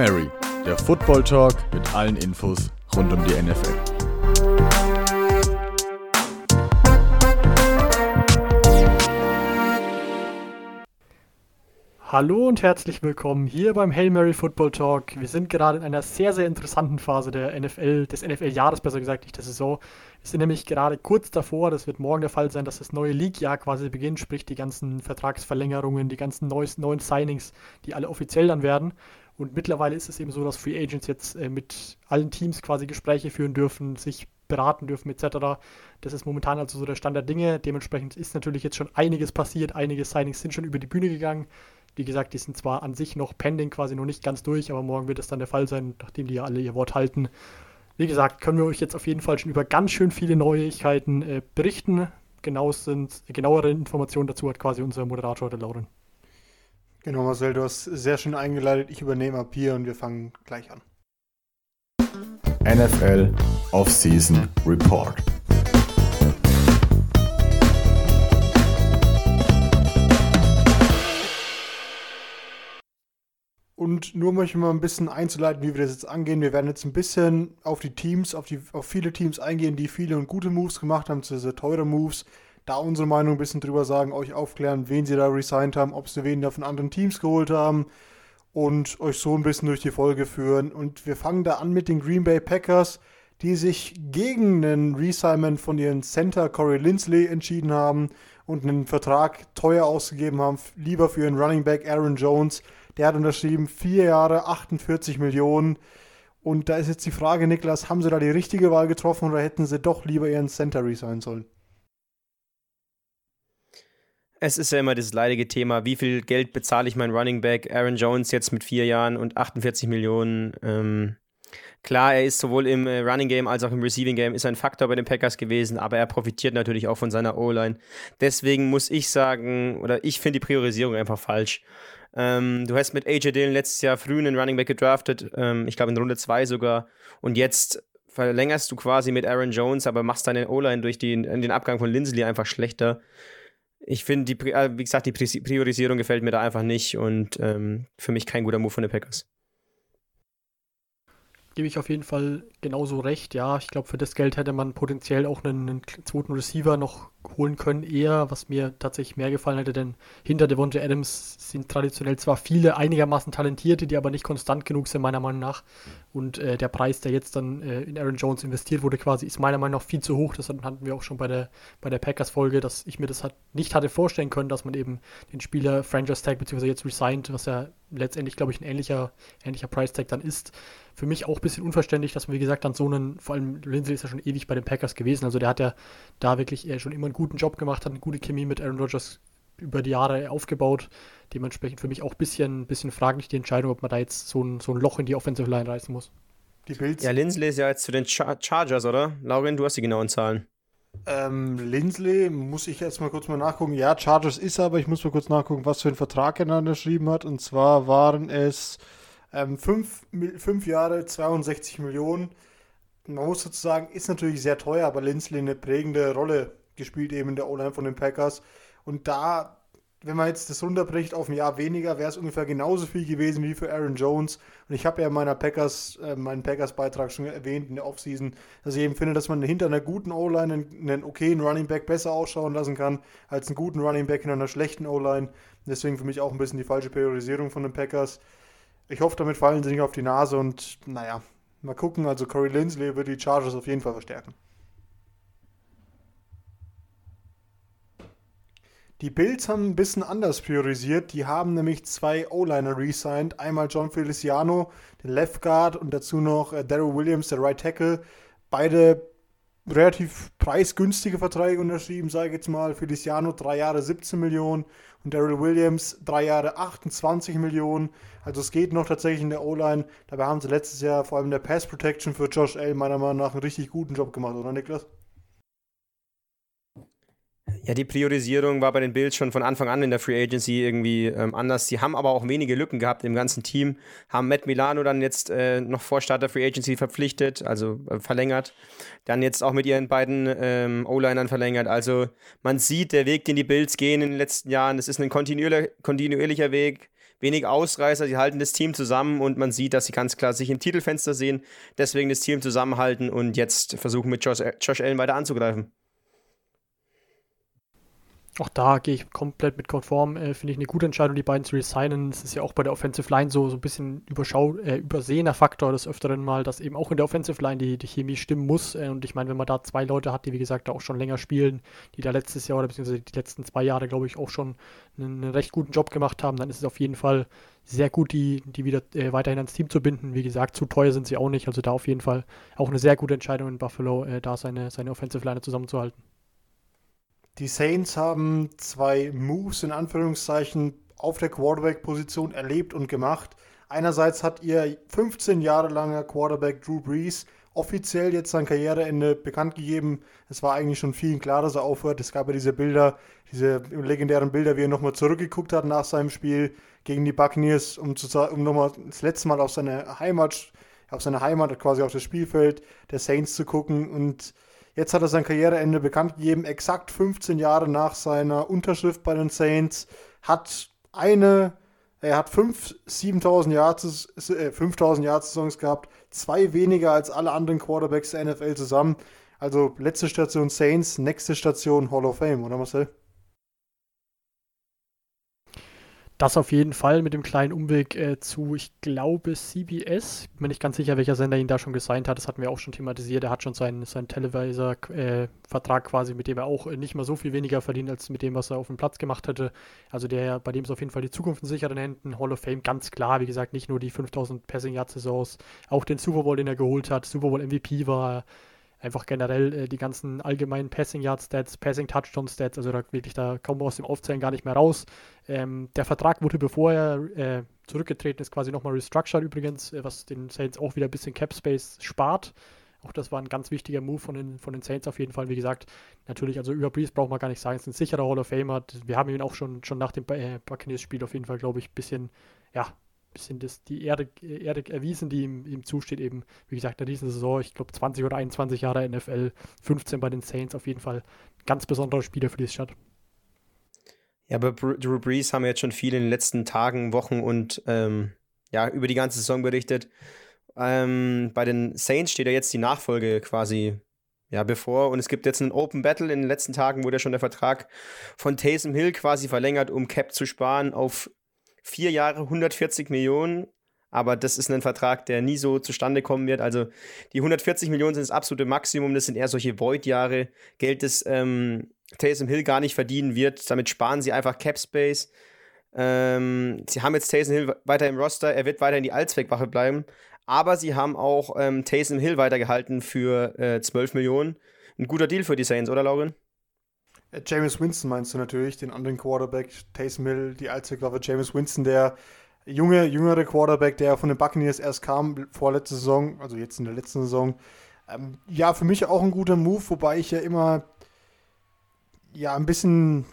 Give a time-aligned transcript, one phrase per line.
[0.00, 0.30] Mary,
[0.64, 3.74] der Football Talk mit allen Infos rund um die NFL.
[12.00, 15.20] Hallo und herzlich willkommen hier beim Hail Mary Football Talk.
[15.20, 19.24] Wir sind gerade in einer sehr, sehr interessanten Phase der NFL, des NFL-Jahres besser gesagt,
[19.24, 19.78] nicht der Saison.
[20.22, 23.12] Wir sind nämlich gerade kurz davor, das wird morgen der Fall sein, dass das neue
[23.12, 27.52] League-Jahr quasi beginnt, sprich die ganzen Vertragsverlängerungen, die ganzen neuen Signings,
[27.84, 28.94] die alle offiziell dann werden.
[29.40, 32.86] Und mittlerweile ist es eben so, dass Free Agents jetzt äh, mit allen Teams quasi
[32.86, 35.58] Gespräche führen dürfen, sich beraten dürfen etc.
[36.02, 37.58] Das ist momentan also so der Stand der Dinge.
[37.58, 41.46] Dementsprechend ist natürlich jetzt schon einiges passiert, einige Signings sind schon über die Bühne gegangen.
[41.96, 44.82] Wie gesagt, die sind zwar an sich noch pending, quasi noch nicht ganz durch, aber
[44.82, 47.30] morgen wird es dann der Fall sein, nachdem die ja alle ihr Wort halten.
[47.96, 51.22] Wie gesagt, können wir euch jetzt auf jeden Fall schon über ganz schön viele Neuigkeiten
[51.22, 52.08] äh, berichten.
[52.42, 55.86] Genau sind, genauere Informationen dazu hat quasi unser Moderator, der Lauren.
[57.02, 58.90] Genau, Marcel, du hast sehr schön eingeleitet.
[58.90, 60.82] Ich übernehme ab hier und wir fangen gleich an.
[62.62, 63.32] NFL
[63.72, 65.16] Offseason Report.
[73.76, 76.42] Und nur möchte ich mal ein bisschen einzuleiten, wie wir das jetzt angehen.
[76.42, 79.88] Wir werden jetzt ein bisschen auf die Teams, auf, die, auf viele Teams eingehen, die
[79.88, 82.26] viele und gute Moves gemacht haben, diese teure Moves.
[82.70, 86.08] Da unsere Meinung ein bisschen drüber sagen, euch aufklären, wen sie da resigned haben, ob
[86.08, 87.86] sie wen da von anderen Teams geholt haben
[88.52, 90.70] und euch so ein bisschen durch die Folge führen.
[90.70, 93.00] Und wir fangen da an mit den Green Bay Packers,
[93.42, 98.10] die sich gegen einen Resignment von ihren Center Corey Lindsley entschieden haben
[98.46, 102.62] und einen Vertrag teuer ausgegeben haben, lieber für ihren Running Back Aaron Jones
[102.98, 105.76] der hat unterschrieben, vier Jahre, 48 Millionen.
[106.40, 109.42] Und da ist jetzt die Frage, Niklas, haben sie da die richtige Wahl getroffen oder
[109.42, 111.46] hätten sie doch lieber ihren Center resignen sollen?
[114.42, 117.70] Es ist ja immer das leidige Thema, wie viel Geld bezahle ich meinen Running Back
[117.70, 120.54] Aaron Jones jetzt mit vier Jahren und 48 Millionen.
[120.62, 121.16] Ähm,
[121.82, 124.56] klar, er ist sowohl im äh, Running Game als auch im Receiving Game ist ein
[124.56, 127.76] Faktor bei den Packers gewesen, aber er profitiert natürlich auch von seiner O-Line.
[128.22, 131.62] Deswegen muss ich sagen, oder ich finde die Priorisierung einfach falsch.
[132.16, 135.76] Ähm, du hast mit AJ Dillon letztes Jahr früh einen Running Back gedraftet, ähm, ich
[135.76, 136.88] glaube in Runde 2 sogar.
[137.20, 141.50] Und jetzt verlängerst du quasi mit Aaron Jones, aber machst deine O-Line durch die, den
[141.50, 143.02] Abgang von Lindsley einfach schlechter.
[143.80, 148.12] Ich finde, äh, wie gesagt, die Priorisierung gefällt mir da einfach nicht und ähm, für
[148.12, 149.26] mich kein guter Move von den Packers
[151.54, 153.34] gebe ich auf jeden Fall genauso recht.
[153.34, 157.09] Ja, ich glaube, für das Geld hätte man potenziell auch einen, einen, zweiten Receiver noch
[157.36, 159.94] holen können, eher, was mir tatsächlich mehr gefallen hätte, denn
[160.24, 165.02] hinter Devonta Adams sind traditionell zwar viele einigermaßen Talentierte, die aber nicht konstant genug sind,
[165.02, 165.62] meiner Meinung nach.
[166.12, 169.38] Und äh, der Preis, der jetzt dann äh, in Aaron Jones investiert wurde, quasi, ist
[169.38, 170.34] meiner Meinung nach viel zu hoch.
[170.34, 173.34] Das hatten wir auch schon bei der, bei der Packers-Folge, dass ich mir das halt
[173.52, 175.00] nicht hatte vorstellen können, dass man eben
[175.32, 176.66] den Spieler Franchise Tag bzw.
[176.66, 179.12] jetzt resigned, was ja letztendlich, glaube ich, ein ähnlicher,
[179.44, 180.52] ähnlicher Price Tag dann ist.
[180.94, 183.60] Für mich auch ein bisschen unverständlich, dass man, wie gesagt, dann so einen, vor allem
[183.64, 185.74] Lindsay ist ja schon ewig bei den Packers gewesen, also der hat ja
[186.18, 188.78] da wirklich äh, schon immer einen guten Job gemacht, hat eine gute Chemie mit Aaron
[188.78, 189.20] Rodgers
[189.58, 190.88] über die Jahre aufgebaut.
[191.34, 194.42] Dementsprechend für mich auch ein bisschen, bisschen fraglich die Entscheidung, ob man da jetzt so
[194.42, 196.10] ein, so ein Loch in die Offensive Line reißen muss.
[196.68, 197.02] Die Bills.
[197.02, 199.12] Ja, Lindsley ist ja jetzt zu den Char Chargers, oder?
[199.22, 200.46] Laurin, du hast die genauen Zahlen.
[201.06, 203.74] Ähm, Lindsley, muss ich jetzt mal kurz mal nachgucken.
[203.74, 206.46] Ja, Chargers ist er, aber ich muss mal kurz nachgucken, was für einen Vertrag er
[206.46, 207.24] dann unterschrieben hat.
[207.24, 208.78] Und zwar waren es
[209.32, 210.06] ähm, fünf,
[210.36, 212.30] fünf Jahre, 62 Millionen.
[213.06, 217.36] Man muss sozusagen, ist natürlich sehr teuer, aber Lindsley eine prägende Rolle gespielt eben in
[217.36, 218.42] der O-Line von den Packers.
[218.84, 219.60] Und da
[220.02, 223.44] wenn man jetzt das runterbricht auf ein Jahr weniger, wäre es ungefähr genauso viel gewesen
[223.44, 224.38] wie für Aaron Jones.
[224.68, 228.34] Und ich habe ja in meiner Packers, äh, meinen Packers-Beitrag schon erwähnt in der Offseason,
[228.64, 231.84] dass ich eben finde, dass man hinter einer guten O-Line einen, einen okayen Running Back
[231.84, 235.28] besser ausschauen lassen kann, als einen guten Running Back in einer schlechten O-Line.
[235.66, 238.20] Deswegen für mich auch ein bisschen die falsche Priorisierung von den Packers.
[238.88, 241.20] Ich hoffe, damit fallen sie nicht auf die Nase und naja,
[241.60, 242.06] mal gucken.
[242.06, 244.34] Also Corey Lindsley wird die Chargers auf jeden Fall verstärken.
[249.00, 251.14] Die Bills haben ein bisschen anders priorisiert.
[251.14, 253.40] Die haben nämlich zwei O-Liner resigned.
[253.40, 254.70] Einmal John Feliciano,
[255.02, 258.02] den Left Guard, und dazu noch äh, Daryl Williams, der Right Tackle.
[258.50, 259.10] Beide
[259.66, 262.74] relativ preisgünstige Verträge unterschrieben, sage ich jetzt mal.
[262.74, 264.66] Feliciano drei Jahre 17 Millionen
[265.02, 267.88] und Daryl Williams drei Jahre 28 Millionen.
[268.22, 269.86] Also es geht noch tatsächlich in der O-Line.
[270.08, 272.74] Dabei haben sie letztes Jahr vor allem in der Pass Protection für Josh L.
[272.74, 274.86] meiner Meinung nach einen richtig guten Job gemacht, oder Niklas?
[277.62, 280.62] Ja, die Priorisierung war bei den Bills schon von Anfang an in der Free Agency
[280.64, 281.68] irgendwie ähm, anders.
[281.68, 283.76] Sie haben aber auch wenige Lücken gehabt im ganzen Team.
[284.08, 288.00] Haben Matt Milano dann jetzt äh, noch vor Start der Free Agency verpflichtet, also äh,
[288.00, 288.54] verlängert.
[289.04, 291.66] Dann jetzt auch mit ihren beiden ähm, O-Linern verlängert.
[291.66, 292.08] Also
[292.42, 295.10] man sieht, der Weg, den die Bills gehen in den letzten Jahren, das ist ein
[295.10, 296.88] kontinuierlicher, kontinuierlicher Weg.
[297.20, 300.48] wenig Ausreißer, sie halten das Team zusammen und man sieht, dass sie ganz klar sich
[300.48, 301.42] im Titelfenster sehen,
[301.76, 305.72] deswegen das Team zusammenhalten und jetzt versuchen mit Josh, Josh Allen weiter anzugreifen.
[308.38, 310.16] Auch da gehe ich komplett mit konform.
[310.16, 312.10] Äh, Finde ich eine gute Entscheidung, die beiden zu resignen.
[312.10, 315.34] Es ist ja auch bei der Offensive Line so, so ein bisschen überschau äh, übersehener
[315.34, 318.46] Faktor des Öfteren mal, dass eben auch in der Offensive Line die, die Chemie stimmen
[318.46, 318.76] muss.
[318.76, 320.80] Äh, und ich meine, wenn man da zwei Leute hat, die wie gesagt da auch
[320.80, 321.60] schon länger spielen,
[321.96, 324.54] die da letztes Jahr oder beziehungsweise die letzten zwei Jahre, glaube ich, auch schon
[324.96, 327.26] einen, einen, recht guten Job gemacht haben, dann ist es auf jeden Fall
[327.64, 330.14] sehr gut, die, die wieder äh, weiterhin ans Team zu binden.
[330.14, 331.48] Wie gesagt, zu teuer sind sie auch nicht.
[331.48, 332.24] Also da auf jeden Fall
[332.56, 336.09] auch eine sehr gute Entscheidung in Buffalo, äh, da seine, seine Offensive Line zusammenzuhalten.
[337.38, 343.36] Die Saints haben zwei Moves in Anführungszeichen auf der Quarterback-Position erlebt und gemacht.
[343.68, 347.24] Einerseits hat ihr 15 Jahre langer Quarterback Drew Brees
[347.54, 350.00] offiziell jetzt sein Karriereende bekannt gegeben.
[350.28, 352.00] Es war eigentlich schon vielen klar, dass er aufhört.
[352.00, 352.98] Es gab ja diese Bilder,
[353.32, 356.54] diese legendären Bilder, wie er nochmal zurückgeguckt hat nach seinem Spiel
[356.84, 357.94] gegen die Buccaneers, um,
[358.32, 360.52] um nochmal das letzte Mal auf seine Heimat,
[360.90, 364.34] auf seine Heimat, quasi auf das Spielfeld der Saints zu gucken und
[364.74, 369.28] Jetzt hat er sein Karriereende bekannt gegeben, exakt 15 Jahre nach seiner Unterschrift bei den
[369.28, 369.86] Saints.
[370.22, 371.54] Hat eine,
[372.00, 377.58] er hat fünf 7000 Yards, äh, 5000 Yards Saisons gehabt, zwei weniger als alle anderen
[377.58, 378.96] Quarterbacks der NFL zusammen.
[379.38, 382.88] Also letzte Station Saints, nächste Station Hall of Fame, oder Marcel?
[386.20, 390.28] Das auf jeden Fall mit dem kleinen Umweg äh, zu, ich glaube, CBS.
[390.28, 392.18] Bin mir nicht ganz sicher, welcher Sender ihn da schon gesigned hat.
[392.18, 393.24] Das hatten wir auch schon thematisiert.
[393.24, 397.04] Er hat schon seinen, seinen Televisor-Vertrag äh, quasi, mit dem er auch äh, nicht mal
[397.04, 399.50] so viel weniger verdient, als mit dem, was er auf dem Platz gemacht hätte.
[399.88, 402.18] Also der, bei dem ist auf jeden Fall die Zukunft in sicheren Händen.
[402.18, 403.22] Hall of Fame, ganz klar.
[403.22, 405.38] Wie gesagt, nicht nur die 5000 Passing Yard Saisons,
[405.70, 407.06] auch den Super Bowl, den er geholt hat.
[407.06, 408.24] Super Bowl MVP war er
[408.80, 413.14] einfach generell äh, die ganzen allgemeinen Passing Yard Stats, Passing Touchdown Stats, also da wirklich
[413.14, 414.86] da kaum aus dem Aufzählen gar nicht mehr raus.
[415.28, 420.06] Ähm, der Vertrag wurde, bevor er äh, zurückgetreten ist, quasi nochmal restructured übrigens, äh, was
[420.06, 422.34] den Saints auch wieder ein bisschen Cap Space spart.
[422.82, 425.28] Auch das war ein ganz wichtiger Move von den, von den Saints auf jeden Fall.
[425.28, 425.66] Wie gesagt,
[426.08, 428.28] natürlich, also über Breeze braucht man gar nicht sagen, es ist ein sicherer Hall of
[428.28, 428.64] Famer.
[428.86, 431.68] Wir haben ihn auch schon, schon nach dem äh, Buccaneers-Spiel auf jeden Fall, glaube ich,
[431.68, 432.10] ein bisschen,
[432.54, 432.72] ja,
[433.12, 436.00] bisschen das, die Erde, Erde erwiesen, die ihm, ihm zusteht.
[436.00, 440.10] Eben, wie gesagt, in dieser Saison, ich glaube 20 oder 21 Jahre NFL, 15 bei
[440.10, 441.02] den Saints, auf jeden Fall
[441.46, 442.72] ganz besonderer Spieler für die Stadt.
[444.28, 447.62] Ja, aber Drew Brees haben wir jetzt schon viel in den letzten Tagen, Wochen und
[447.66, 448.12] ähm,
[448.52, 449.88] ja, über die ganze Saison berichtet.
[450.56, 453.80] Ähm, bei den Saints steht ja jetzt die Nachfolge quasi
[454.30, 454.90] ja, bevor.
[454.90, 457.20] Und es gibt jetzt einen Open Battle in den letzten Tagen, wurde ja schon der
[457.20, 457.68] Vertrag
[458.16, 461.10] von Taysom Hill quasi verlängert, um Cap zu sparen auf
[461.62, 463.46] vier Jahre 140 Millionen.
[463.90, 466.40] Aber das ist ein Vertrag, der nie so zustande kommen wird.
[466.40, 466.66] Also
[467.12, 468.94] die 140 Millionen sind das absolute Maximum.
[468.94, 470.28] Das sind eher solche Void-Jahre.
[470.58, 473.50] Geld, das ähm, Taysom Hill gar nicht verdienen wird.
[473.50, 475.10] Damit sparen sie einfach Cap Space.
[475.74, 478.32] Ähm, sie haben jetzt Taysom Hill weiter im Roster.
[478.32, 479.84] Er wird weiter in die Allzweckwache bleiben.
[480.26, 484.36] Aber sie haben auch ähm, Taysom Hill weitergehalten für äh, 12 Millionen.
[484.78, 486.14] Ein guter Deal für die Saints, oder Lauren?
[487.26, 491.96] James Winston meinst du natürlich, den anderen Quarterback, Taysom Hill, die Allzweckwaffe James Winston, der
[492.46, 496.74] junge, jüngere Quarterback, der von den Buccaneers erst kam, vorletzte Saison, also jetzt in der
[496.74, 497.34] letzten Saison.
[497.88, 500.64] Ähm, ja, für mich auch ein guter Move, wobei ich ja immer
[502.12, 503.06] ja ein bisschen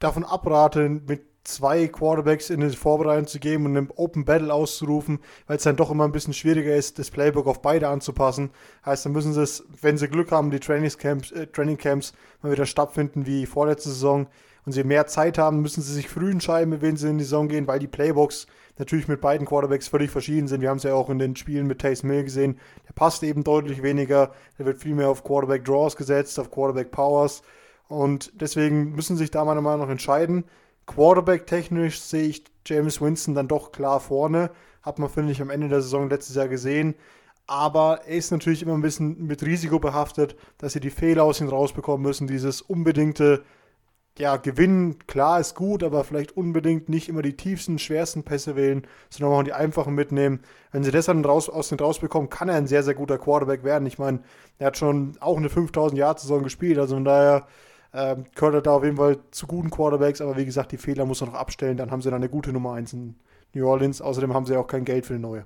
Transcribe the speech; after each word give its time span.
davon 0.00 0.24
abrate, 0.24 0.88
mit 0.88 1.31
zwei 1.44 1.88
Quarterbacks 1.88 2.50
in 2.50 2.60
die 2.60 2.70
Vorbereitung 2.70 3.26
zu 3.26 3.40
geben 3.40 3.66
und 3.66 3.76
einen 3.76 3.90
Open 3.96 4.24
Battle 4.24 4.52
auszurufen, 4.52 5.18
weil 5.46 5.56
es 5.56 5.64
dann 5.64 5.76
doch 5.76 5.90
immer 5.90 6.04
ein 6.04 6.12
bisschen 6.12 6.34
schwieriger 6.34 6.74
ist, 6.74 6.98
das 6.98 7.10
Playbook 7.10 7.46
auf 7.46 7.62
beide 7.62 7.88
anzupassen. 7.88 8.50
Heißt, 8.86 9.04
dann 9.04 9.12
müssen 9.12 9.32
sie 9.32 9.42
es, 9.42 9.64
wenn 9.80 9.98
sie 9.98 10.08
Glück 10.08 10.30
haben, 10.30 10.50
die 10.50 10.60
Trainingscamps, 10.60 11.32
äh, 11.32 11.46
Trainingcamps 11.48 12.12
mal 12.42 12.52
wieder 12.52 12.66
stattfinden 12.66 13.26
wie 13.26 13.46
vorletzte 13.46 13.88
Saison 13.88 14.28
und 14.64 14.72
sie 14.72 14.84
mehr 14.84 15.06
Zeit 15.06 15.38
haben, 15.38 15.60
müssen 15.60 15.82
sie 15.82 15.92
sich 15.92 16.08
früh 16.08 16.30
entscheiden, 16.30 16.70
mit 16.70 16.82
wem 16.82 16.96
sie 16.96 17.08
in 17.08 17.18
die 17.18 17.24
Saison 17.24 17.48
gehen, 17.48 17.66
weil 17.66 17.80
die 17.80 17.88
Playbooks 17.88 18.46
natürlich 18.78 19.08
mit 19.08 19.20
beiden 19.20 19.46
Quarterbacks 19.46 19.88
völlig 19.88 20.10
verschieden 20.10 20.48
sind. 20.48 20.60
Wir 20.60 20.70
haben 20.70 20.78
es 20.78 20.84
ja 20.84 20.94
auch 20.94 21.10
in 21.10 21.18
den 21.18 21.36
Spielen 21.36 21.66
mit 21.66 21.80
Taysom 21.80 22.10
Hill 22.10 22.24
gesehen. 22.24 22.58
Der 22.88 22.92
passt 22.94 23.22
eben 23.22 23.44
deutlich 23.44 23.82
weniger. 23.82 24.32
Der 24.58 24.66
wird 24.66 24.78
viel 24.78 24.94
mehr 24.94 25.08
auf 25.08 25.24
Quarterback 25.24 25.64
Draws 25.64 25.96
gesetzt, 25.96 26.38
auf 26.38 26.50
Quarterback 26.50 26.90
Powers. 26.90 27.42
Und 27.88 28.32
deswegen 28.40 28.92
müssen 28.94 29.16
sich 29.16 29.30
da 29.30 29.44
meiner 29.44 29.60
Meinung 29.60 29.82
nach 29.82 29.90
entscheiden. 29.90 30.44
Quarterback-technisch 30.86 32.00
sehe 32.00 32.28
ich 32.28 32.44
James 32.66 33.00
Winston 33.00 33.34
dann 33.34 33.48
doch 33.48 33.72
klar 33.72 34.00
vorne. 34.00 34.50
Hat 34.82 34.98
man, 34.98 35.08
finde 35.08 35.32
ich, 35.32 35.40
am 35.40 35.50
Ende 35.50 35.68
der 35.68 35.82
Saison 35.82 36.08
letztes 36.08 36.36
Jahr 36.36 36.48
gesehen. 36.48 36.94
Aber 37.46 38.02
er 38.06 38.16
ist 38.16 38.30
natürlich 38.30 38.62
immer 38.62 38.74
ein 38.74 38.82
bisschen 38.82 39.26
mit 39.26 39.42
Risiko 39.42 39.78
behaftet, 39.78 40.36
dass 40.58 40.72
sie 40.72 40.80
die 40.80 40.90
Fehler 40.90 41.24
aus 41.24 41.40
ihm 41.40 41.48
rausbekommen 41.48 42.02
müssen. 42.02 42.26
Dieses 42.26 42.62
unbedingte 42.62 43.42
ja, 44.18 44.36
Gewinnen, 44.36 44.98
klar, 45.06 45.40
ist 45.40 45.54
gut, 45.54 45.82
aber 45.82 46.04
vielleicht 46.04 46.36
unbedingt 46.36 46.88
nicht 46.88 47.08
immer 47.08 47.22
die 47.22 47.36
tiefsten, 47.36 47.78
schwersten 47.78 48.24
Pässe 48.24 48.56
wählen, 48.56 48.86
sondern 49.08 49.32
auch 49.38 49.42
die 49.42 49.54
einfachen 49.54 49.94
mitnehmen. 49.94 50.40
Wenn 50.70 50.84
sie 50.84 50.90
das 50.90 51.06
dann 51.06 51.24
raus, 51.24 51.48
aus 51.48 51.70
den 51.70 51.78
rausbekommen, 51.78 52.28
kann 52.28 52.50
er 52.50 52.56
ein 52.56 52.66
sehr, 52.66 52.82
sehr 52.82 52.94
guter 52.94 53.18
Quarterback 53.18 53.64
werden. 53.64 53.86
Ich 53.86 53.98
meine, 53.98 54.20
er 54.58 54.66
hat 54.68 54.76
schon 54.76 55.16
auch 55.20 55.38
eine 55.38 55.48
5000 55.48 55.98
Yard 55.98 56.20
Saison 56.20 56.42
gespielt, 56.42 56.78
also 56.78 56.94
von 56.94 57.06
daher 57.06 57.46
ähm, 57.92 58.24
er 58.40 58.62
da 58.62 58.72
auf 58.72 58.84
jeden 58.84 58.96
Fall 58.96 59.18
zu 59.30 59.46
guten 59.46 59.70
Quarterbacks, 59.70 60.20
aber 60.20 60.36
wie 60.36 60.44
gesagt, 60.44 60.72
die 60.72 60.78
Fehler 60.78 61.04
muss 61.04 61.20
er 61.20 61.26
noch 61.26 61.34
abstellen, 61.34 61.76
dann 61.76 61.90
haben 61.90 62.00
sie 62.00 62.10
dann 62.10 62.22
eine 62.22 62.30
gute 62.30 62.52
Nummer 62.52 62.72
1 62.74 62.92
in 62.94 63.16
New 63.54 63.66
Orleans. 63.66 64.00
Außerdem 64.00 64.34
haben 64.34 64.46
sie 64.46 64.56
auch 64.56 64.66
kein 64.66 64.84
Geld 64.84 65.06
für 65.06 65.14
eine 65.14 65.22
neue. 65.22 65.44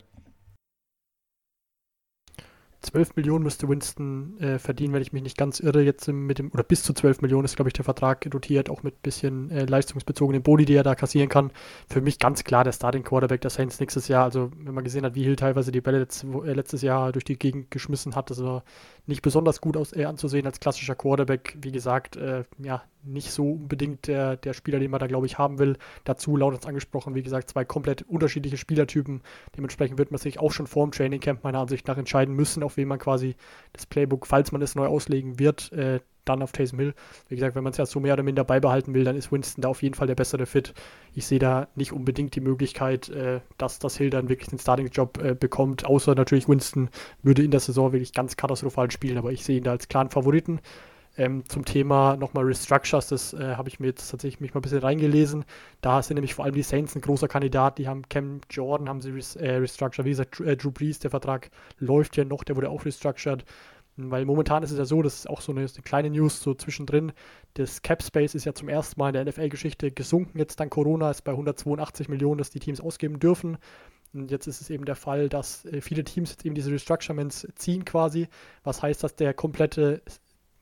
12 2.82 3.16
Millionen 3.16 3.42
müsste 3.42 3.68
Winston 3.68 4.38
äh, 4.38 4.58
verdienen, 4.60 4.94
wenn 4.94 5.02
ich 5.02 5.12
mich 5.12 5.22
nicht 5.22 5.36
ganz 5.36 5.58
irre, 5.58 5.82
jetzt 5.82 6.06
mit 6.06 6.38
dem, 6.38 6.52
oder 6.52 6.62
bis 6.62 6.84
zu 6.84 6.92
12 6.92 7.20
Millionen 7.20 7.44
ist, 7.44 7.56
glaube 7.56 7.68
ich, 7.68 7.72
der 7.72 7.84
Vertrag 7.84 8.20
dotiert, 8.30 8.70
auch 8.70 8.84
mit 8.84 9.02
bisschen 9.02 9.50
äh, 9.50 9.64
leistungsbezogenen 9.64 10.42
Boni, 10.42 10.66
die 10.66 10.74
er 10.74 10.84
da 10.84 10.94
kassieren 10.94 11.28
kann. 11.28 11.50
Für 11.88 12.00
mich 12.00 12.20
ganz 12.20 12.44
klar 12.44 12.62
der 12.62 12.72
Starting 12.72 13.02
Quarterback 13.02 13.40
der 13.40 13.50
Saints 13.50 13.80
nächstes 13.80 14.06
Jahr. 14.06 14.24
Also, 14.24 14.52
wenn 14.56 14.74
man 14.74 14.84
gesehen 14.84 15.04
hat, 15.04 15.16
wie 15.16 15.24
Hill 15.24 15.34
teilweise 15.34 15.72
die 15.72 15.80
Bälle 15.80 15.98
letzt, 15.98 16.24
äh, 16.24 16.52
letztes 16.52 16.82
Jahr 16.82 17.10
durch 17.10 17.24
die 17.24 17.38
Gegend 17.38 17.72
geschmissen 17.72 18.14
hat, 18.14 18.30
das 18.30 18.42
war 18.42 18.62
nicht 19.06 19.22
besonders 19.22 19.60
gut 19.60 19.76
aus, 19.76 19.92
äh, 19.92 20.04
anzusehen 20.04 20.46
als 20.46 20.60
klassischer 20.60 20.94
Quarterback. 20.94 21.56
Wie 21.60 21.72
gesagt, 21.72 22.16
äh, 22.16 22.44
ja, 22.58 22.82
nicht 23.04 23.30
so 23.30 23.52
unbedingt 23.52 24.08
der, 24.08 24.36
der 24.36 24.52
Spieler, 24.52 24.78
den 24.78 24.90
man 24.90 25.00
da, 25.00 25.06
glaube 25.06 25.26
ich, 25.26 25.38
haben 25.38 25.58
will. 25.58 25.76
Dazu, 26.04 26.36
laut 26.36 26.54
uns 26.54 26.66
angesprochen, 26.66 27.14
wie 27.14 27.22
gesagt, 27.22 27.50
zwei 27.50 27.64
komplett 27.64 28.02
unterschiedliche 28.02 28.56
Spielertypen. 28.56 29.22
Dementsprechend 29.56 29.98
wird 29.98 30.10
man 30.10 30.18
sich 30.18 30.40
auch 30.40 30.52
schon 30.52 30.66
vor 30.66 30.86
dem 30.86 30.92
Training 30.92 31.20
Camp 31.20 31.44
meiner 31.44 31.60
Ansicht 31.60 31.86
nach 31.86 31.98
entscheiden 31.98 32.34
müssen, 32.34 32.62
auf 32.62 32.76
wen 32.76 32.88
man 32.88 32.98
quasi 32.98 33.36
das 33.72 33.86
Playbook, 33.86 34.26
falls 34.26 34.52
man 34.52 34.62
es 34.62 34.75
neu 34.75 34.86
auslegen 34.86 35.38
wird, 35.38 35.72
äh, 35.72 36.00
dann 36.28 36.42
auf 36.42 36.52
Taysom 36.52 36.78
Hill. 36.78 36.95
Wie 37.28 37.35
gesagt, 37.35 37.56
wenn 37.56 37.64
man 37.64 37.71
es 37.71 37.78
ja 37.78 37.87
so 37.87 38.00
mehr 38.00 38.14
oder 38.14 38.23
minder 38.23 38.45
beibehalten 38.45 38.95
will, 38.95 39.04
dann 39.04 39.16
ist 39.16 39.33
Winston 39.33 39.62
da 39.62 39.68
auf 39.68 39.83
jeden 39.83 39.95
Fall 39.95 40.06
der 40.06 40.14
bessere 40.14 40.47
Fit. 40.47 40.75
Ich 41.14 41.26
sehe 41.26 41.38
da 41.38 41.68
nicht 41.75 41.92
unbedingt 41.92 42.35
die 42.35 42.40
Möglichkeit, 42.40 43.09
äh, 43.09 43.40
dass 43.59 43.78
das 43.78 43.97
Hill 43.97 44.11
dann 44.11 44.28
wirklich 44.28 44.49
den 44.49 44.59
Starting-Job 44.59 45.23
äh, 45.23 45.35
bekommt, 45.35 45.85
außer 45.85 46.14
natürlich 46.14 46.49
Winston 46.49 46.90
würde 47.23 47.42
in 47.42 47.50
der 47.50 47.61
Saison 47.61 47.92
wirklich 47.92 48.12
ganz 48.12 48.37
katastrophal 48.37 48.90
spielen, 48.90 49.18
aber 49.18 49.33
ich 49.33 49.45
sehe 49.45 49.59
ihn 49.59 49.64
da 49.64 49.73
als 49.73 49.88
klaren 49.88 50.11
Favoriten. 50.11 50.61
Ähm, 51.18 51.45
zum 51.49 51.64
Thema 51.64 52.16
nochmal 52.16 52.45
Restructures, 52.45 53.09
das 53.09 53.33
äh, 53.33 53.54
habe 53.56 53.71
ich 53.71 53.80
mir 53.80 53.87
jetzt 53.87 54.11
tatsächlich 54.11 54.40
mich 54.40 54.52
mal 54.52 54.59
ein 54.59 54.62
bisschen 54.62 54.80
reingelesen. 54.80 55.47
Da 55.80 56.02
sind 56.02 56.16
nämlich 56.16 56.35
vor 56.35 56.45
allem 56.45 56.54
die 56.54 56.62
Saints 56.62 56.95
ein 56.95 57.00
großer 57.00 57.26
Kandidat. 57.26 57.78
Die 57.78 57.88
haben 57.88 58.06
Cam 58.11 58.42
Jordan, 58.50 58.88
haben 58.88 59.00
sie 59.00 59.11
res 59.11 59.35
äh, 59.37 59.52
restructured. 59.52 60.04
Wie 60.04 60.11
gesagt, 60.11 60.40
äh, 60.40 60.56
Drew 60.56 60.71
Brees, 60.71 60.99
der 60.99 61.11
Vertrag 61.11 61.50
läuft 61.78 62.18
ja 62.18 62.25
noch, 62.25 62.45
der 62.45 62.56
wurde 62.56 62.68
auch 62.68 62.85
restructured. 62.85 63.45
Weil 63.96 64.26
momentan 64.26 64.62
ist 64.62 64.72
es 64.72 64.78
ja 64.78 64.84
so, 64.84 65.00
das 65.00 65.14
ist 65.14 65.30
auch 65.30 65.40
so 65.40 65.52
eine, 65.52 65.62
eine 65.62 65.82
kleine 65.82 66.10
News 66.10 66.42
so 66.42 66.54
zwischendrin. 66.54 67.12
Das 67.54 67.80
Cap 67.80 68.02
Space 68.02 68.34
ist 68.34 68.44
ja 68.44 68.52
zum 68.52 68.68
ersten 68.68 69.00
Mal 69.00 69.08
in 69.08 69.14
der 69.14 69.24
NFL-Geschichte 69.24 69.90
gesunken. 69.90 70.38
Jetzt 70.38 70.60
dank 70.60 70.70
Corona 70.70 71.10
ist 71.10 71.22
bei 71.22 71.32
182 71.32 72.08
Millionen, 72.08 72.36
dass 72.36 72.50
die 72.50 72.60
Teams 72.60 72.80
ausgeben 72.80 73.18
dürfen. 73.18 73.56
Und 74.12 74.30
jetzt 74.30 74.46
ist 74.46 74.60
es 74.60 74.68
eben 74.70 74.84
der 74.84 74.96
Fall, 74.96 75.28
dass 75.28 75.64
äh, 75.64 75.80
viele 75.80 76.04
Teams 76.04 76.30
jetzt 76.30 76.44
eben 76.44 76.54
diese 76.54 76.70
Restructurements 76.70 77.48
ziehen 77.54 77.84
quasi. 77.84 78.28
Was 78.64 78.82
heißt, 78.82 79.02
dass 79.02 79.16
der 79.16 79.32
komplette, 79.32 80.02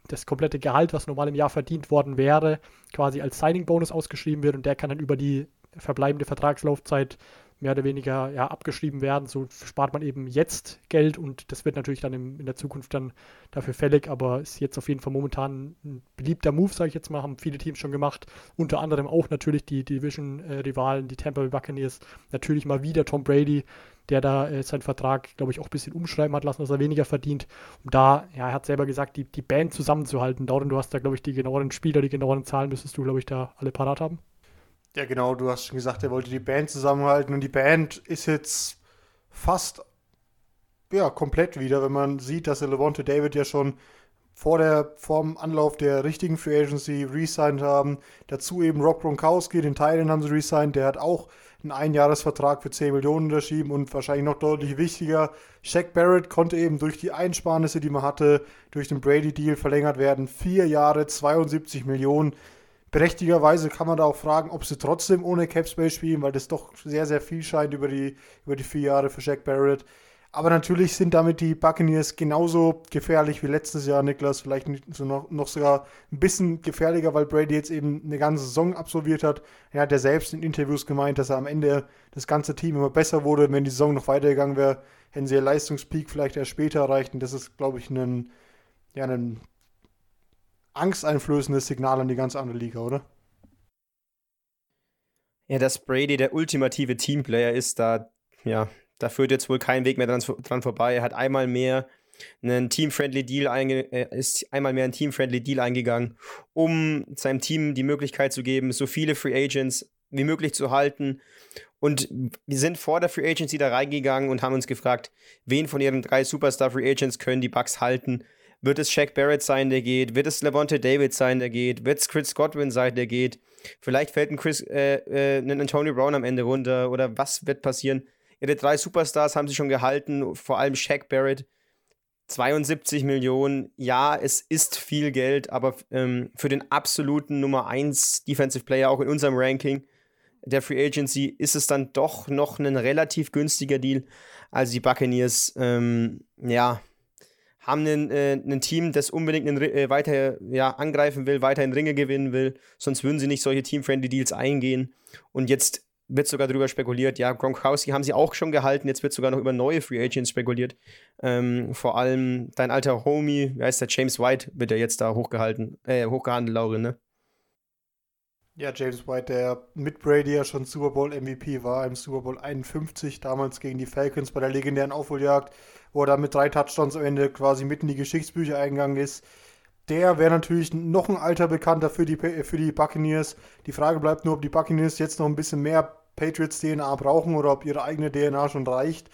das 0.06 0.26
komplette 0.26 0.60
Gehalt, 0.60 0.92
was 0.92 1.08
normal 1.08 1.28
im 1.28 1.34
Jahr 1.34 1.50
verdient 1.50 1.90
worden 1.90 2.16
wäre, 2.16 2.60
quasi 2.92 3.20
als 3.20 3.38
Signing-Bonus 3.40 3.90
ausgeschrieben 3.90 4.44
wird 4.44 4.54
und 4.54 4.64
der 4.64 4.76
kann 4.76 4.90
dann 4.90 5.00
über 5.00 5.16
die 5.16 5.48
verbleibende 5.76 6.24
Vertragslaufzeit 6.24 7.18
mehr 7.64 7.72
oder 7.72 7.82
weniger 7.82 8.30
ja, 8.30 8.46
abgeschrieben 8.46 9.00
werden. 9.00 9.26
So 9.26 9.46
spart 9.48 9.94
man 9.94 10.02
eben 10.02 10.26
jetzt 10.26 10.80
Geld 10.90 11.16
und 11.16 11.50
das 11.50 11.64
wird 11.64 11.76
natürlich 11.76 12.00
dann 12.00 12.12
im, 12.12 12.38
in 12.38 12.46
der 12.46 12.56
Zukunft 12.56 12.92
dann 12.92 13.12
dafür 13.50 13.72
fällig, 13.72 14.08
aber 14.08 14.42
ist 14.42 14.60
jetzt 14.60 14.76
auf 14.76 14.88
jeden 14.88 15.00
Fall 15.00 15.12
momentan 15.12 15.74
ein 15.82 16.02
beliebter 16.16 16.52
Move, 16.52 16.72
sage 16.72 16.88
ich 16.88 16.94
jetzt 16.94 17.10
mal, 17.10 17.22
haben 17.22 17.38
viele 17.38 17.56
Teams 17.56 17.78
schon 17.78 17.90
gemacht. 17.90 18.26
Unter 18.56 18.80
anderem 18.80 19.06
auch 19.06 19.30
natürlich 19.30 19.64
die 19.64 19.82
Division-Rivalen, 19.82 21.08
die 21.08 21.16
Tampa 21.16 21.40
Bay 21.40 21.48
Buccaneers, 21.48 22.00
natürlich 22.32 22.66
mal 22.66 22.82
wieder 22.82 23.06
Tom 23.06 23.24
Brady, 23.24 23.64
der 24.10 24.20
da 24.20 24.46
äh, 24.46 24.62
seinen 24.62 24.82
Vertrag, 24.82 25.34
glaube 25.38 25.50
ich, 25.50 25.58
auch 25.58 25.64
ein 25.66 25.70
bisschen 25.70 25.94
umschreiben 25.94 26.36
hat 26.36 26.44
lassen, 26.44 26.60
dass 26.60 26.70
er 26.70 26.78
weniger 26.78 27.06
verdient. 27.06 27.48
Um 27.82 27.90
da, 27.90 28.28
ja, 28.36 28.48
er 28.48 28.52
hat 28.52 28.66
selber 28.66 28.84
gesagt, 28.84 29.16
die, 29.16 29.24
die 29.24 29.40
Band 29.40 29.72
zusammenzuhalten. 29.72 30.46
Dauren, 30.46 30.68
du 30.68 30.76
hast 30.76 30.92
da, 30.92 30.98
glaube 30.98 31.16
ich, 31.16 31.22
die 31.22 31.32
genaueren 31.32 31.70
Spieler, 31.70 32.02
die 32.02 32.10
genaueren 32.10 32.44
Zahlen 32.44 32.68
müsstest 32.68 32.98
du, 32.98 33.04
glaube 33.04 33.20
ich, 33.20 33.24
da 33.24 33.54
alle 33.56 33.72
parat 33.72 34.02
haben. 34.02 34.18
Ja, 34.96 35.06
genau, 35.06 35.34
du 35.34 35.50
hast 35.50 35.66
schon 35.66 35.76
gesagt, 35.76 36.04
er 36.04 36.10
wollte 36.12 36.30
die 36.30 36.38
Band 36.38 36.70
zusammenhalten 36.70 37.34
und 37.34 37.40
die 37.40 37.48
Band 37.48 37.96
ist 38.06 38.26
jetzt 38.26 38.76
fast 39.28 39.84
ja, 40.92 41.10
komplett 41.10 41.58
wieder, 41.58 41.82
wenn 41.82 41.90
man 41.90 42.20
sieht, 42.20 42.46
dass 42.46 42.60
der 42.60 42.68
Levante 42.68 43.02
David 43.02 43.34
ja 43.34 43.44
schon 43.44 43.74
vor 44.34 44.58
der 44.58 44.92
vorm 44.96 45.36
Anlauf 45.36 45.76
der 45.76 46.04
richtigen 46.04 46.36
Free 46.36 46.60
Agency 46.60 47.02
resigned 47.04 47.60
haben. 47.60 47.98
Dazu 48.28 48.62
eben 48.62 48.80
Rob 48.80 49.00
Gronkowski, 49.00 49.60
den 49.60 49.74
Teilen 49.74 50.10
haben 50.10 50.22
sie 50.22 50.30
resigned, 50.30 50.76
der 50.76 50.86
hat 50.86 50.96
auch 50.96 51.28
einen 51.64 51.72
Einjahresvertrag 51.72 52.62
für 52.62 52.70
10 52.70 52.92
Millionen 52.92 53.26
unterschrieben 53.26 53.72
und 53.72 53.92
wahrscheinlich 53.92 54.24
noch 54.24 54.38
deutlich 54.38 54.76
wichtiger, 54.76 55.32
Shaq 55.62 55.92
Barrett 55.92 56.30
konnte 56.30 56.56
eben 56.56 56.78
durch 56.78 56.98
die 56.98 57.10
Einsparnisse, 57.10 57.80
die 57.80 57.90
man 57.90 58.02
hatte, 58.02 58.44
durch 58.70 58.86
den 58.88 59.00
Brady-Deal 59.00 59.56
verlängert 59.56 59.98
werden. 59.98 60.28
Vier 60.28 60.68
Jahre, 60.68 61.06
72 61.06 61.84
Millionen. 61.84 62.34
Berechtigerweise 62.94 63.70
kann 63.70 63.88
man 63.88 63.96
da 63.96 64.04
auch 64.04 64.14
fragen, 64.14 64.50
ob 64.50 64.64
sie 64.64 64.78
trotzdem 64.78 65.24
ohne 65.24 65.48
Capspace 65.48 65.94
spielen, 65.94 66.22
weil 66.22 66.30
das 66.30 66.46
doch 66.46 66.72
sehr, 66.76 67.06
sehr 67.06 67.20
viel 67.20 67.42
scheint 67.42 67.74
über 67.74 67.88
die, 67.88 68.14
über 68.46 68.54
die 68.54 68.62
vier 68.62 68.82
Jahre 68.82 69.10
für 69.10 69.20
Jack 69.20 69.42
Barrett. 69.42 69.84
Aber 70.30 70.48
natürlich 70.48 70.94
sind 70.94 71.12
damit 71.12 71.40
die 71.40 71.56
Buccaneers 71.56 72.14
genauso 72.14 72.84
gefährlich 72.92 73.42
wie 73.42 73.48
letztes 73.48 73.88
Jahr, 73.88 74.04
Niklas. 74.04 74.42
Vielleicht 74.42 74.68
so 74.92 75.04
noch, 75.04 75.28
noch 75.32 75.48
sogar 75.48 75.88
ein 76.12 76.20
bisschen 76.20 76.62
gefährlicher, 76.62 77.12
weil 77.14 77.26
Brady 77.26 77.56
jetzt 77.56 77.70
eben 77.70 78.00
eine 78.04 78.18
ganze 78.18 78.44
Saison 78.44 78.76
absolviert 78.76 79.24
hat. 79.24 79.42
Er 79.72 79.82
hat 79.82 79.90
ja 79.90 79.98
selbst 79.98 80.32
in 80.32 80.44
Interviews 80.44 80.86
gemeint, 80.86 81.18
dass 81.18 81.30
er 81.30 81.38
am 81.38 81.48
Ende 81.48 81.88
das 82.12 82.28
ganze 82.28 82.54
Team 82.54 82.76
immer 82.76 82.90
besser 82.90 83.24
wurde. 83.24 83.50
Wenn 83.50 83.64
die 83.64 83.70
Saison 83.70 83.94
noch 83.94 84.06
weitergegangen 84.06 84.54
wäre, 84.56 84.84
hätten 85.10 85.26
sie 85.26 85.34
ihr 85.34 85.40
Leistungspeak 85.40 86.08
vielleicht 86.10 86.36
erst 86.36 86.52
später 86.52 86.78
erreicht. 86.78 87.12
Und 87.12 87.24
das 87.24 87.32
ist, 87.32 87.56
glaube 87.56 87.80
ich, 87.80 87.90
ein, 87.90 88.30
ja, 88.94 89.02
ein 89.02 89.40
angsteinflößendes 90.74 91.66
Signal 91.66 92.00
an 92.00 92.08
die 92.08 92.16
ganz 92.16 92.36
andere 92.36 92.58
Liga, 92.58 92.80
oder? 92.80 93.04
Ja, 95.46 95.58
dass 95.58 95.84
Brady 95.84 96.16
der 96.16 96.34
ultimative 96.34 96.96
Teamplayer 96.96 97.52
ist, 97.52 97.78
da, 97.78 98.10
ja, 98.44 98.68
da 98.98 99.08
führt 99.08 99.30
jetzt 99.30 99.48
wohl 99.48 99.58
kein 99.58 99.84
Weg 99.84 99.98
mehr 99.98 100.06
dran, 100.06 100.20
dran 100.20 100.62
vorbei. 100.62 100.94
Er 100.96 101.02
hat 101.02 101.12
einmal 101.12 101.46
mehr 101.46 101.86
einen 102.42 102.70
Team-Friendly 102.70 103.24
Deal 103.24 103.48
einge 103.48 103.92
äh, 103.92 104.16
ist 104.16 104.52
einmal 104.52 104.72
mehr 104.72 104.84
ein 104.84 104.92
Team-Friendly 104.92 105.42
Deal 105.42 105.60
eingegangen, 105.60 106.16
um 106.52 107.04
seinem 107.16 107.40
Team 107.40 107.74
die 107.74 107.82
Möglichkeit 107.82 108.32
zu 108.32 108.42
geben, 108.42 108.72
so 108.72 108.86
viele 108.86 109.14
Free 109.14 109.34
Agents 109.34 109.90
wie 110.10 110.24
möglich 110.24 110.54
zu 110.54 110.70
halten. 110.70 111.20
Und 111.80 112.08
wir 112.46 112.58
sind 112.58 112.78
vor 112.78 113.00
der 113.00 113.08
Free 113.08 113.28
Agency 113.28 113.58
da 113.58 113.68
reingegangen 113.68 114.30
und 114.30 114.42
haben 114.42 114.54
uns 114.54 114.66
gefragt, 114.66 115.10
wen 115.44 115.68
von 115.68 115.80
ihren 115.80 116.02
drei 116.02 116.24
Superstar 116.24 116.70
Free 116.70 116.90
Agents 116.90 117.18
können 117.18 117.42
die 117.42 117.48
Bucks 117.48 117.80
halten? 117.80 118.24
Wird 118.64 118.78
es 118.78 118.90
Shaq 118.90 119.12
Barrett 119.12 119.42
sein, 119.42 119.68
der 119.68 119.82
geht? 119.82 120.14
Wird 120.14 120.26
es 120.26 120.40
Levante 120.40 120.80
David 120.80 121.12
sein, 121.12 121.38
der 121.38 121.50
geht? 121.50 121.84
Wird 121.84 121.98
es 121.98 122.08
Chris 122.08 122.34
Godwin 122.34 122.70
sein, 122.70 122.94
der 122.94 123.06
geht? 123.06 123.38
Vielleicht 123.82 124.10
fällt 124.10 124.30
ein, 124.30 124.38
Chris, 124.38 124.62
äh, 124.62 124.96
äh, 125.06 125.38
ein 125.38 125.60
Antonio 125.60 125.92
Brown 125.92 126.14
am 126.14 126.24
Ende 126.24 126.44
runter 126.44 126.90
oder 126.90 127.16
was 127.18 127.46
wird 127.46 127.60
passieren? 127.60 128.04
Ihre 128.40 128.56
drei 128.56 128.78
Superstars 128.78 129.36
haben 129.36 129.48
sie 129.48 129.54
schon 129.54 129.68
gehalten, 129.68 130.34
vor 130.34 130.58
allem 130.58 130.74
Shaq 130.76 131.10
Barrett. 131.10 131.46
72 132.28 133.04
Millionen, 133.04 133.70
ja, 133.76 134.16
es 134.16 134.40
ist 134.40 134.78
viel 134.78 135.10
Geld, 135.10 135.50
aber 135.50 135.76
ähm, 135.90 136.30
für 136.34 136.48
den 136.48 136.70
absoluten 136.70 137.40
Nummer 137.40 137.66
1 137.66 138.24
Defensive 138.24 138.64
Player, 138.64 138.88
auch 138.88 139.00
in 139.00 139.08
unserem 139.08 139.34
Ranking 139.36 139.84
der 140.42 140.62
Free 140.62 140.86
Agency, 140.86 141.26
ist 141.26 141.54
es 141.54 141.66
dann 141.66 141.92
doch 141.92 142.28
noch 142.28 142.58
ein 142.58 142.78
relativ 142.78 143.30
günstiger 143.30 143.78
Deal. 143.78 144.04
Also 144.50 144.72
die 144.72 144.80
Buccaneers, 144.80 145.52
ähm, 145.56 146.24
ja, 146.38 146.80
haben 147.64 147.86
ein, 147.86 148.10
äh, 148.10 148.60
Team, 148.60 148.92
das 148.92 149.10
unbedingt 149.10 149.48
einen, 149.48 149.60
äh, 149.60 149.90
weiter 149.90 150.36
ja, 150.50 150.70
angreifen 150.70 151.26
will, 151.26 151.42
weiter 151.42 151.64
in 151.64 151.72
Ringe 151.72 151.94
gewinnen 151.94 152.32
will. 152.32 152.54
Sonst 152.78 153.04
würden 153.04 153.18
sie 153.18 153.26
nicht 153.26 153.42
solche 153.42 153.62
Team-Friendly 153.62 154.08
Deals 154.08 154.32
eingehen. 154.32 154.94
Und 155.32 155.50
jetzt 155.50 155.84
wird 156.08 156.28
sogar 156.28 156.46
darüber 156.46 156.68
spekuliert, 156.68 157.18
ja, 157.18 157.32
Gronkowski 157.32 157.90
haben 157.90 158.04
sie 158.04 158.12
auch 158.12 158.34
schon 158.34 158.52
gehalten, 158.52 158.88
jetzt 158.88 159.02
wird 159.02 159.14
sogar 159.14 159.30
noch 159.30 159.38
über 159.38 159.52
neue 159.52 159.80
Free 159.80 160.02
Agents 160.04 160.30
spekuliert. 160.30 160.76
Ähm, 161.22 161.74
vor 161.74 161.96
allem 161.96 162.50
dein 162.56 162.70
alter 162.70 163.04
Homie, 163.04 163.52
wie 163.56 163.62
heißt 163.62 163.80
der, 163.80 163.88
James 163.90 164.18
White, 164.18 164.50
wird 164.54 164.70
ja 164.70 164.76
jetzt 164.76 165.00
da 165.00 165.14
hochgehalten, 165.14 165.78
äh, 165.84 166.06
hochgehandelt, 166.06 166.54
Laurin, 166.54 166.82
ne? 166.82 166.98
Ja, 168.56 168.72
James 168.72 169.08
White, 169.08 169.32
der 169.32 169.66
mit 169.74 169.98
Brady 169.98 170.34
ja 170.34 170.44
schon 170.44 170.64
Super 170.64 170.90
Bowl 170.90 171.10
MVP 171.10 171.64
war, 171.64 171.84
im 171.86 171.96
Super 171.96 172.20
Bowl 172.20 172.38
51, 172.38 173.18
damals 173.18 173.58
gegen 173.58 173.78
die 173.78 173.86
Falcons 173.86 174.30
bei 174.30 174.38
der 174.38 174.50
legendären 174.50 174.92
Aufholjagd 174.92 175.52
er 176.02 176.06
dann 176.06 176.20
mit 176.20 176.34
drei 176.34 176.48
Touchdowns 176.48 176.96
am 176.96 177.04
Ende 177.04 177.30
quasi 177.30 177.64
mitten 177.64 177.88
in 177.88 177.94
die 177.94 177.98
Geschichtsbücher 177.98 178.58
eingegangen 178.58 178.96
ist. 178.96 179.24
Der 179.88 180.18
wäre 180.18 180.30
natürlich 180.30 180.72
noch 180.72 181.08
ein 181.08 181.16
alter 181.16 181.46
Bekannter 181.48 181.90
für 181.90 182.06
die, 182.06 182.16
für 182.16 182.56
die 182.56 182.72
Buccaneers. 182.72 183.36
Die 183.66 183.72
Frage 183.72 184.00
bleibt 184.00 184.24
nur, 184.24 184.34
ob 184.34 184.42
die 184.42 184.48
Buccaneers 184.48 184.98
jetzt 184.98 185.18
noch 185.18 185.26
ein 185.26 185.36
bisschen 185.36 185.60
mehr 185.60 185.96
Patriots-DNA 186.16 186.94
brauchen 186.96 187.36
oder 187.36 187.52
ob 187.52 187.64
ihre 187.66 187.82
eigene 187.82 188.10
DNA 188.10 188.48
schon 188.48 188.66
reicht. 188.66 189.10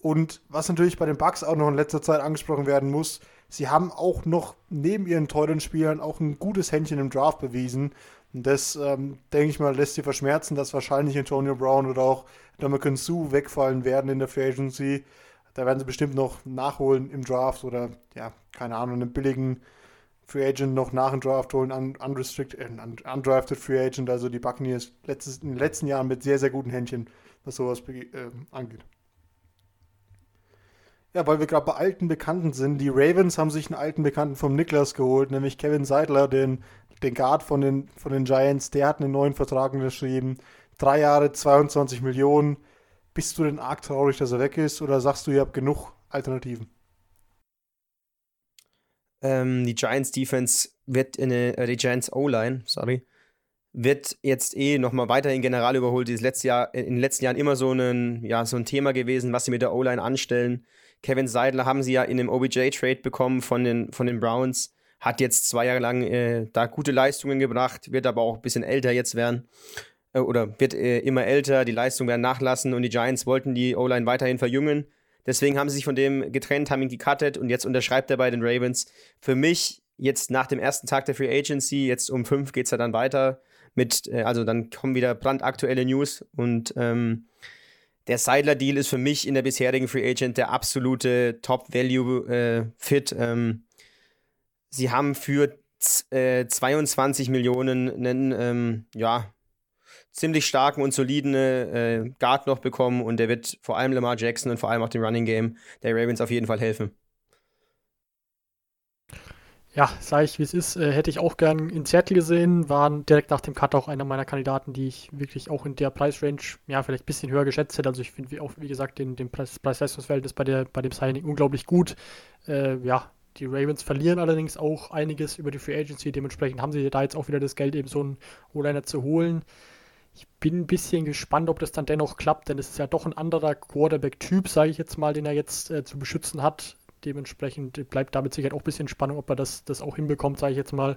Und 0.00 0.40
was 0.48 0.68
natürlich 0.68 0.96
bei 0.96 1.06
den 1.06 1.16
Bucks 1.16 1.42
auch 1.42 1.56
noch 1.56 1.68
in 1.68 1.74
letzter 1.74 2.02
Zeit 2.02 2.20
angesprochen 2.20 2.66
werden 2.66 2.90
muss, 2.90 3.20
sie 3.48 3.68
haben 3.68 3.90
auch 3.90 4.24
noch 4.24 4.54
neben 4.68 5.06
ihren 5.06 5.28
teuren 5.28 5.60
Spielern 5.60 6.00
auch 6.00 6.20
ein 6.20 6.38
gutes 6.38 6.72
Händchen 6.72 6.98
im 6.98 7.10
Draft 7.10 7.40
bewiesen. 7.40 7.92
Und 8.32 8.46
das, 8.46 8.76
ähm, 8.76 9.18
denke 9.32 9.48
ich 9.48 9.60
mal, 9.60 9.74
lässt 9.74 9.94
sie 9.94 10.02
verschmerzen, 10.02 10.54
dass 10.54 10.74
wahrscheinlich 10.74 11.18
Antonio 11.18 11.54
Brown 11.54 11.86
oder 11.86 12.02
auch 12.02 12.24
Dominican 12.58 12.96
Sue 12.96 13.32
wegfallen 13.32 13.84
werden 13.84 14.10
in 14.10 14.18
der 14.18 14.28
Free 14.28 14.48
Agency. 14.48 15.04
Da 15.58 15.66
werden 15.66 15.80
sie 15.80 15.84
bestimmt 15.84 16.14
noch 16.14 16.44
nachholen 16.44 17.10
im 17.10 17.24
Draft 17.24 17.64
oder, 17.64 17.90
ja, 18.14 18.32
keine 18.52 18.76
Ahnung, 18.76 19.02
einen 19.02 19.12
billigen 19.12 19.60
Free 20.24 20.46
Agent 20.46 20.72
noch 20.72 20.92
nach 20.92 21.10
dem 21.10 21.20
Draft 21.20 21.52
holen, 21.52 21.72
un 21.72 21.96
unrestricted, 21.96 22.60
äh, 22.60 23.12
undrafted 23.12 23.58
Free 23.58 23.84
Agent. 23.84 24.08
Also 24.08 24.28
die 24.28 24.38
Buccaneers 24.38 24.92
letztes, 25.04 25.38
in 25.38 25.48
den 25.48 25.58
letzten 25.58 25.88
Jahren 25.88 26.06
mit 26.06 26.22
sehr, 26.22 26.38
sehr 26.38 26.50
guten 26.50 26.70
Händchen, 26.70 27.10
was 27.44 27.56
sowas 27.56 27.80
äh, 27.88 28.30
angeht. 28.52 28.84
Ja, 31.12 31.26
weil 31.26 31.40
wir 31.40 31.48
gerade 31.48 31.66
bei 31.66 31.72
alten 31.72 32.06
Bekannten 32.06 32.52
sind. 32.52 32.78
Die 32.78 32.90
Ravens 32.90 33.36
haben 33.36 33.50
sich 33.50 33.66
einen 33.66 33.80
alten 33.80 34.04
Bekannten 34.04 34.36
vom 34.36 34.54
Niklas 34.54 34.94
geholt, 34.94 35.32
nämlich 35.32 35.58
Kevin 35.58 35.84
Seidler, 35.84 36.28
den, 36.28 36.62
den 37.02 37.14
Guard 37.14 37.42
von 37.42 37.62
den, 37.62 37.88
von 37.96 38.12
den 38.12 38.22
Giants. 38.22 38.70
Der 38.70 38.86
hat 38.86 39.00
einen 39.00 39.10
neuen 39.10 39.34
Vertrag 39.34 39.72
unterschrieben. 39.72 40.38
Drei 40.78 41.00
Jahre, 41.00 41.32
22 41.32 42.00
Millionen. 42.00 42.58
Bist 43.18 43.36
du 43.36 43.42
denn 43.42 43.58
arg 43.58 43.82
traurig, 43.82 44.16
dass 44.18 44.30
er 44.30 44.38
weg 44.38 44.56
ist 44.58 44.80
oder 44.80 45.00
sagst 45.00 45.26
du, 45.26 45.32
ihr 45.32 45.40
habt 45.40 45.52
genug 45.52 45.92
Alternativen? 46.08 46.70
Ähm, 49.22 49.66
die 49.66 49.74
Giants 49.74 50.12
Defense 50.12 50.68
wird 50.86 51.18
eine, 51.18 51.58
äh, 51.58 51.66
die 51.66 51.76
Giants 51.76 52.12
O-Line, 52.12 52.62
sorry, 52.66 53.04
wird 53.72 54.16
jetzt 54.22 54.56
eh 54.56 54.78
nochmal 54.78 55.08
weiterhin 55.08 55.42
general 55.42 55.74
überholt. 55.74 56.06
Dieses 56.06 56.20
letzte 56.20 56.46
Jahr, 56.46 56.72
in 56.72 56.84
den 56.84 57.00
letzten 57.00 57.24
Jahren 57.24 57.36
immer 57.36 57.56
so 57.56 57.72
ein, 57.72 58.22
ja, 58.24 58.44
so 58.46 58.56
ein 58.56 58.64
Thema 58.64 58.92
gewesen, 58.92 59.32
was 59.32 59.46
sie 59.46 59.50
mit 59.50 59.62
der 59.62 59.74
O-Line 59.74 60.00
anstellen. 60.00 60.64
Kevin 61.02 61.26
Seidler 61.26 61.66
haben 61.66 61.82
sie 61.82 61.94
ja 61.94 62.04
in 62.04 62.18
dem 62.18 62.28
OBJ-Trade 62.28 63.00
bekommen 63.02 63.42
von 63.42 63.64
den, 63.64 63.90
von 63.90 64.06
den 64.06 64.20
Browns. 64.20 64.76
Hat 65.00 65.20
jetzt 65.20 65.48
zwei 65.48 65.66
Jahre 65.66 65.80
lang 65.80 66.04
äh, 66.04 66.46
da 66.52 66.66
gute 66.66 66.92
Leistungen 66.92 67.40
gebracht, 67.40 67.90
wird 67.90 68.06
aber 68.06 68.22
auch 68.22 68.36
ein 68.36 68.42
bisschen 68.42 68.62
älter 68.62 68.92
jetzt 68.92 69.16
werden. 69.16 69.48
Äh, 70.18 70.20
oder 70.20 70.58
wird 70.60 70.74
äh, 70.74 70.98
immer 71.00 71.24
älter, 71.24 71.64
die 71.64 71.72
Leistungen 71.72 72.08
werden 72.08 72.20
nachlassen 72.20 72.74
und 72.74 72.82
die 72.82 72.88
Giants 72.88 73.26
wollten 73.26 73.54
die 73.54 73.76
O-Line 73.76 74.06
weiterhin 74.06 74.38
verjüngen. 74.38 74.86
Deswegen 75.26 75.58
haben 75.58 75.68
sie 75.68 75.76
sich 75.76 75.84
von 75.84 75.96
dem 75.96 76.32
getrennt, 76.32 76.70
haben 76.70 76.82
ihn 76.82 76.88
gecuttet 76.88 77.36
und 77.36 77.50
jetzt 77.50 77.66
unterschreibt 77.66 78.10
er 78.10 78.16
bei 78.16 78.30
den 78.30 78.42
Ravens. 78.42 78.90
Für 79.20 79.34
mich 79.34 79.82
jetzt 79.98 80.30
nach 80.30 80.46
dem 80.46 80.58
ersten 80.58 80.86
Tag 80.86 81.04
der 81.04 81.14
Free 81.14 81.28
Agency, 81.28 81.86
jetzt 81.86 82.08
um 82.08 82.24
fünf 82.24 82.52
geht 82.52 82.66
es 82.66 82.70
ja 82.70 82.78
dann 82.78 82.92
weiter 82.92 83.42
mit, 83.74 84.06
äh, 84.08 84.22
also 84.22 84.44
dann 84.44 84.70
kommen 84.70 84.94
wieder 84.94 85.14
brandaktuelle 85.14 85.84
News 85.84 86.24
und 86.36 86.72
ähm, 86.76 87.26
der 88.06 88.16
Seidler-Deal 88.16 88.78
ist 88.78 88.88
für 88.88 88.96
mich 88.96 89.28
in 89.28 89.34
der 89.34 89.42
bisherigen 89.42 89.86
Free 89.86 90.08
Agent 90.08 90.38
der 90.38 90.50
absolute 90.50 91.40
Top-Value-Fit. 91.42 93.12
Äh, 93.12 93.32
ähm, 93.32 93.64
sie 94.70 94.90
haben 94.90 95.14
für 95.14 95.58
äh, 96.08 96.46
22 96.46 97.28
Millionen 97.28 97.90
einen, 97.90 98.32
ähm, 98.32 98.86
ja, 98.94 99.34
ziemlich 100.18 100.46
starken 100.46 100.82
und 100.82 100.92
soliden 100.92 101.34
äh, 101.34 102.10
Guard 102.18 102.46
noch 102.46 102.58
bekommen 102.58 103.02
und 103.02 103.18
der 103.18 103.28
wird 103.28 103.58
vor 103.62 103.78
allem 103.78 103.92
Lamar 103.92 104.16
Jackson 104.18 104.50
und 104.50 104.58
vor 104.58 104.70
allem 104.70 104.82
auch 104.82 104.88
dem 104.88 105.02
Running 105.02 105.24
Game 105.24 105.56
der 105.82 105.94
Ravens 105.94 106.20
auf 106.20 106.30
jeden 106.30 106.46
Fall 106.46 106.60
helfen. 106.60 106.92
Ja, 109.74 109.88
sage 110.00 110.24
ich, 110.24 110.38
wie 110.38 110.42
es 110.42 110.54
ist, 110.54 110.76
äh, 110.76 110.90
hätte 110.92 111.10
ich 111.10 111.18
auch 111.20 111.36
gern 111.36 111.68
in 111.68 111.84
Seattle 111.84 112.14
gesehen, 112.16 112.68
waren 112.68 113.04
direkt 113.06 113.30
nach 113.30 113.40
dem 113.40 113.54
Cut 113.54 113.74
auch 113.74 113.86
einer 113.86 114.04
meiner 114.04 114.24
Kandidaten, 114.24 114.72
die 114.72 114.88
ich 114.88 115.08
wirklich 115.12 115.50
auch 115.50 115.66
in 115.66 115.76
der 115.76 115.90
Preisrange, 115.90 116.40
ja, 116.66 116.82
vielleicht 116.82 117.04
ein 117.04 117.06
bisschen 117.06 117.30
höher 117.30 117.44
geschätzt 117.44 117.78
hätte. 117.78 117.88
Also 117.88 118.00
ich 118.00 118.10
finde 118.10 118.42
auch, 118.42 118.52
wie 118.56 118.66
gesagt, 118.66 118.98
den, 118.98 119.14
den 119.14 119.30
Preis-Leistungsverhältnis 119.30 120.32
bei, 120.32 120.64
bei 120.64 120.82
dem 120.82 120.90
Signing 120.90 121.24
unglaublich 121.24 121.64
gut. 121.66 121.96
Äh, 122.48 122.78
ja, 122.78 123.12
die 123.36 123.44
Ravens 123.46 123.82
verlieren 123.82 124.18
allerdings 124.18 124.56
auch 124.56 124.90
einiges 124.90 125.38
über 125.38 125.50
die 125.50 125.58
Free 125.58 125.78
Agency, 125.78 126.10
dementsprechend 126.12 126.60
haben 126.60 126.72
sie 126.72 126.88
da 126.90 127.02
jetzt 127.02 127.14
auch 127.14 127.28
wieder 127.28 127.38
das 127.38 127.54
Geld, 127.54 127.76
eben 127.76 127.88
so 127.88 128.00
einen 128.00 128.18
O-Liner 128.54 128.82
zu 128.82 129.02
holen. 129.02 129.44
Ich 130.18 130.26
bin 130.40 130.62
ein 130.62 130.66
bisschen 130.66 131.04
gespannt, 131.04 131.48
ob 131.48 131.60
das 131.60 131.70
dann 131.70 131.86
dennoch 131.86 132.16
klappt, 132.16 132.48
denn 132.48 132.58
es 132.58 132.70
ist 132.70 132.78
ja 132.78 132.88
doch 132.88 133.06
ein 133.06 133.16
anderer 133.16 133.54
Quarterback-Typ, 133.54 134.48
sage 134.48 134.68
ich 134.68 134.76
jetzt 134.76 134.98
mal, 134.98 135.12
den 135.12 135.24
er 135.26 135.32
jetzt 135.32 135.70
äh, 135.70 135.84
zu 135.84 135.96
beschützen 135.96 136.42
hat. 136.42 136.76
Dementsprechend 137.04 137.88
bleibt 137.88 138.16
damit 138.16 138.34
sicher 138.34 138.52
auch 138.52 138.58
ein 138.58 138.64
bisschen 138.64 138.88
Spannung, 138.88 139.16
ob 139.16 139.30
er 139.30 139.36
das, 139.36 139.64
das 139.64 139.80
auch 139.80 139.94
hinbekommt, 139.94 140.40
sage 140.40 140.50
ich 140.50 140.56
jetzt 140.56 140.72
mal. 140.72 140.96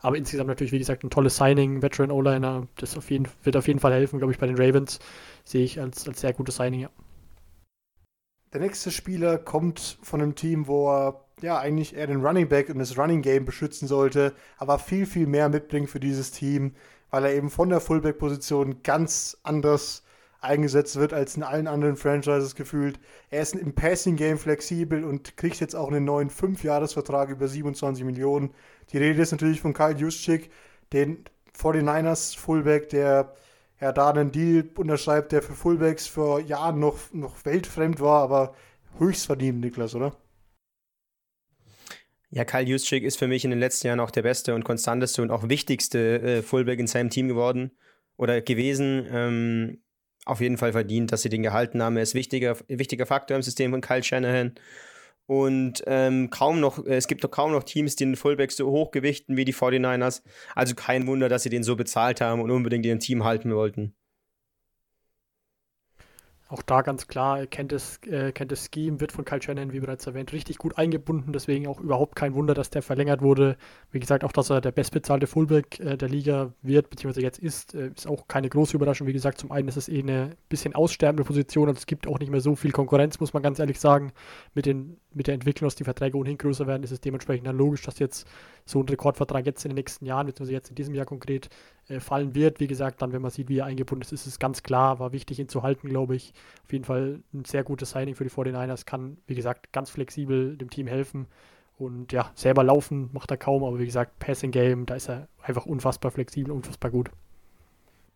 Aber 0.00 0.16
insgesamt 0.16 0.48
natürlich, 0.48 0.72
wie 0.72 0.80
gesagt, 0.80 1.04
ein 1.04 1.10
tolles 1.10 1.36
Signing, 1.36 1.80
Veteran 1.80 2.10
O-Liner. 2.10 2.66
Das 2.74 2.96
auf 2.96 3.08
jeden, 3.12 3.28
wird 3.44 3.56
auf 3.56 3.68
jeden 3.68 3.78
Fall 3.78 3.92
helfen, 3.92 4.18
glaube 4.18 4.32
ich, 4.32 4.38
bei 4.40 4.48
den 4.48 4.56
Ravens. 4.56 4.98
Sehe 5.44 5.62
ich 5.62 5.80
als, 5.80 6.08
als 6.08 6.20
sehr 6.20 6.32
gutes 6.32 6.56
Signing, 6.56 6.80
ja. 6.80 6.90
Der 8.52 8.60
nächste 8.60 8.90
Spieler 8.90 9.38
kommt 9.38 9.96
von 10.02 10.20
einem 10.20 10.34
Team, 10.34 10.66
wo 10.66 10.90
er 10.90 11.24
ja 11.40 11.56
eigentlich 11.56 11.94
eher 11.94 12.08
den 12.08 12.24
Running 12.24 12.48
Back 12.48 12.68
und 12.68 12.80
das 12.80 12.98
Running 12.98 13.22
Game 13.22 13.44
beschützen 13.44 13.86
sollte, 13.86 14.34
aber 14.58 14.80
viel, 14.80 15.06
viel 15.06 15.28
mehr 15.28 15.48
mitbringt 15.48 15.88
für 15.88 16.00
dieses 16.00 16.32
Team 16.32 16.74
weil 17.10 17.24
er 17.24 17.34
eben 17.34 17.50
von 17.50 17.68
der 17.68 17.80
Fullback-Position 17.80 18.82
ganz 18.82 19.36
anders 19.42 20.02
eingesetzt 20.40 20.96
wird 20.96 21.12
als 21.12 21.36
in 21.36 21.42
allen 21.42 21.66
anderen 21.66 21.96
Franchises 21.96 22.54
gefühlt. 22.54 23.00
Er 23.30 23.42
ist 23.42 23.54
im 23.54 23.74
Passing-Game 23.74 24.38
flexibel 24.38 25.04
und 25.04 25.36
kriegt 25.36 25.60
jetzt 25.60 25.74
auch 25.74 25.88
einen 25.88 26.04
neuen 26.04 26.30
5-Jahres-Vertrag 26.30 27.30
über 27.30 27.48
27 27.48 28.04
Millionen. 28.04 28.50
Die 28.92 28.98
Rede 28.98 29.22
ist 29.22 29.32
natürlich 29.32 29.60
von 29.60 29.74
Kyle 29.74 29.96
Juszczyk, 29.96 30.50
den 30.92 31.24
49ers 31.58 32.38
Fullback, 32.38 32.90
der 32.90 33.34
ja 33.80 33.92
da 33.92 34.10
einen 34.10 34.32
Deal 34.32 34.68
unterschreibt, 34.76 35.32
der 35.32 35.42
für 35.42 35.54
Fullbacks 35.54 36.06
vor 36.06 36.40
Jahren 36.40 36.78
noch, 36.78 36.96
noch 37.12 37.44
weltfremd 37.44 38.00
war, 38.00 38.22
aber 38.22 38.54
höchst 38.98 39.26
verdient, 39.26 39.60
Niklas, 39.60 39.94
oder? 39.94 40.16
Ja, 42.36 42.44
Kyle 42.44 42.66
Juszczyk 42.66 43.02
ist 43.02 43.18
für 43.18 43.28
mich 43.28 43.44
in 43.44 43.50
den 43.50 43.60
letzten 43.60 43.86
Jahren 43.86 43.98
auch 43.98 44.10
der 44.10 44.20
beste 44.20 44.54
und 44.54 44.62
konstanteste 44.62 45.22
und 45.22 45.30
auch 45.30 45.48
wichtigste 45.48 46.20
äh, 46.20 46.42
Fullback 46.42 46.78
in 46.78 46.86
seinem 46.86 47.08
Team 47.08 47.28
geworden 47.28 47.70
oder 48.18 48.42
gewesen. 48.42 49.06
Ähm, 49.10 49.82
auf 50.26 50.42
jeden 50.42 50.58
Fall 50.58 50.72
verdient, 50.72 51.12
dass 51.12 51.22
sie 51.22 51.30
den 51.30 51.42
gehalten 51.42 51.82
haben. 51.82 51.96
Er 51.96 52.02
ist 52.02 52.12
wichtiger, 52.14 52.58
wichtiger 52.68 53.06
Faktor 53.06 53.38
im 53.38 53.42
System 53.42 53.70
von 53.70 53.80
Kyle 53.80 54.02
Shanahan. 54.02 54.54
Und 55.24 55.82
ähm, 55.86 56.28
kaum 56.28 56.60
noch, 56.60 56.84
es 56.84 57.08
gibt 57.08 57.24
doch 57.24 57.30
kaum 57.30 57.52
noch 57.52 57.64
Teams, 57.64 57.96
die 57.96 58.04
den 58.04 58.16
Fullback 58.16 58.52
so 58.52 58.70
hoch 58.70 58.90
gewichten 58.90 59.38
wie 59.38 59.46
die 59.46 59.54
49ers. 59.54 60.20
Also 60.54 60.74
kein 60.74 61.06
Wunder, 61.06 61.30
dass 61.30 61.42
sie 61.42 61.48
den 61.48 61.62
so 61.62 61.74
bezahlt 61.74 62.20
haben 62.20 62.42
und 62.42 62.50
unbedingt 62.50 62.84
ihren 62.84 63.00
Team 63.00 63.24
halten 63.24 63.54
wollten. 63.54 63.96
Auch 66.48 66.62
da 66.62 66.82
ganz 66.82 67.08
klar, 67.08 67.40
er 67.40 67.46
kennt 67.48 67.72
das, 67.72 67.98
äh, 68.06 68.30
kennt 68.30 68.52
das 68.52 68.68
Scheme, 68.72 69.00
wird 69.00 69.10
von 69.10 69.24
Kyle 69.24 69.42
Shannon, 69.42 69.72
wie 69.72 69.80
bereits 69.80 70.06
erwähnt, 70.06 70.32
richtig 70.32 70.58
gut 70.58 70.78
eingebunden. 70.78 71.32
Deswegen 71.32 71.66
auch 71.66 71.80
überhaupt 71.80 72.14
kein 72.14 72.34
Wunder, 72.34 72.54
dass 72.54 72.70
der 72.70 72.82
verlängert 72.82 73.20
wurde. 73.20 73.56
Wie 73.90 73.98
gesagt, 73.98 74.22
auch 74.22 74.30
dass 74.30 74.50
er 74.50 74.60
der 74.60 74.70
bestbezahlte 74.70 75.26
Fullback 75.26 75.80
äh, 75.80 75.96
der 75.96 76.08
Liga 76.08 76.52
wird, 76.62 76.88
beziehungsweise 76.88 77.22
jetzt 77.22 77.40
ist, 77.40 77.74
äh, 77.74 77.88
ist 77.88 78.06
auch 78.06 78.28
keine 78.28 78.48
große 78.48 78.76
Überraschung. 78.76 79.08
Wie 79.08 79.12
gesagt, 79.12 79.38
zum 79.38 79.50
einen 79.50 79.66
ist 79.66 79.76
es 79.76 79.88
eh 79.88 79.98
eine 79.98 80.36
bisschen 80.48 80.76
aussterbende 80.76 81.24
Position. 81.24 81.66
Also 81.66 81.78
es 81.78 81.86
gibt 81.86 82.06
auch 82.06 82.20
nicht 82.20 82.30
mehr 82.30 82.40
so 82.40 82.54
viel 82.54 82.70
Konkurrenz, 82.70 83.18
muss 83.18 83.32
man 83.32 83.42
ganz 83.42 83.58
ehrlich 83.58 83.80
sagen. 83.80 84.12
Mit, 84.54 84.66
den, 84.66 84.98
mit 85.14 85.26
der 85.26 85.34
Entwicklung, 85.34 85.66
dass 85.66 85.74
die 85.74 85.84
Verträge 85.84 86.16
ohnehin 86.16 86.38
größer 86.38 86.68
werden, 86.68 86.84
ist 86.84 86.92
es 86.92 87.00
dementsprechend 87.00 87.48
dann 87.48 87.56
logisch, 87.56 87.82
dass 87.82 87.98
jetzt 87.98 88.24
so 88.64 88.80
ein 88.80 88.88
Rekordvertrag 88.88 89.44
jetzt 89.46 89.64
in 89.64 89.70
den 89.70 89.76
nächsten 89.76 90.06
Jahren, 90.06 90.26
beziehungsweise 90.26 90.52
jetzt 90.52 90.68
in 90.68 90.76
diesem 90.76 90.94
Jahr 90.94 91.06
konkret, 91.06 91.48
äh, 91.88 92.00
fallen 92.00 92.34
wird. 92.34 92.60
Wie 92.60 92.66
gesagt, 92.66 93.02
dann, 93.02 93.12
wenn 93.12 93.22
man 93.22 93.30
sieht, 93.30 93.48
wie 93.48 93.58
er 93.58 93.66
eingebunden 93.66 94.02
ist, 94.02 94.12
ist 94.12 94.26
es 94.26 94.38
ganz 94.38 94.62
klar, 94.62 94.98
war 94.98 95.12
wichtig, 95.12 95.38
ihn 95.38 95.48
zu 95.48 95.62
halten, 95.62 95.88
glaube 95.88 96.16
ich. 96.16 96.32
Auf 96.64 96.72
jeden 96.72 96.84
Fall 96.84 97.20
ein 97.32 97.44
sehr 97.44 97.64
gutes 97.64 97.90
Signing 97.90 98.14
für 98.14 98.24
die 98.24 98.30
49ers, 98.30 98.84
kann, 98.84 99.18
wie 99.26 99.34
gesagt, 99.34 99.72
ganz 99.72 99.90
flexibel 99.90 100.56
dem 100.56 100.70
Team 100.70 100.86
helfen. 100.86 101.26
Und 101.78 102.12
ja, 102.12 102.30
selber 102.34 102.64
laufen 102.64 103.10
macht 103.12 103.30
er 103.30 103.36
kaum, 103.36 103.62
aber 103.62 103.78
wie 103.78 103.86
gesagt, 103.86 104.18
Passing 104.18 104.50
Game, 104.50 104.86
da 104.86 104.94
ist 104.94 105.08
er 105.08 105.28
einfach 105.42 105.66
unfassbar 105.66 106.10
flexibel, 106.10 106.52
unfassbar 106.52 106.90
gut. 106.90 107.10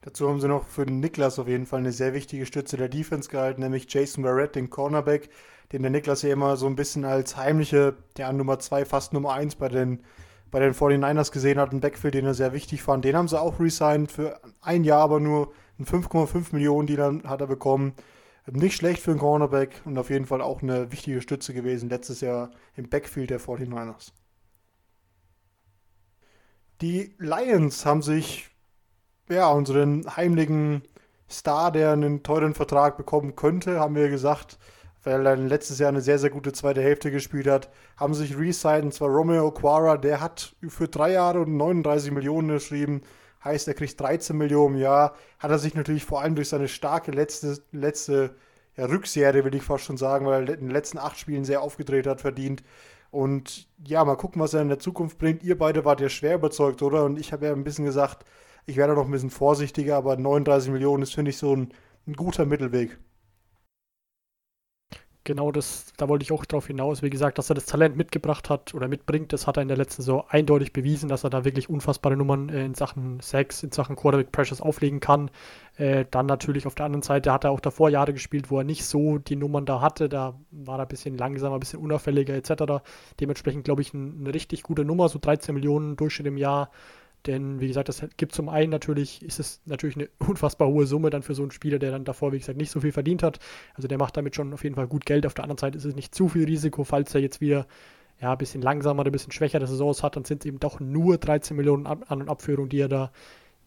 Dazu 0.03 0.29
haben 0.31 0.41
sie 0.41 0.49
noch 0.49 0.65
für 0.65 0.87
den 0.87 1.01
Niklas 1.01 1.39
auf 1.39 1.47
jeden 1.47 1.67
Fall 1.67 1.81
eine 1.81 1.93
sehr 1.93 2.15
wichtige 2.15 2.47
Stütze 2.47 2.79
der 2.79 2.89
Defense 2.89 3.29
gehalten, 3.29 3.61
nämlich 3.61 3.93
Jason 3.93 4.25
Barrett, 4.25 4.55
den 4.55 4.71
Cornerback, 4.71 5.29
den 5.73 5.83
der 5.83 5.91
Niklas 5.91 6.23
ja 6.23 6.33
immer 6.33 6.57
so 6.57 6.67
ein 6.67 6.75
bisschen 6.75 7.05
als 7.05 7.37
heimliche, 7.37 7.97
der 8.17 8.33
Nummer 8.33 8.59
2, 8.59 8.87
fast 8.87 9.13
Nummer 9.13 9.35
1 9.35 9.57
bei 9.57 9.69
den 9.69 10.01
bei 10.51 10.59
den 10.59 10.75
49ers 10.75 11.33
gesehen 11.33 11.59
hat, 11.59 11.71
einen 11.71 11.81
Backfield, 11.81 12.15
den 12.15 12.27
er 12.27 12.35
sehr 12.35 12.53
wichtig 12.53 12.83
fand. 12.83 13.05
Den 13.05 13.17
haben 13.17 13.29
sie 13.29 13.41
auch 13.41 13.61
resigned 13.61 14.11
für 14.11 14.41
ein 14.61 14.85
Jahr, 14.85 15.03
aber 15.03 15.21
nur 15.21 15.53
einen 15.79 15.87
5,5 15.87 16.53
Millionen, 16.53 16.87
dann 16.97 17.23
hat 17.25 17.41
er 17.41 17.47
bekommen. 17.47 17.95
Nicht 18.51 18.77
schlecht 18.77 19.03
für 19.03 19.13
einen 19.13 19.21
Cornerback 19.21 19.83
und 19.85 19.97
auf 19.97 20.11
jeden 20.11 20.27
Fall 20.27 20.41
auch 20.41 20.63
eine 20.63 20.91
wichtige 20.91 21.21
Stütze 21.21 21.55
gewesen 21.55 21.89
letztes 21.89 22.21
Jahr 22.21 22.51
im 22.75 22.89
Backfield 22.89 23.31
der 23.31 23.41
49ers. 23.41 24.13
Die 26.81 27.15
Lions 27.19 27.85
haben 27.85 28.03
sich 28.03 28.49
ja 29.29 29.49
unseren 29.51 30.17
heimlichen 30.17 30.83
Star, 31.31 31.71
der 31.71 31.93
einen 31.93 32.23
teuren 32.23 32.55
Vertrag 32.55 32.97
bekommen 32.97 33.37
könnte, 33.37 33.79
haben 33.79 33.95
wir 33.95 34.09
gesagt, 34.09 34.59
weil 35.03 35.27
er 35.27 35.37
letztes 35.37 35.79
Jahr 35.79 35.89
eine 35.89 36.01
sehr, 36.01 36.19
sehr 36.19 36.31
gute 36.31 36.53
zweite 36.53 36.83
Hälfte 36.83 37.11
gespielt 37.11 37.47
hat, 37.47 37.71
haben 37.97 38.15
sich 38.15 38.37
resigned, 38.37 38.85
und 38.85 38.95
zwar 38.95 39.09
Romeo 39.09 39.51
Quara, 39.51 39.97
der 39.97 40.21
hat 40.21 40.55
für 40.69 40.89
drei 40.89 41.13
Jahre 41.13 41.41
und 41.41 41.57
39 41.57 42.13
Millionen 42.13 42.49
geschrieben, 42.49 43.03
heißt, 43.43 43.69
er 43.69 43.75
kriegt 43.75 43.99
13 43.99 44.37
Millionen 44.37 44.75
im 44.75 44.81
Jahr, 44.81 45.15
hat 45.39 45.51
er 45.51 45.59
sich 45.59 45.75
natürlich 45.75 46.05
vor 46.05 46.21
allem 46.21 46.35
durch 46.35 46.49
seine 46.49 46.69
starke 46.69 47.11
letzte, 47.11 47.59
letzte 47.73 48.35
ja, 48.77 48.85
Rückserie, 48.85 49.45
will 49.45 49.55
ich 49.55 49.63
fast 49.63 49.85
schon 49.85 49.97
sagen, 49.97 50.27
weil 50.27 50.49
er 50.49 50.55
in 50.55 50.67
den 50.67 50.71
letzten 50.71 50.99
acht 50.99 51.19
Spielen 51.19 51.45
sehr 51.45 51.63
aufgedreht 51.63 52.07
hat, 52.07 52.21
verdient. 52.21 52.63
Und 53.11 53.69
ja, 53.85 54.05
mal 54.05 54.17
gucken, 54.17 54.41
was 54.41 54.55
er 54.55 54.63
in 54.63 54.69
der 54.69 54.79
Zukunft 54.79 55.19
bringt. 55.19 55.43
Ihr 55.43 55.59
beide 55.59 55.85
wart 55.85 56.01
ja 56.01 56.09
schwer 56.09 56.37
überzeugt, 56.37 56.81
oder? 56.83 57.05
Und 57.05 57.19
ich 57.19 57.33
habe 57.33 57.47
ja 57.47 57.53
ein 57.53 57.65
bisschen 57.65 57.85
gesagt, 57.85 58.25
ich 58.67 58.77
werde 58.77 58.95
noch 58.95 59.07
ein 59.07 59.11
bisschen 59.11 59.31
vorsichtiger, 59.31 59.97
aber 59.97 60.17
39 60.17 60.71
Millionen 60.71 61.03
ist, 61.03 61.15
finde 61.15 61.31
ich, 61.31 61.39
so 61.39 61.57
ein, 61.57 61.73
ein 62.07 62.13
guter 62.13 62.47
Mittelweg 62.47 62.99
genau 65.31 65.53
das, 65.53 65.93
da 65.97 66.09
wollte 66.09 66.25
ich 66.25 66.33
auch 66.33 66.45
darauf 66.45 66.67
hinaus. 66.67 67.03
Wie 67.03 67.11
gesagt, 67.11 67.39
dass 67.39 67.51
er 67.51 67.55
das 67.55 67.67
Talent 67.67 67.97
mitgebracht 67.97 68.51
hat 68.51 68.75
oder 68.75 68.89
mitbringt, 68.89 69.33
das 69.33 69.47
hat 69.47 69.57
er 69.57 69.63
in 69.63 69.69
der 69.69 69.77
letzten 69.77 70.03
Saison 70.03 70.25
eindeutig 70.29 70.73
bewiesen, 70.73 71.09
dass 71.09 71.23
er 71.23 71.31
da 71.31 71.45
wirklich 71.45 71.71
unfassbare 71.71 72.17
Nummern 72.17 72.49
äh, 72.49 72.65
in 72.65 72.75
Sachen 72.75 73.21
Sex, 73.21 73.63
in 73.63 73.71
Sachen 73.71 73.95
Quarterback 73.95 74.33
Pressures 74.33 74.61
auflegen 74.61 74.99
kann. 74.99 75.31
Äh, 75.77 76.05
dann 76.11 76.27
natürlich 76.27 76.67
auf 76.67 76.75
der 76.75 76.87
anderen 76.87 77.03
Seite 77.03 77.33
hat 77.33 77.45
er 77.45 77.53
auch 77.53 77.61
davor 77.61 77.91
Jahre 77.91 78.13
gespielt, 78.13 78.51
wo 78.51 78.59
er 78.59 78.65
nicht 78.65 78.85
so 78.85 79.19
die 79.19 79.37
Nummern 79.37 79.67
da 79.67 79.81
hatte. 79.81 80.09
Da 80.09 80.35
war 80.51 80.79
er 80.81 80.83
ein 80.83 80.89
bisschen 80.89 81.17
langsamer, 81.17 81.55
ein 81.55 81.61
bisschen 81.61 81.81
unauffälliger 81.81 82.35
etc. 82.35 82.83
Dementsprechend 83.21 83.65
glaube 83.65 83.83
ich 83.83 83.95
ein, 83.95 84.17
eine 84.21 84.35
richtig 84.35 84.65
gute 84.65 84.85
Nummer, 84.85 85.09
so 85.09 85.21
13 85.21 85.55
Millionen 85.55 85.95
Durchschnitt 85.95 86.27
im 86.27 86.37
Jahr. 86.39 86.71
Denn 87.27 87.61
wie 87.61 87.69
gesagt, 87.69 87.89
das 87.89 88.03
gibt 88.17 88.35
zum 88.35 88.49
einen 88.49 88.71
natürlich, 88.71 89.23
ist 89.23 89.41
es 89.41 89.61
natürlich 89.67 89.97
eine 89.97 90.09
unfassbar 90.29 90.69
hohe 90.69 90.87
Summe 90.87 91.11
dann 91.11 91.23
für 91.23 91.35
so 91.35 91.43
einen 91.43 91.51
Spieler, 91.51 91.79
der 91.79 91.91
dann 91.91 92.05
davor, 92.05 92.33
wie 92.33 92.39
gesagt, 92.39 92.59
nicht 92.59 92.71
so 92.71 92.81
viel 92.81 92.93
verdient 92.93 93.23
hat. 93.23 93.39
Also 93.75 93.89
der 93.89 93.99
macht 93.99 94.17
damit 94.17 94.35
schon 94.37 94.53
auf 94.53 94.65
jeden 94.65 94.77
Fall 94.77 94.87
gut 94.87 95.07
Geld. 95.07 95.27
Auf 95.27 95.35
der 95.35 95.45
anderen 95.45 95.59
Seite 95.59 95.79
ist 95.79 95.85
es 95.85 95.95
nicht 95.95 96.15
zu 96.15 96.29
viel 96.29 96.45
Risiko, 96.45 96.85
falls 96.85 97.15
er 97.15 97.21
jetzt 97.21 97.41
wieder 97.41 97.67
ja, 98.21 98.33
ein 98.33 98.39
bisschen 98.39 98.63
langsamer, 98.63 99.05
ein 99.05 99.13
bisschen 99.13 99.33
schwächere 99.33 99.67
Saisons 99.67 100.03
hat, 100.03 100.17
dann 100.17 100.25
sind 100.25 100.43
es 100.43 100.47
eben 100.47 100.61
doch 100.61 100.79
nur 100.79 101.19
13 101.19 101.57
Millionen 101.57 101.87
An- 101.87 102.03
und 102.03 102.29
Abführung, 102.29 102.69
die 102.69 102.81
er 102.81 102.89
da 102.89 103.13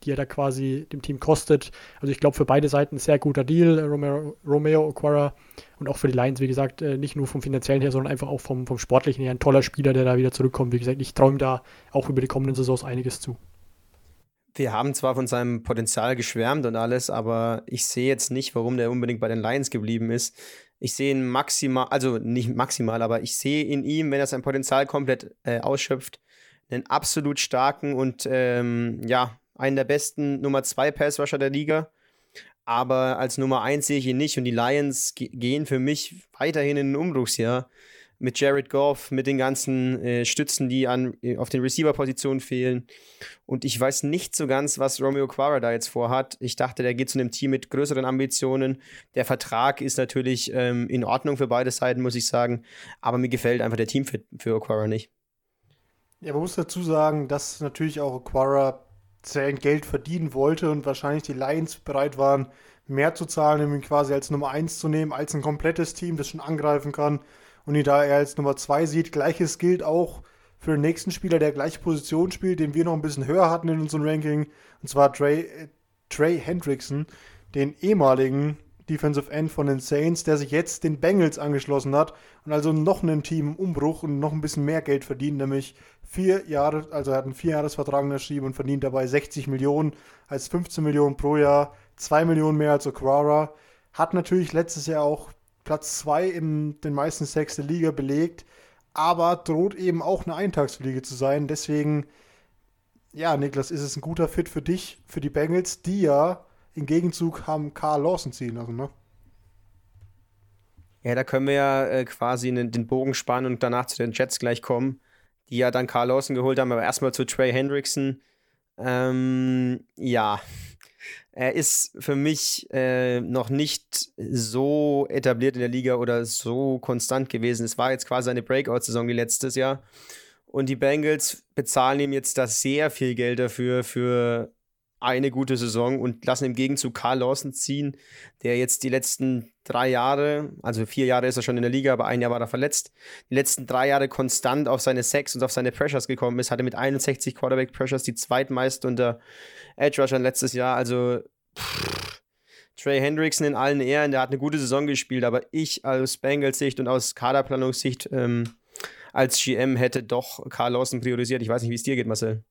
die 0.05 0.11
er 0.11 0.15
da 0.15 0.25
quasi 0.25 0.85
dem 0.91 1.01
Team 1.01 1.19
kostet. 1.19 1.71
Also 1.99 2.11
ich 2.11 2.19
glaube 2.19 2.35
für 2.35 2.45
beide 2.45 2.69
Seiten 2.69 2.95
ein 2.95 2.99
sehr 2.99 3.19
guter 3.19 3.43
Deal, 3.43 3.79
Romeo, 3.79 4.37
Romeo 4.45 4.89
Aquara 4.89 5.33
und 5.79 5.89
auch 5.89 5.97
für 5.97 6.07
die 6.07 6.17
Lions, 6.17 6.39
wie 6.39 6.47
gesagt, 6.47 6.81
äh, 6.81 6.97
nicht 6.97 7.15
nur 7.15 7.27
vom 7.27 7.41
finanziellen 7.41 7.81
her, 7.81 7.91
sondern 7.91 8.11
einfach 8.11 8.27
auch 8.27 8.41
vom, 8.41 8.67
vom 8.67 8.77
sportlichen 8.77 9.23
her 9.23 9.31
ein 9.31 9.39
toller 9.39 9.63
Spieler, 9.63 9.93
der 9.93 10.05
da 10.05 10.17
wieder 10.17 10.31
zurückkommt. 10.31 10.73
Wie 10.73 10.79
gesagt, 10.79 11.01
ich 11.01 11.13
träume 11.13 11.37
da 11.37 11.63
auch 11.91 12.09
über 12.09 12.21
die 12.21 12.27
kommenden 12.27 12.55
Saisons 12.55 12.83
einiges 12.83 13.19
zu. 13.19 13.37
Wir 14.55 14.71
haben 14.71 14.93
zwar 14.93 15.15
von 15.15 15.25
seinem 15.25 15.63
Potenzial 15.63 16.15
geschwärmt 16.15 16.65
und 16.67 16.75
alles, 16.75 17.09
aber 17.09 17.63
ich 17.65 17.85
sehe 17.85 18.07
jetzt 18.07 18.29
nicht, 18.29 18.53
warum 18.53 18.77
der 18.77 18.91
unbedingt 18.91 19.19
bei 19.19 19.27
den 19.27 19.39
Lions 19.39 19.71
geblieben 19.71 20.11
ist. 20.11 20.37
Ich 20.79 20.93
sehe 20.93 21.11
ihn 21.11 21.27
maximal, 21.27 21.87
also 21.89 22.19
nicht 22.19 22.53
maximal, 22.53 23.01
aber 23.01 23.21
ich 23.23 23.35
sehe 23.35 23.65
in 23.65 23.83
ihm, 23.83 24.11
wenn 24.11 24.19
er 24.19 24.27
sein 24.27 24.43
Potenzial 24.43 24.85
komplett 24.85 25.33
äh, 25.43 25.59
ausschöpft, 25.59 26.19
einen 26.69 26.85
absolut 26.87 27.39
starken 27.39 27.93
und 27.95 28.27
ähm, 28.29 29.01
ja, 29.07 29.39
einen 29.63 29.75
der 29.77 29.85
besten 29.85 30.41
Nummer 30.41 30.61
2 30.61 30.91
Pass-Rusher 30.91 31.37
der 31.37 31.49
Liga. 31.49 31.89
Aber 32.65 33.17
als 33.17 33.37
Nummer 33.37 33.61
1 33.61 33.87
sehe 33.87 33.97
ich 33.97 34.07
ihn 34.07 34.17
nicht. 34.17 34.37
Und 34.37 34.43
die 34.43 34.51
Lions 34.51 35.13
gehen 35.15 35.65
für 35.65 35.79
mich 35.79 36.27
weiterhin 36.37 36.77
in 36.77 36.91
ein 36.91 36.95
Umbruchsjahr. 36.95 37.69
Mit 38.19 38.39
Jared 38.39 38.69
Goff, 38.69 39.11
mit 39.11 39.27
den 39.27 39.37
ganzen 39.37 40.01
äh, 40.01 40.23
Stützen, 40.23 40.69
die 40.69 40.87
an, 40.87 41.17
äh, 41.21 41.35
auf 41.35 41.49
den 41.49 41.59
Receiver-Positionen 41.61 42.39
fehlen. 42.39 42.87
Und 43.45 43.65
ich 43.65 43.77
weiß 43.77 44.03
nicht 44.03 44.33
so 44.33 44.47
ganz, 44.47 44.79
was 44.79 45.01
Romeo 45.01 45.27
Quara 45.27 45.59
da 45.59 45.73
jetzt 45.73 45.87
vorhat. 45.87 46.37
Ich 46.39 46.55
dachte, 46.55 46.83
der 46.83 46.93
geht 46.93 47.09
zu 47.09 47.19
einem 47.19 47.31
Team 47.31 47.51
mit 47.51 47.69
größeren 47.69 48.05
Ambitionen. 48.05 48.81
Der 49.15 49.25
Vertrag 49.25 49.81
ist 49.81 49.97
natürlich 49.97 50.53
ähm, 50.53 50.87
in 50.87 51.03
Ordnung 51.03 51.35
für 51.35 51.47
beide 51.47 51.71
Seiten, 51.71 52.01
muss 52.01 52.15
ich 52.15 52.27
sagen. 52.27 52.63
Aber 53.01 53.17
mir 53.17 53.29
gefällt 53.29 53.61
einfach 53.61 53.77
der 53.77 53.87
Teamfit 53.87 54.25
für 54.37 54.55
Aquara 54.55 54.87
nicht. 54.87 55.09
Ja, 56.21 56.31
man 56.31 56.43
muss 56.43 56.55
dazu 56.55 56.81
sagen, 56.81 57.27
dass 57.27 57.59
natürlich 57.59 57.99
auch 57.99 58.15
Aquara 58.15 58.85
sein 59.25 59.55
Geld 59.55 59.85
verdienen 59.85 60.33
wollte 60.33 60.69
und 60.71 60.85
wahrscheinlich 60.85 61.23
die 61.23 61.33
Lions 61.33 61.75
bereit 61.75 62.17
waren, 62.17 62.47
mehr 62.87 63.15
zu 63.15 63.25
zahlen, 63.25 63.65
um 63.65 63.73
ihn 63.73 63.81
quasi 63.81 64.13
als 64.13 64.29
Nummer 64.29 64.49
1 64.49 64.79
zu 64.79 64.89
nehmen, 64.89 65.13
als 65.13 65.33
ein 65.33 65.41
komplettes 65.41 65.93
Team, 65.93 66.17
das 66.17 66.27
schon 66.27 66.41
angreifen 66.41 66.91
kann 66.91 67.19
und 67.65 67.75
ihn 67.75 67.83
da 67.83 68.03
er 68.03 68.17
als 68.17 68.37
Nummer 68.37 68.55
2 68.55 68.85
sieht. 68.85 69.11
Gleiches 69.11 69.57
gilt 69.57 69.83
auch 69.83 70.21
für 70.57 70.71
den 70.71 70.81
nächsten 70.81 71.11
Spieler, 71.11 71.39
der 71.39 71.51
gleiche 71.51 71.79
Position 71.79 72.31
spielt, 72.31 72.59
den 72.59 72.73
wir 72.73 72.85
noch 72.85 72.93
ein 72.93 73.01
bisschen 73.01 73.27
höher 73.27 73.49
hatten 73.49 73.69
in 73.69 73.79
unserem 73.79 74.03
Ranking, 74.03 74.47
und 74.81 74.87
zwar 74.87 75.11
Trey, 75.11 75.41
äh, 75.41 75.67
Trey 76.09 76.39
Hendrickson, 76.39 77.05
den 77.55 77.75
ehemaligen 77.81 78.57
Defensive 78.89 79.31
End 79.31 79.51
von 79.51 79.67
den 79.67 79.79
Saints, 79.79 80.23
der 80.23 80.37
sich 80.37 80.51
jetzt 80.51 80.83
den 80.83 80.99
Bengals 80.99 81.39
angeschlossen 81.39 81.95
hat 81.95 82.13
und 82.45 82.51
also 82.51 82.73
noch 82.73 83.03
einen 83.03 83.23
Team 83.23 83.49
im 83.49 83.55
Umbruch 83.55 84.03
und 84.03 84.19
noch 84.19 84.33
ein 84.33 84.41
bisschen 84.41 84.65
mehr 84.65 84.81
Geld 84.81 85.05
verdient, 85.05 85.37
nämlich 85.37 85.75
vier 86.03 86.47
Jahre, 86.47 86.87
also 86.91 87.11
er 87.11 87.17
hat 87.17 87.25
einen 87.25 87.33
Vierjahresvertrag 87.33 88.03
unterschrieben 88.03 88.45
und 88.45 88.53
verdient 88.53 88.83
dabei 88.83 89.07
60 89.07 89.47
Millionen, 89.47 89.93
als 90.27 90.47
15 90.47 90.83
Millionen 90.83 91.17
pro 91.17 91.37
Jahr, 91.37 91.73
2 91.95 92.25
Millionen 92.25 92.57
mehr 92.57 92.71
als 92.71 92.85
Okwara. 92.85 93.53
Hat 93.93 94.13
natürlich 94.13 94.53
letztes 94.53 94.85
Jahr 94.85 95.03
auch 95.03 95.31
Platz 95.63 95.99
2 95.99 96.27
in 96.27 96.81
den 96.81 96.93
meisten 96.93 97.25
Sacks 97.25 97.55
der 97.55 97.65
Liga 97.65 97.91
belegt, 97.91 98.45
aber 98.93 99.37
droht 99.37 99.75
eben 99.75 100.01
auch 100.01 100.25
eine 100.25 100.35
Eintagsfliege 100.35 101.01
zu 101.01 101.15
sein. 101.15 101.47
Deswegen, 101.47 102.05
ja, 103.13 103.37
Niklas, 103.37 103.71
ist 103.71 103.81
es 103.81 103.95
ein 103.95 104.01
guter 104.01 104.27
Fit 104.27 104.49
für 104.49 104.61
dich, 104.61 105.01
für 105.07 105.21
die 105.21 105.29
Bengals, 105.29 105.81
die 105.81 106.01
ja 106.01 106.45
im 106.75 106.85
Gegenzug 106.85 107.47
haben 107.47 107.73
Carl 107.73 108.01
Lawson 108.01 108.31
ziehen 108.31 108.55
lassen, 108.55 108.75
ne? 108.75 108.89
Ja, 111.03 111.15
da 111.15 111.23
können 111.23 111.47
wir 111.47 111.53
ja 111.53 111.87
äh, 111.87 112.05
quasi 112.05 112.51
den, 112.51 112.71
den 112.71 112.87
Bogen 112.87 113.13
spannen 113.13 113.51
und 113.51 113.61
danach 113.61 113.87
zu 113.87 113.97
den 113.97 114.13
Jets 114.13 114.39
gleich 114.39 114.61
kommen, 114.61 115.01
die 115.49 115.57
ja 115.57 115.69
dann 115.69 115.85
Carl 115.85 116.07
Lawson 116.07 116.35
geholt 116.35 116.59
haben, 116.59 116.71
aber 116.71 116.83
erstmal 116.83 117.13
zu 117.13 117.25
Trey 117.25 117.51
Hendrickson. 117.51 118.21
Ähm, 118.77 119.85
ja, 119.97 120.41
er 121.33 121.53
ist 121.53 121.95
für 121.99 122.15
mich 122.15 122.67
äh, 122.71 123.19
noch 123.19 123.49
nicht 123.49 124.11
so 124.17 125.05
etabliert 125.09 125.55
in 125.55 125.59
der 125.59 125.69
Liga 125.69 125.95
oder 125.95 126.25
so 126.25 126.79
konstant 126.79 127.29
gewesen. 127.29 127.65
Es 127.65 127.77
war 127.77 127.91
jetzt 127.91 128.07
quasi 128.07 128.29
eine 128.29 128.43
Breakout-Saison 128.43 129.07
wie 129.07 129.13
letztes 129.13 129.55
Jahr. 129.55 129.83
Und 130.45 130.69
die 130.69 130.75
Bengals 130.75 131.43
bezahlen 131.55 131.99
ihm 131.99 132.13
jetzt 132.13 132.37
da 132.37 132.47
sehr 132.47 132.91
viel 132.91 133.15
Geld 133.15 133.39
dafür, 133.39 133.83
für 133.83 134.53
eine 135.03 135.31
gute 135.31 135.57
Saison 135.57 135.99
und 135.99 136.25
lassen 136.25 136.45
im 136.45 136.53
Gegenzug 136.53 136.93
Carl 136.93 137.19
Lawson 137.19 137.53
ziehen, 137.53 137.97
der 138.41 138.57
jetzt 138.57 138.83
die 138.83 138.89
letzten 138.89 139.51
drei 139.63 139.89
Jahre, 139.89 140.51
also 140.61 140.85
vier 140.85 141.05
Jahre 141.05 141.27
ist 141.27 141.37
er 141.37 141.43
schon 141.43 141.57
in 141.57 141.61
der 141.61 141.71
Liga, 141.71 141.93
aber 141.93 142.05
ein 142.05 142.21
Jahr 142.21 142.31
war 142.31 142.39
er 142.39 142.47
verletzt, 142.47 142.91
die 143.29 143.35
letzten 143.35 143.67
drei 143.67 143.87
Jahre 143.87 144.07
konstant 144.07 144.67
auf 144.67 144.81
seine 144.81 145.03
Sex 145.03 145.35
und 145.35 145.43
auf 145.43 145.51
seine 145.51 145.71
Pressures 145.71 146.07
gekommen 146.07 146.39
ist, 146.39 146.51
hatte 146.51 146.63
mit 146.63 146.75
61 146.75 147.35
Quarterback 147.35 147.73
Pressures 147.73 148.03
die 148.03 148.15
zweitmeisten 148.15 148.89
unter 148.89 149.19
Edge 149.75 150.01
Rushern 150.01 150.23
letztes 150.23 150.53
Jahr, 150.53 150.75
also 150.75 151.19
pff, 151.57 152.21
Trey 152.75 152.99
Hendrickson 152.99 153.45
in 153.45 153.55
allen 153.55 153.81
Ehren, 153.81 154.11
der 154.11 154.21
hat 154.21 154.29
eine 154.29 154.39
gute 154.39 154.57
Saison 154.57 154.87
gespielt, 154.87 155.23
aber 155.23 155.41
ich 155.51 155.85
aus 155.85 156.17
Bengals 156.17 156.57
Sicht 156.57 156.79
und 156.79 156.87
aus 156.87 157.13
Kaderplanungssicht 157.13 158.09
ähm, 158.11 158.55
als 159.13 159.41
GM 159.41 159.75
hätte 159.75 160.01
doch 160.03 160.49
Carl 160.49 160.73
Lawson 160.73 161.01
priorisiert. 161.01 161.41
Ich 161.43 161.49
weiß 161.49 161.61
nicht, 161.61 161.69
wie 161.69 161.75
es 161.75 161.83
dir 161.83 161.95
geht, 161.95 162.07
Marcel. 162.07 162.43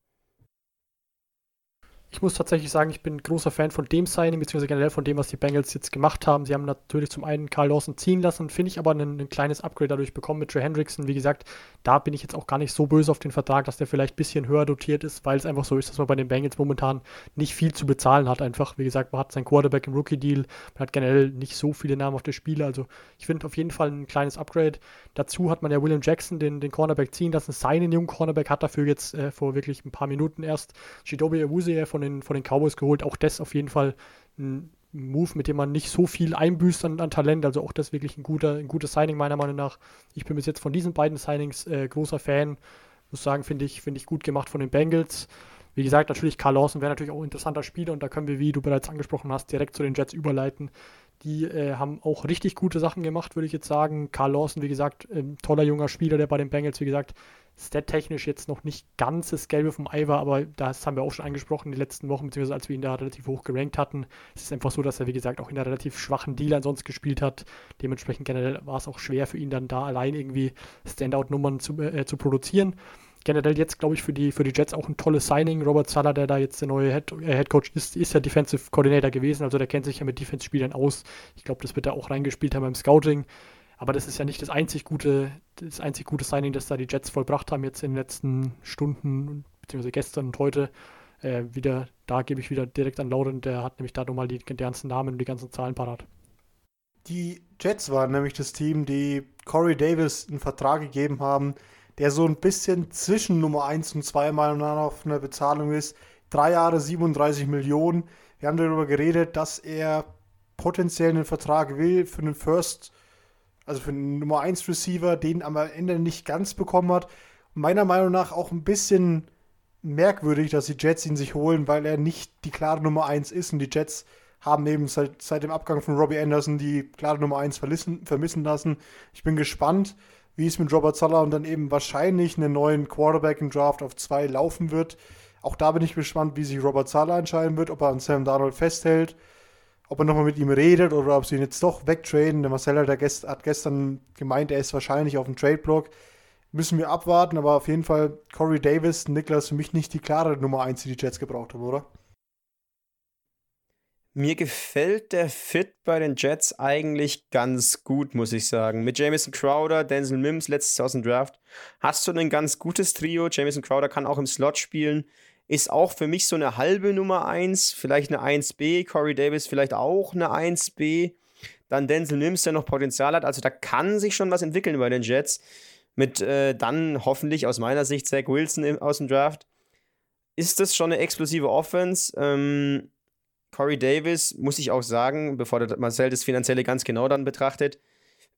Ich 2.15 2.21
muss 2.21 2.35
tatsächlich 2.35 2.71
sagen, 2.71 2.91
ich 2.91 3.03
bin 3.03 3.23
großer 3.23 3.51
Fan 3.51 3.71
von 3.71 3.87
dem 3.87 4.05
Signing, 4.05 4.39
beziehungsweise 4.39 4.67
generell 4.67 4.91
von 4.91 5.03
dem, 5.03 5.17
was 5.17 5.29
die 5.29 5.39
Bengals 5.39 5.73
jetzt 5.73 5.93
gemacht 5.93 6.27
haben. 6.27 6.45
Sie 6.45 6.53
haben 6.53 6.67
natürlich 6.67 7.09
zum 7.09 7.25
einen 7.25 7.49
Carl 7.49 7.69
Lawson 7.69 7.97
ziehen 7.97 8.21
lassen, 8.21 8.51
finde 8.51 8.69
ich 8.69 8.79
aber 8.79 8.91
ein, 8.91 9.19
ein, 9.19 9.29
kleines 9.31 9.63
Upgrade 9.63 9.89
dadurch 9.89 10.13
bekommen 10.13 10.39
mit 10.39 10.51
Trey 10.51 10.61
Hendrickson. 10.61 11.09
Wie 11.09 11.15
gesagt, 11.15 11.47
da 11.85 11.99
bin 11.99 12.13
ich 12.13 12.21
jetzt 12.21 12.35
auch 12.35 12.47
gar 12.47 12.59
nicht 12.59 12.75
so 12.75 12.87
böse 12.87 13.11
auf 13.11 13.19
den 13.19 13.33
Vertrag, 13.33 13.65
dass 13.65 13.79
der 13.79 13.87
vielleicht 13.87 14.13
ein 14.13 14.17
bisschen 14.17 14.47
höher 14.47 14.67
dotiert 14.67 15.05
ist, 15.05 15.25
weil 15.25 15.39
es 15.39 15.47
einfach 15.47 15.65
so 15.65 15.79
ist, 15.79 15.89
dass 15.89 15.97
man 15.97 16.07
bei 16.07 16.15
den 16.15 16.29
Bengals 16.29 16.59
momentan 16.59 17.01
nicht 17.35 17.55
viel 17.55 17.73
zu 17.73 17.87
bezahlen 17.87 18.29
hat. 18.29 18.43
Einfach, 18.43 18.77
wie 18.77 18.85
gesagt, 18.85 19.15
man 19.15 19.21
hat 19.21 19.33
seinen 19.33 19.47
Quarterback 19.47 19.87
im 19.87 19.95
Rookie-Deal, 19.95 20.45
man 20.75 20.81
hat 20.81 20.93
generell 20.93 21.31
nicht 21.31 21.57
so 21.57 21.73
viele 21.73 21.97
Namen 21.97 22.15
auf 22.15 22.23
der 22.23 22.33
Spiele. 22.33 22.67
Also 22.67 22.89
ich 23.19 23.25
finde 23.25 23.47
auf 23.47 23.57
jeden 23.57 23.71
Fall 23.71 23.91
ein 23.91 24.07
kleines 24.07 24.37
Upgrade. 24.37 24.79
Dazu 25.15 25.51
hat 25.51 25.63
man 25.63 25.73
ja 25.73 25.83
William 25.83 26.03
Jackson, 26.03 26.39
den, 26.39 26.61
den 26.61 26.73
Cornerback, 26.73 27.15
ziehen 27.15 27.33
lassen. 27.33 27.53
Seinen 27.53 27.91
jungen 27.91 28.07
Cornerback 28.07 28.51
hat 28.51 28.63
dafür 28.63 28.87
jetzt 28.87 29.15
äh, 29.15 29.31
vor 29.31 29.55
wirklich 29.55 29.83
ein 29.87 29.91
paar 29.91 30.09
Minuten 30.09 30.43
erst 30.43 30.75
Shidobi 31.05 31.43
Awuzie 31.43 31.87
von 31.87 32.02
den, 32.03 32.23
von 32.23 32.35
den 32.35 32.43
Cowboys 32.43 32.77
geholt. 32.77 33.03
Auch 33.03 33.17
das 33.17 33.41
auf 33.41 33.55
jeden 33.55 33.69
Fall 33.69 33.95
ein 34.39 34.71
Move, 34.93 35.31
mit 35.35 35.49
dem 35.49 35.57
man 35.57 35.73
nicht 35.73 35.89
so 35.89 36.07
viel 36.07 36.35
einbüßt 36.35 36.85
an, 36.85 37.01
an 37.01 37.11
Talent. 37.11 37.47
Also 37.47 37.63
auch 37.63 37.73
das 37.73 37.93
wirklich 37.93 38.19
ein, 38.19 38.23
guter, 38.23 38.57
ein 38.57 38.69
gutes 38.69 38.93
Signing, 38.93 39.17
meiner 39.17 39.37
Meinung 39.37 39.57
nach. 39.57 39.79
Ich 40.15 40.25
bin 40.25 40.37
bis 40.37 40.47
jetzt 40.47 40.61
von 40.61 40.73
diesen 40.73 40.93
beiden 40.93 41.17
Signings 41.17 41.67
äh, 41.67 41.89
großer 41.89 42.19
Fan. 42.19 42.59
Muss 43.11 43.23
sagen, 43.23 43.45
finde 43.45 43.65
ich, 43.65 43.81
find 43.83 43.97
ich 43.97 44.07
gut 44.07 44.25
gemacht 44.25 44.49
von 44.49 44.61
den 44.61 44.71
Bengals. 44.71 45.29
Wie 45.75 45.85
gesagt, 45.85 46.11
natürlich 46.11 46.37
Carl 46.37 46.55
Lawson 46.55 46.83
wäre 46.83 46.91
natürlich 46.91 47.11
auch 47.11 47.21
ein 47.21 47.25
interessanter 47.25 47.63
Spieler 47.63 47.95
und 47.95 48.03
da 48.03 48.09
können 48.09 48.29
wir, 48.29 48.39
wie 48.39 48.53
du 48.53 48.61
bereits 48.61 48.91
angesprochen 48.91 49.33
hast, 49.33 49.51
direkt 49.53 49.75
zu 49.75 49.83
den 49.83 49.95
Jets 49.95 50.13
überleiten. 50.13 50.71
Die 51.23 51.45
äh, 51.45 51.75
haben 51.75 52.01
auch 52.03 52.25
richtig 52.25 52.55
gute 52.55 52.81
Sachen 52.81 53.03
gemacht, 53.03 53.37
würde 53.37 53.47
ich 53.47 53.53
jetzt 53.53 53.69
sagen. 53.69 54.11
Carl 54.11 54.33
Lawson, 54.33 54.63
wie 54.63 54.69
gesagt, 54.69 55.07
ähm, 55.13 55.37
toller 55.43 55.63
junger 55.63 55.89
Spieler, 55.89 56.19
der 56.19 56.27
bei 56.27 56.39
den 56.39 56.51
Bengals, 56.51 56.81
wie 56.81 56.85
gesagt, 56.85 57.15
stat-technisch 57.59 58.27
jetzt 58.27 58.49
noch 58.49 58.65
nicht 58.65 58.87
ganz 58.97 59.31
das 59.31 59.47
Gelbe 59.47 59.73
vom 59.73 59.87
Ei 59.87 60.09
war, 60.09 60.19
aber 60.19 60.45
das 60.45 60.87
haben 60.87 60.97
wir 60.97 61.03
auch 61.03 61.13
schon 61.13 61.27
angesprochen 61.27 61.69
in 61.69 61.73
den 61.73 61.79
letzten 61.79 62.09
Wochen, 62.09 62.27
beziehungsweise 62.27 62.55
als 62.55 62.69
wir 62.69 62.75
ihn 62.75 62.83
da 62.83 62.95
relativ 62.95 63.27
hoch 63.27 63.45
gerankt 63.45 63.79
hatten. 63.79 64.07
Es 64.35 64.43
ist 64.43 64.53
einfach 64.53 64.71
so, 64.71 64.83
dass 64.83 65.01
er, 65.01 65.07
wie 65.07 65.13
gesagt, 65.13 65.41
auch 65.41 65.51
in 65.51 65.57
einer 65.57 65.67
relativ 65.67 65.99
schwachen 65.99 66.35
Deal 66.35 66.55
ansonsten 66.55 66.87
gespielt 66.87 67.23
hat. 67.23 67.45
Dementsprechend 67.81 68.27
generell 68.27 68.61
war 68.65 68.79
es 68.79 68.89
auch 68.89 68.99
schwer 68.99 69.27
für 69.27 69.39
ihn 69.39 69.51
dann 69.51 69.69
da 69.69 69.85
allein 69.85 70.15
irgendwie 70.15 70.53
Standout-Nummern 70.87 71.61
zu, 71.61 71.81
äh, 71.81 72.05
zu 72.05 72.17
produzieren 72.17 72.77
generell 73.25 73.57
jetzt, 73.59 73.79
glaube 73.79 73.95
ich, 73.95 74.03
für 74.03 74.13
die, 74.13 74.33
für 74.33 74.45
die 74.45 74.53
Jets 74.55 74.75
auch 74.75 74.89
ein 74.89 74.97
tolles 74.97 75.27
Signing. 75.27 75.63
Robert 75.63 75.89
Sala, 75.89 76.13
der 76.13 76.27
da 76.27 76.37
jetzt 76.37 76.61
der 76.61 76.69
neue 76.69 76.93
Head, 76.93 77.13
äh, 77.13 77.37
Head 77.37 77.51
Coach 77.51 77.73
ist, 77.75 77.97
ist 77.97 78.13
ja 78.13 78.21
Defensive 78.21 78.71
Coordinator 78.71 79.11
gewesen, 79.11 79.45
also 79.45 79.59
der 79.59 79.67
kennt 79.67 79.85
sich 79.85 79.99
ja 79.99 80.05
mit 80.05 80.19
Defense-Spielern 80.19 80.73
aus. 80.73 81.05
Ich 81.37 81.45
glaube, 81.45 81.63
das 81.63 81.77
wird 81.77 81.87
er 81.87 81.95
auch 81.95 82.11
reingespielt 82.11 82.55
haben 82.55 82.63
beim 82.63 82.75
Scouting. 82.75 83.25
Aber 83.79 83.93
das 83.93 84.07
ist 84.07 84.19
ja 84.19 84.25
nicht 84.25 84.41
das 84.41 84.49
einzig 84.49 84.85
gute, 84.85 85.33
das 85.57 85.81
einzig 85.81 86.07
gute 86.07 86.25
Signing, 86.25 86.53
das 86.53 86.67
da 86.67 86.77
die 86.77 86.87
Jets 86.89 87.11
vollbracht 87.11 87.51
haben 87.51 87.65
jetzt 87.65 87.83
in 87.83 87.91
den 87.91 87.97
letzten 87.97 88.55
Stunden, 88.63 89.45
beziehungsweise 89.61 89.91
gestern 89.91 90.27
und 90.27 90.39
heute. 90.39 90.71
Äh, 91.21 91.45
wieder, 91.53 91.89
da 92.07 92.23
gebe 92.23 92.41
ich 92.41 92.51
wieder 92.51 92.67
direkt 92.67 93.01
an 93.01 93.11
Lauren, 93.11 93.41
der 93.41 93.63
hat 93.63 93.79
nämlich 93.79 93.93
da 93.93 94.05
nochmal 94.05 94.29
die, 94.29 94.39
die 94.39 94.57
ganzen 94.57 94.89
Namen 94.89 95.15
und 95.15 95.19
die 95.19 95.25
ganzen 95.25 95.51
Zahlen 95.51 95.75
parat. 95.75 96.05
Die 97.07 97.43
Jets 97.61 97.91
waren 97.91 98.13
nämlich 98.13 98.33
das 98.35 98.53
Team, 98.53 98.87
die 98.87 99.23
Corey 99.45 99.77
Davis 99.77 100.29
einen 100.29 100.39
Vertrag 100.39 100.83
gegeben 100.83 101.21
haben, 101.21 101.55
der 101.99 102.11
so 102.11 102.27
ein 102.27 102.37
bisschen 102.37 102.91
zwischen 102.91 103.41
Nummer 103.41 103.65
1 103.65 103.95
und 103.95 104.05
2 104.05 104.33
Mal 104.33 104.61
auf 104.61 105.07
einer 105.07 105.19
Bezahlung 105.19 105.73
ist. 105.73 105.97
Drei 106.31 106.53
Jahre 106.53 106.81
37 106.81 107.47
Millionen. 107.47 108.05
Wir 108.39 108.49
haben 108.49 108.57
darüber 108.57 108.87
geredet, 108.87 109.37
dass 109.37 109.59
er 109.59 110.05
potenziell 110.57 111.11
einen 111.11 111.25
Vertrag 111.25 111.77
will 111.77 112.07
für 112.07 112.23
einen 112.23 112.35
First 112.35 112.93
also 113.67 113.81
für 113.81 113.91
einen 113.91 114.19
Nummer 114.19 114.41
1 114.41 114.69
Receiver, 114.69 115.17
den 115.17 115.43
am 115.43 115.57
Ende 115.57 115.99
nicht 115.99 116.25
ganz 116.25 116.55
bekommen 116.55 116.93
hat. 116.93 117.09
Meiner 117.55 117.85
Meinung 117.85 118.11
nach 118.11 118.33
auch 118.33 118.51
ein 118.51 118.65
bisschen 118.65 119.29
merkwürdig, 119.83 120.51
dass 120.51 120.67
die 120.67 120.77
Jets 120.79 121.07
ihn 121.07 121.17
sich 121.17 121.35
holen, 121.35 121.69
weil 121.69 121.87
er 121.87 121.97
nicht 121.97 122.33
die 122.45 122.51
klare 122.51 122.81
Nummer 122.81 123.07
1 123.07 123.33
ist 123.33 123.53
und 123.53 123.59
die 123.59 123.71
Jets 123.71 124.05
haben 124.41 124.67
eben 124.67 124.89
seit, 124.89 125.23
seit 125.23 125.45
dem 125.45 125.51
Abgang 125.51 125.81
von 125.81 125.97
Robbie 125.97 126.19
Anderson 126.19 126.59
die 126.59 126.91
klare 126.97 127.19
Nummer 127.19 127.39
1 127.39 127.59
vermissen, 127.59 128.05
vermissen 128.05 128.43
lassen. 128.43 128.79
Ich 129.13 129.23
bin 129.23 129.37
gespannt, 129.37 129.97
wie 130.37 130.47
es 130.47 130.59
mit 130.59 130.73
Robert 130.73 130.97
Sala 130.97 131.21
und 131.21 131.31
dann 131.31 131.45
eben 131.45 131.71
wahrscheinlich 131.71 132.37
einen 132.37 132.53
neuen 132.53 132.89
Quarterback 132.89 133.41
im 133.41 133.51
Draft 133.51 133.83
auf 133.83 133.97
zwei 133.97 134.27
laufen 134.27 134.71
wird. 134.71 134.97
Auch 135.43 135.57
da 135.57 135.73
bin 135.73 135.83
ich 135.83 135.95
gespannt, 135.95 136.37
wie 136.37 136.45
sich 136.45 136.63
Robert 136.63 136.89
Sala 136.89 137.19
entscheiden 137.19 137.57
wird, 137.57 137.71
ob 137.71 137.81
er 137.83 137.89
an 137.89 138.01
Sam 138.01 138.25
Darnold 138.25 138.55
festhält, 138.55 139.17
ob 139.89 139.99
er 139.99 140.05
nochmal 140.05 140.25
mit 140.25 140.39
ihm 140.39 140.51
redet 140.51 140.93
oder 140.93 141.17
ob 141.17 141.27
sie 141.27 141.35
ihn 141.35 141.41
jetzt 141.43 141.63
doch 141.63 141.87
wegtraden. 141.87 142.43
Der 142.43 142.51
Marcel 142.51 142.79
hat, 142.79 142.99
gest 142.99 143.27
hat 143.27 143.43
gestern 143.43 144.01
gemeint, 144.15 144.51
er 144.51 144.59
ist 144.59 144.73
wahrscheinlich 144.73 145.19
auf 145.19 145.27
dem 145.27 145.37
Trade-Block. 145.37 145.91
Müssen 146.53 146.79
wir 146.79 146.91
abwarten, 146.91 147.39
aber 147.39 147.57
auf 147.57 147.69
jeden 147.69 147.83
Fall 147.85 148.19
Corey 148.33 148.61
Davis, 148.61 149.09
Niklas, 149.09 149.49
für 149.49 149.55
mich 149.55 149.73
nicht 149.73 149.95
die 149.95 150.01
klare 150.01 150.37
Nummer 150.37 150.63
1, 150.63 150.83
die 150.83 150.95
die 150.95 151.03
Jets 151.03 151.19
gebraucht 151.19 151.55
haben, 151.55 151.63
oder? 151.63 151.87
Mir 154.15 154.35
gefällt 154.35 155.13
der 155.13 155.31
Fit 155.31 155.73
bei 155.85 155.99
den 155.99 156.17
Jets 156.17 156.59
eigentlich 156.59 157.31
ganz 157.31 157.83
gut, 157.83 158.15
muss 158.15 158.35
ich 158.35 158.47
sagen. 158.47 158.85
Mit 158.85 158.99
Jamison 158.99 159.33
Crowder, 159.33 159.85
Denzel 159.85 160.19
Mims 160.19 160.49
letztes 160.49 160.79
aus 160.81 160.93
dem 160.93 161.03
Draft 161.03 161.41
hast 161.81 162.07
du 162.07 162.13
ein 162.13 162.29
ganz 162.29 162.59
gutes 162.59 162.93
Trio. 162.93 163.29
Jamison 163.31 163.63
Crowder 163.63 163.89
kann 163.89 164.05
auch 164.05 164.19
im 164.19 164.27
Slot 164.27 164.59
spielen. 164.59 165.07
Ist 165.49 165.71
auch 165.71 165.93
für 165.93 166.09
mich 166.09 166.27
so 166.27 166.37
eine 166.37 166.59
halbe 166.59 166.93
Nummer 166.93 167.27
1, 167.27 167.73
vielleicht 167.73 168.13
eine 168.13 168.23
1B. 168.23 168.87
Corey 168.87 169.15
Davis 169.15 169.47
vielleicht 169.47 169.73
auch 169.73 170.15
eine 170.15 170.29
1B. 170.29 171.15
Dann 171.69 171.89
Denzel 171.89 172.19
Mims, 172.19 172.43
der 172.43 172.53
noch 172.53 172.67
Potenzial 172.67 173.15
hat. 173.15 173.25
Also 173.25 173.41
da 173.41 173.49
kann 173.49 173.99
sich 173.99 174.15
schon 174.15 174.31
was 174.31 174.43
entwickeln 174.43 174.79
bei 174.79 174.91
den 174.91 175.01
Jets. 175.01 175.41
Mit 175.95 176.21
äh, 176.21 176.55
dann 176.55 177.03
hoffentlich 177.07 177.47
aus 177.47 177.59
meiner 177.59 177.87
Sicht 177.87 178.07
Zach 178.07 178.29
Wilson 178.29 178.65
im, 178.65 178.79
aus 178.79 178.99
dem 178.99 179.09
Draft. 179.09 179.47
Ist 180.37 180.61
das 180.61 180.77
schon 180.77 180.93
eine 180.93 181.01
explosive 181.01 181.49
Offense? 181.49 182.13
Ähm, 182.19 182.91
Corey 183.53 183.79
Davis, 183.79 184.35
muss 184.39 184.59
ich 184.59 184.71
auch 184.71 184.83
sagen, 184.83 185.37
bevor 185.37 185.61
Marcel 185.77 186.11
das 186.11 186.25
Finanzielle 186.25 186.65
ganz 186.65 186.85
genau 186.85 187.07
dann 187.07 187.25
betrachtet, 187.25 187.79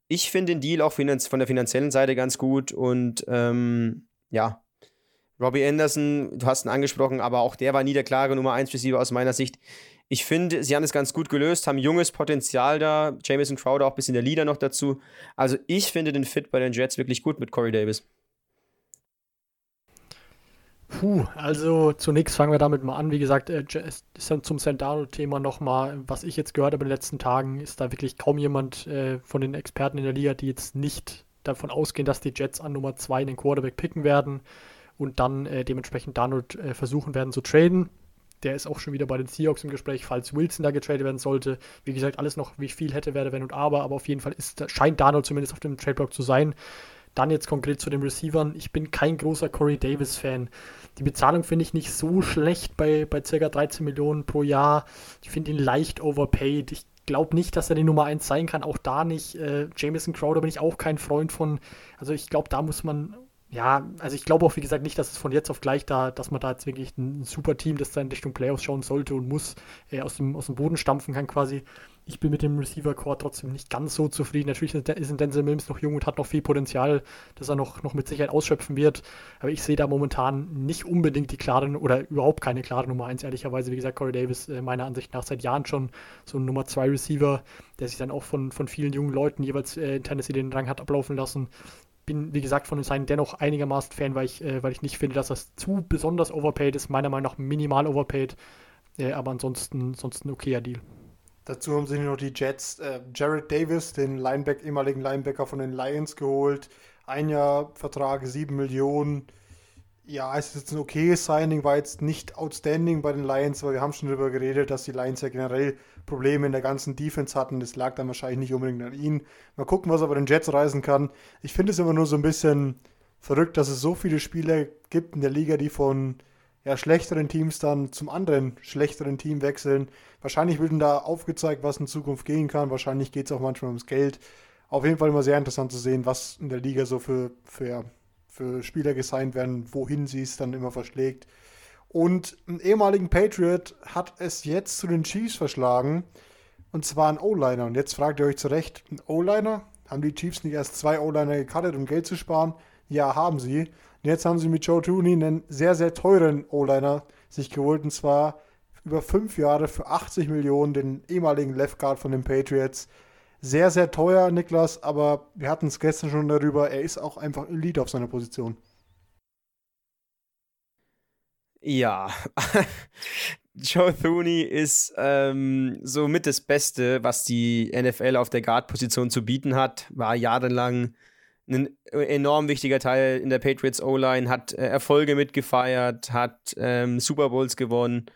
ich 0.09 0.31
finde 0.31 0.53
den 0.53 0.61
Deal 0.61 0.83
auch 0.83 0.93
von 0.93 1.07
der 1.07 1.47
finanziellen 1.47 1.91
Seite 1.91 2.15
ganz 2.15 2.37
gut 2.37 2.73
und 2.73 3.25
ähm, 3.29 4.07
ja, 4.31 4.63
Robbie 5.41 5.65
Anderson, 5.65 6.39
du 6.39 6.47
hast 6.47 6.67
ihn 6.67 6.69
angesprochen, 6.69 7.21
aber 7.21 7.41
auch 7.41 7.57
der 7.57 7.73
war 7.73 7.83
nie 7.83 7.93
der 7.93 8.05
klare 8.05 8.37
Nummer 8.37 8.53
1 8.53 8.73
Receiver 8.73 9.01
aus 9.01 9.11
meiner 9.11 9.33
Sicht. 9.33 9.59
Ich 10.09 10.25
finde, 10.25 10.63
sie 10.63 10.77
haben 10.77 10.85
es 10.85 10.93
ganz 10.93 11.13
gut 11.13 11.29
gelöst, 11.29 11.67
haben 11.67 11.79
junges 11.79 12.13
Potenzial 12.13 12.79
da. 12.79 13.17
Jamison 13.25 13.57
Crowder 13.57 13.87
auch 13.87 13.93
ein 13.93 13.97
bisschen 13.97 14.15
der 14.15 14.23
Leader 14.23 14.45
noch 14.45 14.59
dazu. 14.59 15.01
Also 15.35 15.57
ich 15.67 15.91
finde 15.91 16.13
den 16.13 16.25
Fit 16.25 16.51
bei 16.51 16.61
den 16.61 16.73
Jets 16.73 16.99
wirklich 16.99 17.23
gut 17.23 17.41
mit 17.41 17.51
Corey 17.51 17.73
Davis. 17.73 18.07
Puh, 21.01 21.25
also 21.35 21.93
zunächst 21.93 22.37
fangen 22.37 22.53
wir 22.53 22.59
damit 22.59 22.85
mal 22.85 22.97
an. 22.97 23.11
Wie 23.11 23.19
gesagt, 23.19 23.51
äh, 23.51 23.65
zum 23.67 24.59
Sandaro-Thema 24.59 25.41
nochmal, 25.41 26.01
was 26.07 26.25
ich 26.25 26.37
jetzt 26.37 26.55
gehört 26.55 26.73
habe 26.73 26.85
in 26.85 26.89
den 26.89 26.95
letzten 26.95 27.19
Tagen, 27.19 27.61
ist 27.61 27.81
da 27.81 27.91
wirklich 27.91 28.17
kaum 28.17 28.39
jemand 28.39 28.87
äh, 28.87 29.19
von 29.21 29.41
den 29.41 29.55
Experten 29.55 29.99
in 29.99 30.05
der 30.05 30.13
Liga, 30.13 30.35
die 30.35 30.47
jetzt 30.47 30.77
nicht 30.77 31.25
davon 31.43 31.71
ausgehen, 31.71 32.07
dass 32.07 32.21
die 32.21 32.33
Jets 32.35 32.61
an 32.61 32.73
Nummer 32.73 32.97
2 32.97 33.25
den 33.25 33.37
Quarterback 33.37 33.77
picken 33.77 34.05
werden 34.05 34.41
und 34.97 35.21
dann 35.21 35.47
äh, 35.47 35.65
dementsprechend 35.65 36.17
Darnold 36.17 36.55
äh, 36.57 36.75
versuchen 36.75 37.15
werden 37.15 37.33
zu 37.33 37.41
traden. 37.41 37.91
Der 38.43 38.55
ist 38.55 38.67
auch 38.67 38.79
schon 38.79 38.93
wieder 38.93 39.07
bei 39.07 39.17
den 39.17 39.27
Seahawks 39.27 39.65
im 39.65 39.71
Gespräch, 39.71 40.05
falls 40.05 40.35
Wilson 40.35 40.63
da 40.63 40.71
getradet 40.71 41.05
werden 41.05 41.19
sollte. 41.19 41.59
Wie 41.85 41.95
gesagt, 41.95 42.19
alles 42.19 42.37
noch, 42.37 42.53
wie 42.59 42.69
viel 42.69 42.93
hätte, 42.93 43.15
wäre, 43.15 43.33
wenn 43.33 43.43
und 43.43 43.53
aber, 43.53 43.83
aber 43.83 43.97
auf 43.97 44.07
jeden 44.07 44.21
Fall 44.21 44.33
ist, 44.33 44.71
scheint 44.71 45.01
Darnold 45.01 45.27
zumindest 45.27 45.53
auf 45.55 45.61
dem 45.61 45.77
Trade-Block 45.77 46.13
zu 46.13 46.23
sein. 46.23 46.55
Dann 47.15 47.31
jetzt 47.31 47.47
konkret 47.47 47.81
zu 47.81 47.91
den 47.91 48.03
Receivern. 48.03 48.55
Ich 48.57 48.73
bin 48.73 48.91
kein 48.91 49.17
großer 49.17 49.49
Corey 49.49 49.79
Davis-Fan. 49.79 50.49
Die 50.99 51.03
Bezahlung 51.03 51.45
finde 51.45 51.63
ich 51.65 51.75
nicht 51.75 51.93
so 51.93 52.23
schlecht 52.23 52.77
bei, 52.77 53.05
bei 53.05 53.21
ca. 53.21 53.49
13 53.49 53.85
Millionen 53.85 54.25
pro 54.25 54.43
Jahr. 54.43 54.85
Ich 55.23 55.31
finde 55.31 55.51
ihn 55.51 55.59
leicht 55.59 56.01
overpaid. 56.01 56.73
Ich 56.73 56.85
glaube 57.07 57.37
nicht, 57.37 57.57
dass 57.57 57.71
er 57.71 57.77
die 57.77 57.85
Nummer 57.85 58.05
1 58.05 58.27
sein 58.27 58.47
kann. 58.47 58.63
Auch 58.63 58.79
da 58.79 59.05
nicht. 59.05 59.35
Äh, 59.37 59.69
Jameson 59.77 60.15
Crowder 60.15 60.41
bin 60.41 60.49
ich 60.49 60.61
auch 60.61 60.79
kein 60.79 60.99
Freund 60.99 61.33
von. 61.33 61.61
Also 61.99 62.13
ich 62.13 62.31
glaube, 62.31 62.49
da 62.49 62.63
muss 62.63 62.85
man 62.85 63.15
ja, 63.55 63.89
also 64.01 64.17
ich 64.17 64.25
glaube 64.25 64.45
auch, 64.45 64.57
wie 64.57 64.61
gesagt, 64.61 64.83
nicht, 64.83 64.99
dass 64.99 65.13
es 65.13 65.17
von 65.17 65.31
jetzt 65.31 65.49
auf 65.49 65.61
gleich 65.61 65.87
da, 65.87 66.11
dass 66.11 66.33
man 66.33 66.41
da 66.41 66.51
jetzt 66.51 66.67
wirklich 66.67 66.99
ein, 66.99 67.23
super 67.23 67.57
Team, 67.57 67.79
das 67.79 67.93
da 67.93 68.01
in 68.01 68.09
Richtung 68.09 68.35
Playoffs 68.35 68.65
schauen 68.65 68.83
sollte 68.83 69.15
und 69.15 69.29
muss, 69.29 69.55
äh, 69.93 70.01
aus, 70.01 70.17
dem, 70.17 70.35
aus 70.35 70.47
dem 70.47 70.57
Boden 70.57 70.77
stampfen 70.77 71.15
kann 71.15 71.29
quasi. 71.29 71.63
Ich 72.05 72.19
bin 72.19 72.33
mit 72.33 72.43
dem 72.43 72.59
Receiver-Core 72.59 73.17
trotzdem 73.17 73.53
nicht 73.53 73.71
ganz 73.71 73.95
so 73.95 74.09
zufrieden. 74.09 74.49
Natürlich 74.49 74.75
ist, 74.75 74.89
ist 74.89 75.21
Denzel 75.21 75.45
Mims 75.45 75.69
noch 75.69 75.79
jung 75.79 75.95
und 75.95 76.05
hat 76.05 76.19
noch 76.19 76.27
viel 76.27 76.43
Potenzial, 76.43 77.03
das 77.37 77.49
er 77.49 77.55
noch, 77.55 77.83
noch 77.85 77.95
mit 77.95 78.09
Sicherheit 78.09 78.31
ausschöpfen 78.31 78.77
wird. 78.77 79.03
Aber 79.39 79.51
ich 79.51 79.63
sehe 79.63 79.77
da 79.77 79.87
momentan 79.87 80.53
nicht 80.53 80.85
unbedingt 80.85 81.31
die 81.31 81.37
klare 81.37 81.69
oder 81.79 82.11
überhaupt 82.11 82.41
keine 82.41 82.61
klare 82.61 82.89
Nummer 82.89 83.07
1, 83.07 83.23
ehrlicherweise. 83.23 83.71
Wie 83.71 83.77
gesagt, 83.77 83.97
Corey 83.97 84.13
Davis 84.13 84.49
äh, 84.49 84.61
meiner 84.63 84.85
Ansicht 84.85 85.15
nach 85.15 85.23
seit 85.23 85.45
Jahren 85.45 85.65
schon 85.65 85.91
so 86.25 86.39
ein 86.39 86.45
Nummer 86.45 86.67
2 86.67 86.91
Receiver, 86.91 87.43
der 87.79 87.89
sich 87.89 87.97
dann 87.97 88.11
auch 88.11 88.25
von, 88.25 88.51
von 88.53 88.69
vielen 88.69 88.93
jungen 88.93 89.15
Leuten 89.15 89.45
jeweils 89.45 89.77
äh, 89.77 89.97
in 89.97 90.03
Tennessee 90.03 90.33
den 90.33 90.53
Rang 90.53 90.69
hat 90.69 90.81
ablaufen 90.81 91.17
lassen 91.17 91.49
bin, 92.07 92.35
wie 92.35 92.41
gesagt, 92.41 92.67
von 92.67 92.83
seinen 92.83 93.07
dennoch 93.07 93.35
einigermaßen 93.35 93.93
Fan, 93.93 94.15
weil 94.15 94.27
ich, 94.27 94.43
äh, 94.45 94.63
weil 94.63 94.73
ich 94.73 94.83
nicht 94.83 94.99
finde, 94.99 95.15
dass 95.15 95.29
das 95.29 95.55
zu 95.57 95.85
besonders 95.89 96.33
overpaid 96.33 96.77
ist. 96.77 96.89
Meiner 96.89 97.09
Meinung 97.09 97.31
nach 97.31 97.39
minimal 97.39 97.87
overpaid. 97.87 98.37
Äh, 98.99 99.13
aber 99.13 99.33
ansonsten, 99.33 99.81
ansonsten 99.81 100.31
okayer 100.31 100.61
Deal. 100.61 100.81
Dazu 101.45 101.77
haben 101.77 101.87
sie 101.87 101.99
noch 101.99 102.17
die 102.17 102.33
Jets 102.35 102.79
äh, 102.79 103.01
Jared 103.15 103.53
Davis, 103.53 103.93
den 103.93 104.17
Lineback, 104.17 104.65
ehemaligen 104.65 105.01
Linebacker 105.01 105.47
von 105.47 105.59
den 105.59 105.73
Lions 105.73 106.17
geholt. 106.17 106.71
Ein 107.07 107.29
Jahr 107.29 107.71
Vertrag, 107.75 108.27
7 108.27 108.55
Millionen 108.57 109.27
ja, 110.07 110.37
es 110.37 110.49
ist 110.49 110.55
jetzt 110.57 110.73
ein 110.73 110.79
okayes 110.79 111.25
Signing, 111.25 111.65
war 111.65 111.77
jetzt 111.77 112.03
nicht 112.03 112.37
outstanding 112.37 113.01
bei 113.01 113.13
den 113.13 113.25
Lions, 113.25 113.63
aber 113.63 113.73
wir 113.73 113.81
haben 113.81 113.93
schon 113.93 114.09
darüber 114.09 114.31
geredet, 114.31 114.71
dass 114.71 114.85
die 114.85 114.93
Lions 114.93 115.23
ja 115.23 115.31
generell 115.31 115.79
Probleme 116.05 116.47
in 116.47 116.53
der 116.53 116.61
ganzen 116.61 116.95
Defense 116.95 117.39
hatten. 117.39 117.61
Das 117.61 117.77
lag 117.77 117.95
dann 117.95 118.07
wahrscheinlich 118.09 118.39
nicht 118.39 118.55
unbedingt 118.55 118.83
an 118.83 118.93
ihnen. 118.93 119.23
Mal 119.57 119.65
gucken, 119.65 119.91
was 119.91 120.03
er 120.03 120.09
bei 120.09 120.15
den 120.15 120.27
Jets 120.27 120.53
reisen 120.53 120.83
kann. 120.83 121.11
Ich 121.41 121.55
finde 121.55 121.73
es 121.73 121.79
immer 121.79 121.95
nur 121.95 122.07
so 122.07 122.17
ein 122.17 122.23
bisschen 122.23 122.81
verrückt, 123.19 123.57
dass 123.57 123.69
es 123.69 123.81
so 123.81 123.95
viele 123.95 124.21
Spieler 124.21 124.67
gibt 124.91 125.15
in 125.15 125.23
der 125.23 125.31
Liga, 125.31 125.57
die 125.57 125.71
von 125.71 126.17
ja, 126.65 126.77
schlechteren 126.77 127.29
Teams 127.29 127.59
dann 127.59 127.93
zum 127.93 128.11
anderen 128.11 128.57
schlechteren 128.61 129.17
Team 129.17 129.41
wechseln. 129.41 129.89
Wahrscheinlich 130.21 130.61
wird 130.61 130.73
da 130.81 130.99
aufgezeigt, 130.99 131.63
was 131.63 131.79
in 131.79 131.87
Zukunft 131.87 132.27
gehen 132.27 132.49
kann. 132.49 132.71
Wahrscheinlich 132.71 133.13
geht 133.13 133.27
es 133.27 133.33
auch 133.33 133.41
manchmal 133.41 133.71
ums 133.71 133.87
Geld. 133.87 134.21
Auf 134.69 134.85
jeden 134.85 134.99
Fall 134.99 135.09
immer 135.09 135.23
sehr 135.23 135.39
interessant 135.39 135.73
zu 135.73 135.79
sehen, 135.79 136.05
was 136.05 136.37
in 136.41 136.51
der 136.51 136.61
Liga 136.61 136.85
so 136.85 136.99
für, 136.99 137.31
für 137.45 137.85
für 138.35 138.65
Spieler 138.65 138.95
gesigned 138.95 139.37
werden, 139.37 139.73
wohin 139.73 140.09
sie 140.09 140.23
es 140.23 140.37
dann 140.37 140.55
immer 140.55 140.73
verschlägt. 140.73 141.29
Und 141.89 142.37
ein 142.49 142.59
ehemaligen 142.59 143.09
Patriot 143.09 143.77
hat 143.83 144.15
es 144.19 144.43
jetzt 144.43 144.79
zu 144.79 144.89
den 144.89 145.05
Chiefs 145.05 145.37
verschlagen. 145.37 146.03
Und 146.73 146.85
zwar 146.85 147.09
ein 147.09 147.21
O-Liner. 147.21 147.67
Und 147.67 147.77
jetzt 147.77 147.95
fragt 147.95 148.19
ihr 148.19 148.27
euch 148.27 148.37
zurecht, 148.37 148.83
ein 148.91 149.01
O-Liner? 149.07 149.63
Haben 149.87 150.03
die 150.03 150.13
Chiefs 150.13 150.43
nicht 150.43 150.55
erst 150.55 150.77
zwei 150.77 150.99
O-Liner 150.99 151.37
gecuttet, 151.37 151.77
um 151.77 151.87
Geld 151.87 152.07
zu 152.07 152.17
sparen? 152.17 152.55
Ja, 152.89 153.15
haben 153.15 153.39
sie. 153.39 153.61
Und 153.61 153.69
jetzt 154.03 154.25
haben 154.25 154.41
sie 154.41 154.49
mit 154.49 154.67
Joe 154.67 154.83
Tooney 154.83 155.13
einen 155.13 155.45
sehr, 155.49 155.77
sehr 155.77 155.95
teuren 155.95 156.45
O-Liner 156.51 157.05
sich 157.29 157.51
geholt. 157.51 157.85
Und 157.85 157.93
zwar 157.93 158.41
über 158.85 159.01
fünf 159.01 159.39
Jahre 159.39 159.69
für 159.69 159.87
80 159.87 160.29
Millionen 160.29 160.75
den 160.75 161.05
ehemaligen 161.09 161.55
Left 161.55 161.79
Guard 161.79 162.01
von 162.01 162.11
den 162.11 162.25
Patriots 162.25 162.89
sehr, 163.45 163.71
sehr 163.71 163.91
teuer, 163.91 164.31
Niklas, 164.31 164.83
aber 164.83 165.31
wir 165.35 165.51
hatten 165.51 165.67
es 165.67 165.79
gestern 165.79 166.11
schon 166.11 166.29
darüber, 166.29 166.71
er 166.71 166.81
ist 166.81 166.97
auch 166.97 167.19
einfach 167.19 167.47
Elite 167.49 167.83
auf 167.83 167.91
seiner 167.91 168.07
Position. 168.07 168.57
Ja, 171.61 172.09
Joe 173.55 173.95
Thuney 173.95 174.43
ist 174.43 174.95
ähm, 174.97 175.79
somit 175.83 176.27
das 176.27 176.41
Beste, 176.41 177.05
was 177.05 177.25
die 177.25 177.71
NFL 177.75 178.17
auf 178.17 178.31
der 178.31 178.41
Guard-Position 178.41 179.11
zu 179.11 179.25
bieten 179.25 179.55
hat. 179.55 179.87
War 179.91 180.15
jahrelang 180.15 180.95
ein 181.47 181.77
enorm 181.93 182.49
wichtiger 182.49 182.79
Teil 182.79 183.21
in 183.21 183.29
der 183.29 183.39
Patriots 183.39 183.83
O-Line, 183.83 184.29
hat 184.31 184.55
äh, 184.55 184.67
Erfolge 184.67 185.15
mitgefeiert, 185.15 186.13
hat 186.13 186.55
ähm, 186.57 186.99
Super 186.99 187.29
Bowls 187.29 187.57
gewonnen 187.57 188.07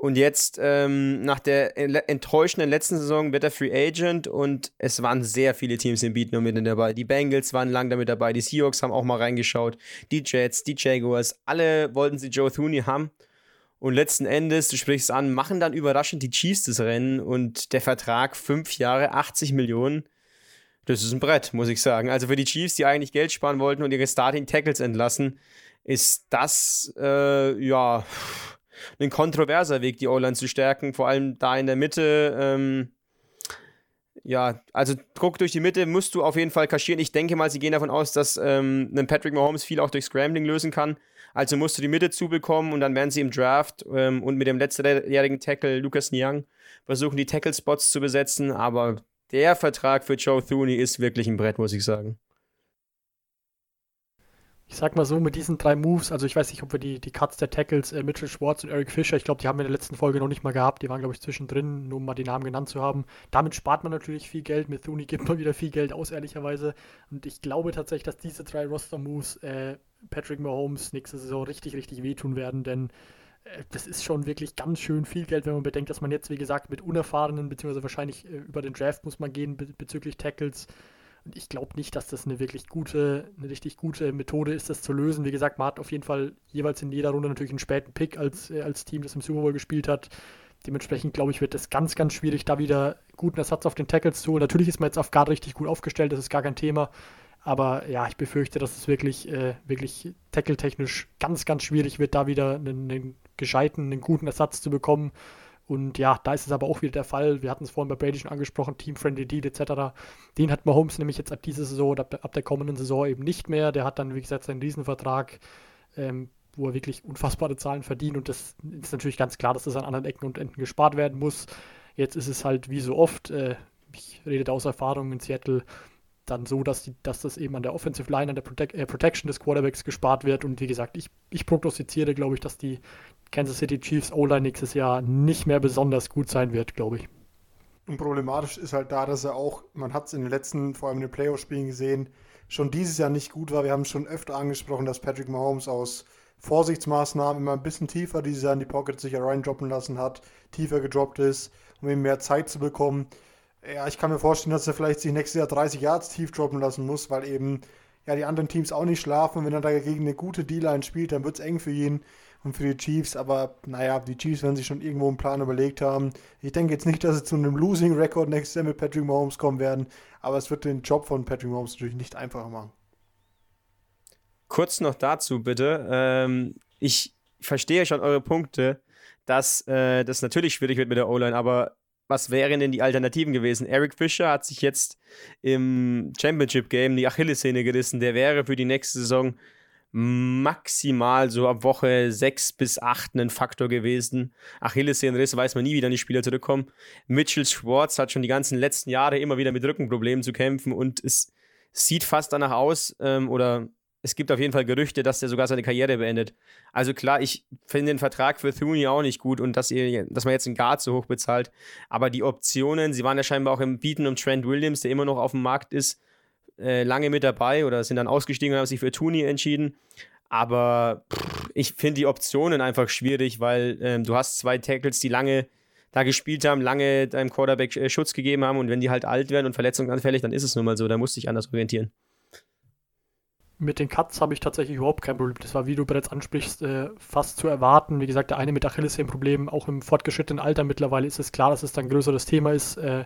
und 0.00 0.16
jetzt, 0.16 0.58
ähm, 0.58 1.20
nach 1.20 1.40
der 1.40 1.76
enttäuschenden 2.08 2.70
letzten 2.70 2.96
Saison, 2.96 3.34
wird 3.34 3.44
er 3.44 3.50
Free 3.50 3.70
Agent 3.70 4.26
und 4.26 4.72
es 4.78 5.02
waren 5.02 5.22
sehr 5.22 5.54
viele 5.54 5.76
Teams 5.76 6.02
im 6.02 6.14
Beat 6.14 6.32
nur 6.32 6.40
mit 6.40 6.56
dabei. 6.66 6.94
Die 6.94 7.04
Bengals 7.04 7.52
waren 7.52 7.68
lang 7.68 7.90
damit 7.90 8.08
dabei, 8.08 8.32
die 8.32 8.40
Seahawks 8.40 8.82
haben 8.82 8.92
auch 8.92 9.04
mal 9.04 9.18
reingeschaut, 9.18 9.76
die 10.10 10.22
Jets, 10.24 10.64
die 10.64 10.74
Jaguars, 10.74 11.42
alle 11.44 11.94
wollten 11.94 12.18
sie 12.18 12.28
Joe 12.28 12.50
Thuney 12.50 12.80
haben. 12.80 13.10
Und 13.78 13.92
letzten 13.92 14.24
Endes, 14.24 14.68
du 14.68 14.78
sprichst 14.78 15.10
an, 15.10 15.34
machen 15.34 15.60
dann 15.60 15.74
überraschend 15.74 16.22
die 16.22 16.30
Chiefs 16.30 16.62
das 16.62 16.80
Rennen 16.80 17.20
und 17.20 17.74
der 17.74 17.82
Vertrag 17.82 18.36
fünf 18.36 18.78
Jahre, 18.78 19.12
80 19.12 19.52
Millionen. 19.52 20.04
Das 20.86 21.02
ist 21.02 21.12
ein 21.12 21.20
Brett, 21.20 21.52
muss 21.52 21.68
ich 21.68 21.82
sagen. 21.82 22.08
Also 22.08 22.28
für 22.28 22.36
die 22.36 22.46
Chiefs, 22.46 22.74
die 22.74 22.86
eigentlich 22.86 23.12
Geld 23.12 23.32
sparen 23.32 23.58
wollten 23.58 23.82
und 23.82 23.92
ihre 23.92 24.06
Starting 24.06 24.46
Tackles 24.46 24.80
entlassen, 24.80 25.38
ist 25.84 26.24
das, 26.30 26.90
äh, 26.98 27.62
ja 27.62 28.06
ein 28.98 29.10
kontroverser 29.10 29.80
Weg, 29.82 29.98
die 29.98 30.08
O-Line 30.08 30.34
zu 30.34 30.48
stärken, 30.48 30.94
vor 30.94 31.08
allem 31.08 31.38
da 31.38 31.56
in 31.56 31.66
der 31.66 31.76
Mitte. 31.76 32.36
Ähm, 32.38 32.92
ja, 34.22 34.60
also 34.72 34.94
Druck 35.14 35.38
durch 35.38 35.52
die 35.52 35.60
Mitte 35.60 35.86
musst 35.86 36.14
du 36.14 36.22
auf 36.22 36.36
jeden 36.36 36.50
Fall 36.50 36.68
kaschieren. 36.68 37.00
Ich 37.00 37.12
denke 37.12 37.36
mal, 37.36 37.50
sie 37.50 37.58
gehen 37.58 37.72
davon 37.72 37.90
aus, 37.90 38.12
dass 38.12 38.38
ähm, 38.42 38.92
ein 38.96 39.06
Patrick 39.06 39.34
Mahomes 39.34 39.64
viel 39.64 39.80
auch 39.80 39.90
durch 39.90 40.04
Scrambling 40.04 40.44
lösen 40.44 40.70
kann. 40.70 40.98
Also 41.32 41.56
musst 41.56 41.78
du 41.78 41.82
die 41.82 41.88
Mitte 41.88 42.10
zubekommen 42.10 42.72
und 42.72 42.80
dann 42.80 42.94
werden 42.94 43.10
sie 43.10 43.20
im 43.20 43.30
Draft 43.30 43.84
ähm, 43.94 44.22
und 44.22 44.36
mit 44.36 44.46
dem 44.46 44.58
letztjährigen 44.58 45.40
Tackle 45.40 45.78
Lucas 45.78 46.10
Niang 46.12 46.44
versuchen, 46.84 47.16
die 47.16 47.26
Tackle-Spots 47.26 47.90
zu 47.90 48.00
besetzen. 48.00 48.50
Aber 48.50 48.96
der 49.30 49.56
Vertrag 49.56 50.04
für 50.04 50.14
Joe 50.14 50.44
Thuney 50.44 50.74
ist 50.74 51.00
wirklich 51.00 51.28
ein 51.28 51.36
Brett, 51.36 51.58
muss 51.58 51.72
ich 51.72 51.84
sagen. 51.84 52.18
Ich 54.70 54.76
sag 54.76 54.94
mal 54.94 55.04
so, 55.04 55.18
mit 55.18 55.34
diesen 55.34 55.58
drei 55.58 55.74
Moves, 55.74 56.12
also 56.12 56.26
ich 56.26 56.36
weiß 56.36 56.48
nicht, 56.50 56.62
ob 56.62 56.70
wir 56.70 56.78
die, 56.78 57.00
die 57.00 57.10
Cuts 57.10 57.36
der 57.36 57.50
Tackles, 57.50 57.90
äh, 57.92 58.04
Mitchell 58.04 58.28
Schwartz 58.28 58.62
und 58.62 58.70
Eric 58.70 58.92
Fischer, 58.92 59.16
ich 59.16 59.24
glaube, 59.24 59.40
die 59.40 59.48
haben 59.48 59.58
wir 59.58 59.64
in 59.64 59.68
der 59.68 59.76
letzten 59.76 59.96
Folge 59.96 60.20
noch 60.20 60.28
nicht 60.28 60.44
mal 60.44 60.52
gehabt, 60.52 60.82
die 60.82 60.88
waren, 60.88 61.00
glaube 61.00 61.12
ich, 61.12 61.20
zwischendrin, 61.20 61.88
nur 61.88 61.96
um 61.96 62.04
mal 62.04 62.14
die 62.14 62.22
Namen 62.22 62.44
genannt 62.44 62.68
zu 62.68 62.80
haben. 62.80 63.04
Damit 63.32 63.56
spart 63.56 63.82
man 63.82 63.90
natürlich 63.90 64.30
viel 64.30 64.42
Geld, 64.42 64.68
mit 64.68 64.84
Thuni 64.84 65.06
gibt 65.06 65.26
man 65.26 65.38
wieder 65.38 65.54
viel 65.54 65.70
Geld 65.70 65.92
aus, 65.92 66.12
ehrlicherweise. 66.12 66.74
Und 67.10 67.26
ich 67.26 67.42
glaube 67.42 67.72
tatsächlich, 67.72 68.04
dass 68.04 68.16
diese 68.16 68.44
drei 68.44 68.64
Roster-Moves 68.64 69.38
äh, 69.38 69.76
Patrick 70.08 70.38
Mahomes 70.38 70.92
nächste 70.92 71.18
Saison 71.18 71.42
richtig, 71.42 71.74
richtig 71.74 72.04
wehtun 72.04 72.36
werden, 72.36 72.62
denn 72.62 72.90
äh, 73.42 73.64
das 73.72 73.88
ist 73.88 74.04
schon 74.04 74.26
wirklich 74.26 74.54
ganz 74.54 74.78
schön 74.78 75.04
viel 75.04 75.26
Geld, 75.26 75.46
wenn 75.46 75.54
man 75.54 75.64
bedenkt, 75.64 75.90
dass 75.90 76.00
man 76.00 76.12
jetzt, 76.12 76.30
wie 76.30 76.38
gesagt, 76.38 76.70
mit 76.70 76.80
unerfahrenen, 76.80 77.48
beziehungsweise 77.48 77.82
wahrscheinlich 77.82 78.24
äh, 78.24 78.36
über 78.36 78.62
den 78.62 78.74
Draft 78.74 79.04
muss 79.04 79.18
man 79.18 79.32
gehen 79.32 79.56
be 79.56 79.66
bezüglich 79.76 80.16
Tackles, 80.16 80.68
und 81.24 81.36
ich 81.36 81.48
glaube 81.48 81.76
nicht, 81.76 81.94
dass 81.96 82.06
das 82.08 82.26
eine 82.26 82.38
wirklich 82.38 82.68
gute, 82.68 83.30
eine 83.38 83.50
richtig 83.50 83.76
gute 83.76 84.12
Methode 84.12 84.54
ist, 84.54 84.70
das 84.70 84.82
zu 84.82 84.92
lösen. 84.92 85.24
Wie 85.24 85.30
gesagt, 85.30 85.58
man 85.58 85.66
hat 85.66 85.80
auf 85.80 85.92
jeden 85.92 86.04
Fall 86.04 86.32
jeweils 86.48 86.82
in 86.82 86.92
jeder 86.92 87.10
Runde 87.10 87.28
natürlich 87.28 87.50
einen 87.50 87.58
späten 87.58 87.92
Pick 87.92 88.18
als, 88.18 88.50
äh, 88.50 88.62
als 88.62 88.84
Team, 88.84 89.02
das 89.02 89.14
im 89.14 89.20
Super 89.20 89.42
Bowl 89.42 89.52
gespielt 89.52 89.88
hat. 89.88 90.08
Dementsprechend, 90.66 91.14
glaube 91.14 91.30
ich, 91.30 91.40
wird 91.40 91.54
es 91.54 91.70
ganz, 91.70 91.94
ganz 91.94 92.12
schwierig, 92.12 92.44
da 92.44 92.58
wieder 92.58 92.96
guten 93.16 93.38
Ersatz 93.38 93.64
auf 93.66 93.74
den 93.74 93.86
Tackles 93.86 94.22
zu 94.22 94.32
holen. 94.32 94.40
Natürlich 94.40 94.68
ist 94.68 94.80
man 94.80 94.88
jetzt 94.88 94.98
auf 94.98 95.10
Guard 95.10 95.30
richtig 95.30 95.54
gut 95.54 95.68
aufgestellt, 95.68 96.12
das 96.12 96.18
ist 96.18 96.30
gar 96.30 96.42
kein 96.42 96.54
Thema. 96.54 96.90
Aber 97.42 97.88
ja, 97.88 98.06
ich 98.06 98.16
befürchte, 98.16 98.58
dass 98.58 98.76
es 98.76 98.86
wirklich, 98.86 99.30
äh, 99.30 99.54
wirklich 99.66 100.12
tackle-technisch 100.32 101.08
ganz, 101.18 101.46
ganz 101.46 101.62
schwierig 101.62 101.98
wird, 101.98 102.14
da 102.14 102.26
wieder 102.26 102.56
einen, 102.56 102.90
einen 102.90 103.16
gescheiten, 103.38 103.84
einen 103.84 104.02
guten 104.02 104.26
Ersatz 104.26 104.60
zu 104.60 104.68
bekommen. 104.68 105.12
Und 105.70 105.98
ja, 105.98 106.18
da 106.24 106.34
ist 106.34 106.48
es 106.48 106.52
aber 106.52 106.66
auch 106.66 106.82
wieder 106.82 106.90
der 106.90 107.04
Fall. 107.04 107.42
Wir 107.42 107.50
hatten 107.50 107.62
es 107.62 107.70
vorhin 107.70 107.88
bei 107.88 107.94
Brady 107.94 108.18
schon 108.18 108.32
angesprochen, 108.32 108.76
Team-Friendly 108.76 109.24
Deal 109.24 109.46
etc. 109.46 109.94
Den 110.36 110.50
hat 110.50 110.66
Mahomes 110.66 110.98
nämlich 110.98 111.16
jetzt 111.16 111.30
ab 111.30 111.42
dieser 111.42 111.64
Saison 111.64 111.90
oder 111.90 112.08
ab 112.22 112.32
der 112.32 112.42
kommenden 112.42 112.74
Saison 112.74 113.06
eben 113.06 113.22
nicht 113.22 113.48
mehr. 113.48 113.70
Der 113.70 113.84
hat 113.84 114.00
dann, 114.00 114.12
wie 114.16 114.20
gesagt, 114.20 114.42
seinen 114.42 114.60
Riesenvertrag, 114.60 115.38
ähm, 115.96 116.28
wo 116.56 116.66
er 116.66 116.74
wirklich 116.74 117.04
unfassbare 117.04 117.54
Zahlen 117.54 117.84
verdient. 117.84 118.16
Und 118.16 118.28
das 118.28 118.56
ist 118.82 118.90
natürlich 118.90 119.16
ganz 119.16 119.38
klar, 119.38 119.54
dass 119.54 119.62
das 119.62 119.76
an 119.76 119.84
anderen 119.84 120.06
Ecken 120.06 120.26
und 120.26 120.38
Enden 120.38 120.58
gespart 120.58 120.96
werden 120.96 121.20
muss. 121.20 121.46
Jetzt 121.94 122.16
ist 122.16 122.26
es 122.26 122.44
halt 122.44 122.68
wie 122.68 122.80
so 122.80 122.96
oft, 122.96 123.30
äh, 123.30 123.54
ich 123.94 124.22
rede 124.26 124.42
da 124.42 124.50
aus 124.50 124.64
Erfahrung 124.64 125.12
in 125.12 125.20
Seattle, 125.20 125.62
dann 126.26 126.46
so, 126.46 126.64
dass, 126.64 126.82
die, 126.82 126.96
dass 127.04 127.22
das 127.22 127.36
eben 127.36 127.54
an 127.54 127.62
der 127.62 127.74
Offensive 127.74 128.10
Line, 128.10 128.30
an 128.30 128.34
der 128.34 128.42
Protect, 128.42 128.74
äh, 128.74 128.86
Protection 128.86 129.28
des 129.28 129.38
Quarterbacks 129.38 129.84
gespart 129.84 130.24
wird. 130.24 130.44
Und 130.44 130.60
wie 130.60 130.66
gesagt, 130.66 130.96
ich, 130.96 131.10
ich 131.30 131.46
prognostiziere, 131.46 132.14
glaube 132.14 132.34
ich, 132.34 132.40
dass 132.40 132.58
die 132.58 132.80
Kansas 133.30 133.58
City 133.58 133.78
Chiefs 133.78 134.12
O-Line 134.12 134.42
nächstes 134.42 134.74
Jahr 134.74 135.02
nicht 135.02 135.46
mehr 135.46 135.60
besonders 135.60 136.08
gut 136.08 136.28
sein 136.28 136.52
wird, 136.52 136.74
glaube 136.74 136.96
ich. 136.96 137.08
Und 137.86 137.96
problematisch 137.96 138.58
ist 138.58 138.72
halt 138.72 138.92
da, 138.92 139.06
dass 139.06 139.24
er 139.24 139.34
auch, 139.34 139.64
man 139.72 139.92
hat 139.92 140.06
es 140.06 140.12
in 140.12 140.22
den 140.22 140.30
letzten, 140.30 140.74
vor 140.74 140.88
allem 140.88 140.98
in 140.98 141.02
den 141.02 141.10
Playoff-Spielen 141.10 141.66
gesehen, 141.66 142.08
schon 142.48 142.70
dieses 142.70 142.98
Jahr 142.98 143.10
nicht 143.10 143.32
gut 143.32 143.52
war. 143.52 143.64
Wir 143.64 143.72
haben 143.72 143.84
schon 143.84 144.06
öfter 144.06 144.36
angesprochen, 144.36 144.86
dass 144.86 145.00
Patrick 145.00 145.28
Mahomes 145.28 145.68
aus 145.68 146.04
Vorsichtsmaßnahmen 146.38 147.42
immer 147.42 147.52
ein 147.52 147.62
bisschen 147.62 147.88
tiefer 147.88 148.22
dieses 148.22 148.42
Jahr 148.42 148.54
in 148.54 148.60
die 148.60 148.66
Pocket 148.66 148.98
sich 148.98 149.14
reindroppen 149.14 149.68
lassen 149.68 149.98
hat, 149.98 150.22
tiefer 150.50 150.80
gedroppt 150.80 151.18
ist, 151.18 151.52
um 151.82 151.88
ihm 151.90 152.02
mehr 152.02 152.18
Zeit 152.18 152.48
zu 152.48 152.58
bekommen. 152.58 153.06
Ja, 153.74 153.86
ich 153.86 153.98
kann 153.98 154.10
mir 154.10 154.18
vorstellen, 154.18 154.52
dass 154.52 154.66
er 154.66 154.74
vielleicht 154.74 155.00
sich 155.00 155.12
nächstes 155.12 155.38
Jahr 155.38 155.46
30 155.46 155.80
Yards 155.80 156.08
tief 156.08 156.32
droppen 156.32 156.60
lassen 156.60 156.86
muss, 156.86 157.10
weil 157.10 157.28
eben 157.28 157.60
ja 158.06 158.16
die 158.16 158.24
anderen 158.24 158.48
Teams 158.48 158.72
auch 158.72 158.86
nicht 158.86 159.00
schlafen. 159.00 159.44
Wenn 159.44 159.52
er 159.52 159.60
dagegen 159.60 160.00
eine 160.00 160.14
gute 160.14 160.44
D-Line 160.44 160.82
spielt, 160.82 161.12
dann 161.12 161.24
wird 161.24 161.38
es 161.38 161.44
eng 161.44 161.60
für 161.60 161.72
ihn 161.72 162.02
und 162.44 162.56
für 162.56 162.64
die 162.64 162.76
Chiefs. 162.76 163.16
Aber 163.16 163.56
naja, 163.66 164.00
die 164.00 164.16
Chiefs 164.16 164.42
werden 164.42 164.56
sich 164.56 164.66
schon 164.66 164.80
irgendwo 164.80 165.08
einen 165.08 165.16
Plan 165.16 165.40
überlegt 165.40 165.80
haben. 165.80 166.10
Ich 166.40 166.52
denke 166.52 166.72
jetzt 166.72 166.86
nicht, 166.86 167.04
dass 167.04 167.16
sie 167.16 167.24
zu 167.24 167.36
einem 167.36 167.56
Losing 167.56 167.94
Record 167.94 168.28
nächstes 168.28 168.54
Jahr 168.54 168.64
mit 168.64 168.76
Patrick 168.76 169.04
Mahomes 169.04 169.38
kommen 169.38 169.58
werden, 169.58 169.86
aber 170.20 170.36
es 170.36 170.50
wird 170.50 170.64
den 170.64 170.82
Job 170.82 171.06
von 171.06 171.24
Patrick 171.24 171.50
Mahomes 171.50 171.72
natürlich 171.72 171.94
nicht 171.94 172.16
einfacher 172.16 172.48
machen. 172.48 172.72
Kurz 174.48 174.80
noch 174.80 174.94
dazu 174.94 175.42
bitte. 175.42 175.86
Ähm, 175.90 176.56
ich 176.78 177.14
verstehe 177.40 177.86
schon 177.86 178.00
eure 178.00 178.20
Punkte, 178.20 178.80
dass 179.24 179.66
äh, 179.68 180.04
das 180.04 180.22
natürlich 180.22 180.54
schwierig 180.54 180.76
wird 180.76 180.88
mit 180.88 180.98
der 180.98 181.08
O-Line, 181.08 181.36
aber 181.36 181.76
was 182.08 182.30
wären 182.30 182.58
denn 182.58 182.72
die 182.72 182.82
Alternativen 182.82 183.32
gewesen? 183.32 183.68
Eric 183.68 183.94
Fischer 183.94 184.28
hat 184.28 184.44
sich 184.44 184.60
jetzt 184.62 184.98
im 185.42 186.12
Championship 186.20 186.68
Game 186.68 186.96
die 186.96 187.06
Achillessehne 187.06 187.62
gerissen. 187.62 188.00
Der 188.00 188.14
wäre 188.14 188.44
für 188.44 188.56
die 188.56 188.64
nächste 188.64 188.98
Saison 188.98 189.34
maximal 189.92 191.30
so 191.30 191.48
ab 191.48 191.64
Woche 191.64 192.12
6 192.12 192.52
bis 192.52 192.80
8 192.80 193.14
ein 193.16 193.30
Faktor 193.30 193.68
gewesen. 193.68 194.32
Achillessehnenriss 194.60 195.36
weiß 195.36 195.54
man 195.54 195.64
nie, 195.64 195.74
wie 195.74 195.80
dann 195.80 195.90
die 195.90 195.98
Spieler 195.98 196.22
zurückkommen. 196.22 196.70
Mitchell 197.06 197.44
Schwartz 197.44 197.98
hat 197.98 198.12
schon 198.12 198.22
die 198.22 198.28
ganzen 198.28 198.58
letzten 198.58 198.90
Jahre 198.90 199.18
immer 199.18 199.36
wieder 199.36 199.52
mit 199.52 199.64
Rückenproblemen 199.64 200.22
zu 200.22 200.32
kämpfen 200.32 200.72
und 200.72 201.02
es 201.02 201.32
sieht 201.72 202.04
fast 202.04 202.32
danach 202.32 202.52
aus, 202.52 202.94
ähm, 203.00 203.28
oder 203.28 203.68
es 204.02 204.14
gibt 204.14 204.32
auf 204.32 204.40
jeden 204.40 204.52
Fall 204.52 204.64
Gerüchte, 204.64 205.02
dass 205.02 205.20
der 205.20 205.28
sogar 205.28 205.46
seine 205.46 205.62
Karriere 205.62 205.98
beendet. 205.98 206.34
Also 206.72 206.94
klar, 206.94 207.20
ich 207.20 207.44
finde 207.66 207.92
den 207.92 207.98
Vertrag 207.98 208.40
für 208.40 208.54
Thune 208.54 208.90
auch 208.90 209.02
nicht 209.02 209.18
gut 209.18 209.40
und 209.40 209.56
dass, 209.56 209.70
ihr, 209.70 210.06
dass 210.08 210.24
man 210.24 210.32
jetzt 210.32 210.46
einen 210.46 210.56
Guard 210.56 210.80
so 210.80 210.94
hoch 210.94 211.06
bezahlt. 211.06 211.50
Aber 211.88 212.08
die 212.08 212.22
Optionen, 212.22 212.92
sie 212.94 213.04
waren 213.04 213.18
ja 213.18 213.22
scheinbar 213.22 213.52
auch 213.52 213.60
im 213.60 213.78
Bieten 213.78 214.06
um 214.06 214.16
Trent 214.16 214.46
Williams, 214.46 214.80
der 214.80 214.90
immer 214.90 215.04
noch 215.04 215.18
auf 215.18 215.32
dem 215.32 215.42
Markt 215.42 215.74
ist, 215.74 216.00
äh, 216.60 216.82
lange 216.84 217.10
mit 217.10 217.24
dabei 217.24 217.64
oder 217.64 217.84
sind 217.84 217.96
dann 217.96 218.06
ausgestiegen 218.06 218.54
und 218.54 218.58
haben 218.58 218.66
sich 218.66 218.80
für 218.80 218.92
Tooney 218.92 219.22
entschieden. 219.22 219.76
Aber 220.28 221.04
pff, 221.12 221.50
ich 221.54 221.74
finde 221.74 221.94
die 221.94 222.06
Optionen 222.06 222.60
einfach 222.60 222.88
schwierig, 222.88 223.40
weil 223.40 223.78
ähm, 223.80 224.04
du 224.04 224.14
hast 224.14 224.38
zwei 224.38 224.58
Tackles, 224.58 225.00
die 225.00 225.08
lange 225.08 225.46
da 225.92 226.04
gespielt 226.04 226.44
haben, 226.44 226.60
lange 226.60 227.08
deinem 227.08 227.30
Quarterback 227.30 227.76
äh, 227.76 227.88
Schutz 227.88 228.12
gegeben 228.12 228.44
haben 228.44 228.58
und 228.58 228.68
wenn 228.68 228.80
die 228.80 228.90
halt 228.90 229.04
alt 229.04 229.30
werden 229.30 229.46
und 229.46 229.54
verletzungsanfällig, 229.54 230.22
dann 230.22 230.32
ist 230.32 230.44
es 230.44 230.54
nun 230.54 230.64
mal 230.64 230.76
so, 230.76 230.86
da 230.88 230.96
musst 230.96 231.16
du 231.16 231.20
dich 231.20 231.28
anders 231.28 231.48
orientieren. 231.52 231.90
Mit 233.58 233.78
den 233.78 233.88
Cuts 233.88 234.22
habe 234.22 234.32
ich 234.32 234.40
tatsächlich 234.40 234.78
überhaupt 234.78 235.02
kein 235.02 235.18
Problem. 235.18 235.36
Das 235.40 235.54
war, 235.54 235.66
wie 235.66 235.74
du 235.74 235.84
bereits 235.84 236.08
ansprichst, 236.08 236.62
äh, 236.62 236.88
fast 236.98 237.36
zu 237.36 237.46
erwarten. 237.46 238.00
Wie 238.00 238.06
gesagt, 238.06 238.30
der 238.30 238.38
eine 238.38 238.52
mit 238.52 238.64
Achillessehnenproblemen, 238.64 239.50
auch 239.50 239.68
im 239.68 239.82
fortgeschrittenen 239.82 240.42
Alter 240.42 240.64
mittlerweile 240.64 241.06
ist 241.06 241.18
es 241.18 241.30
klar, 241.30 241.50
dass 241.50 241.62
es 241.62 241.72
dann 241.72 241.84
ein 241.84 241.90
größeres 241.90 242.24
Thema 242.24 242.52
ist. 242.52 242.78
Äh, 242.78 243.04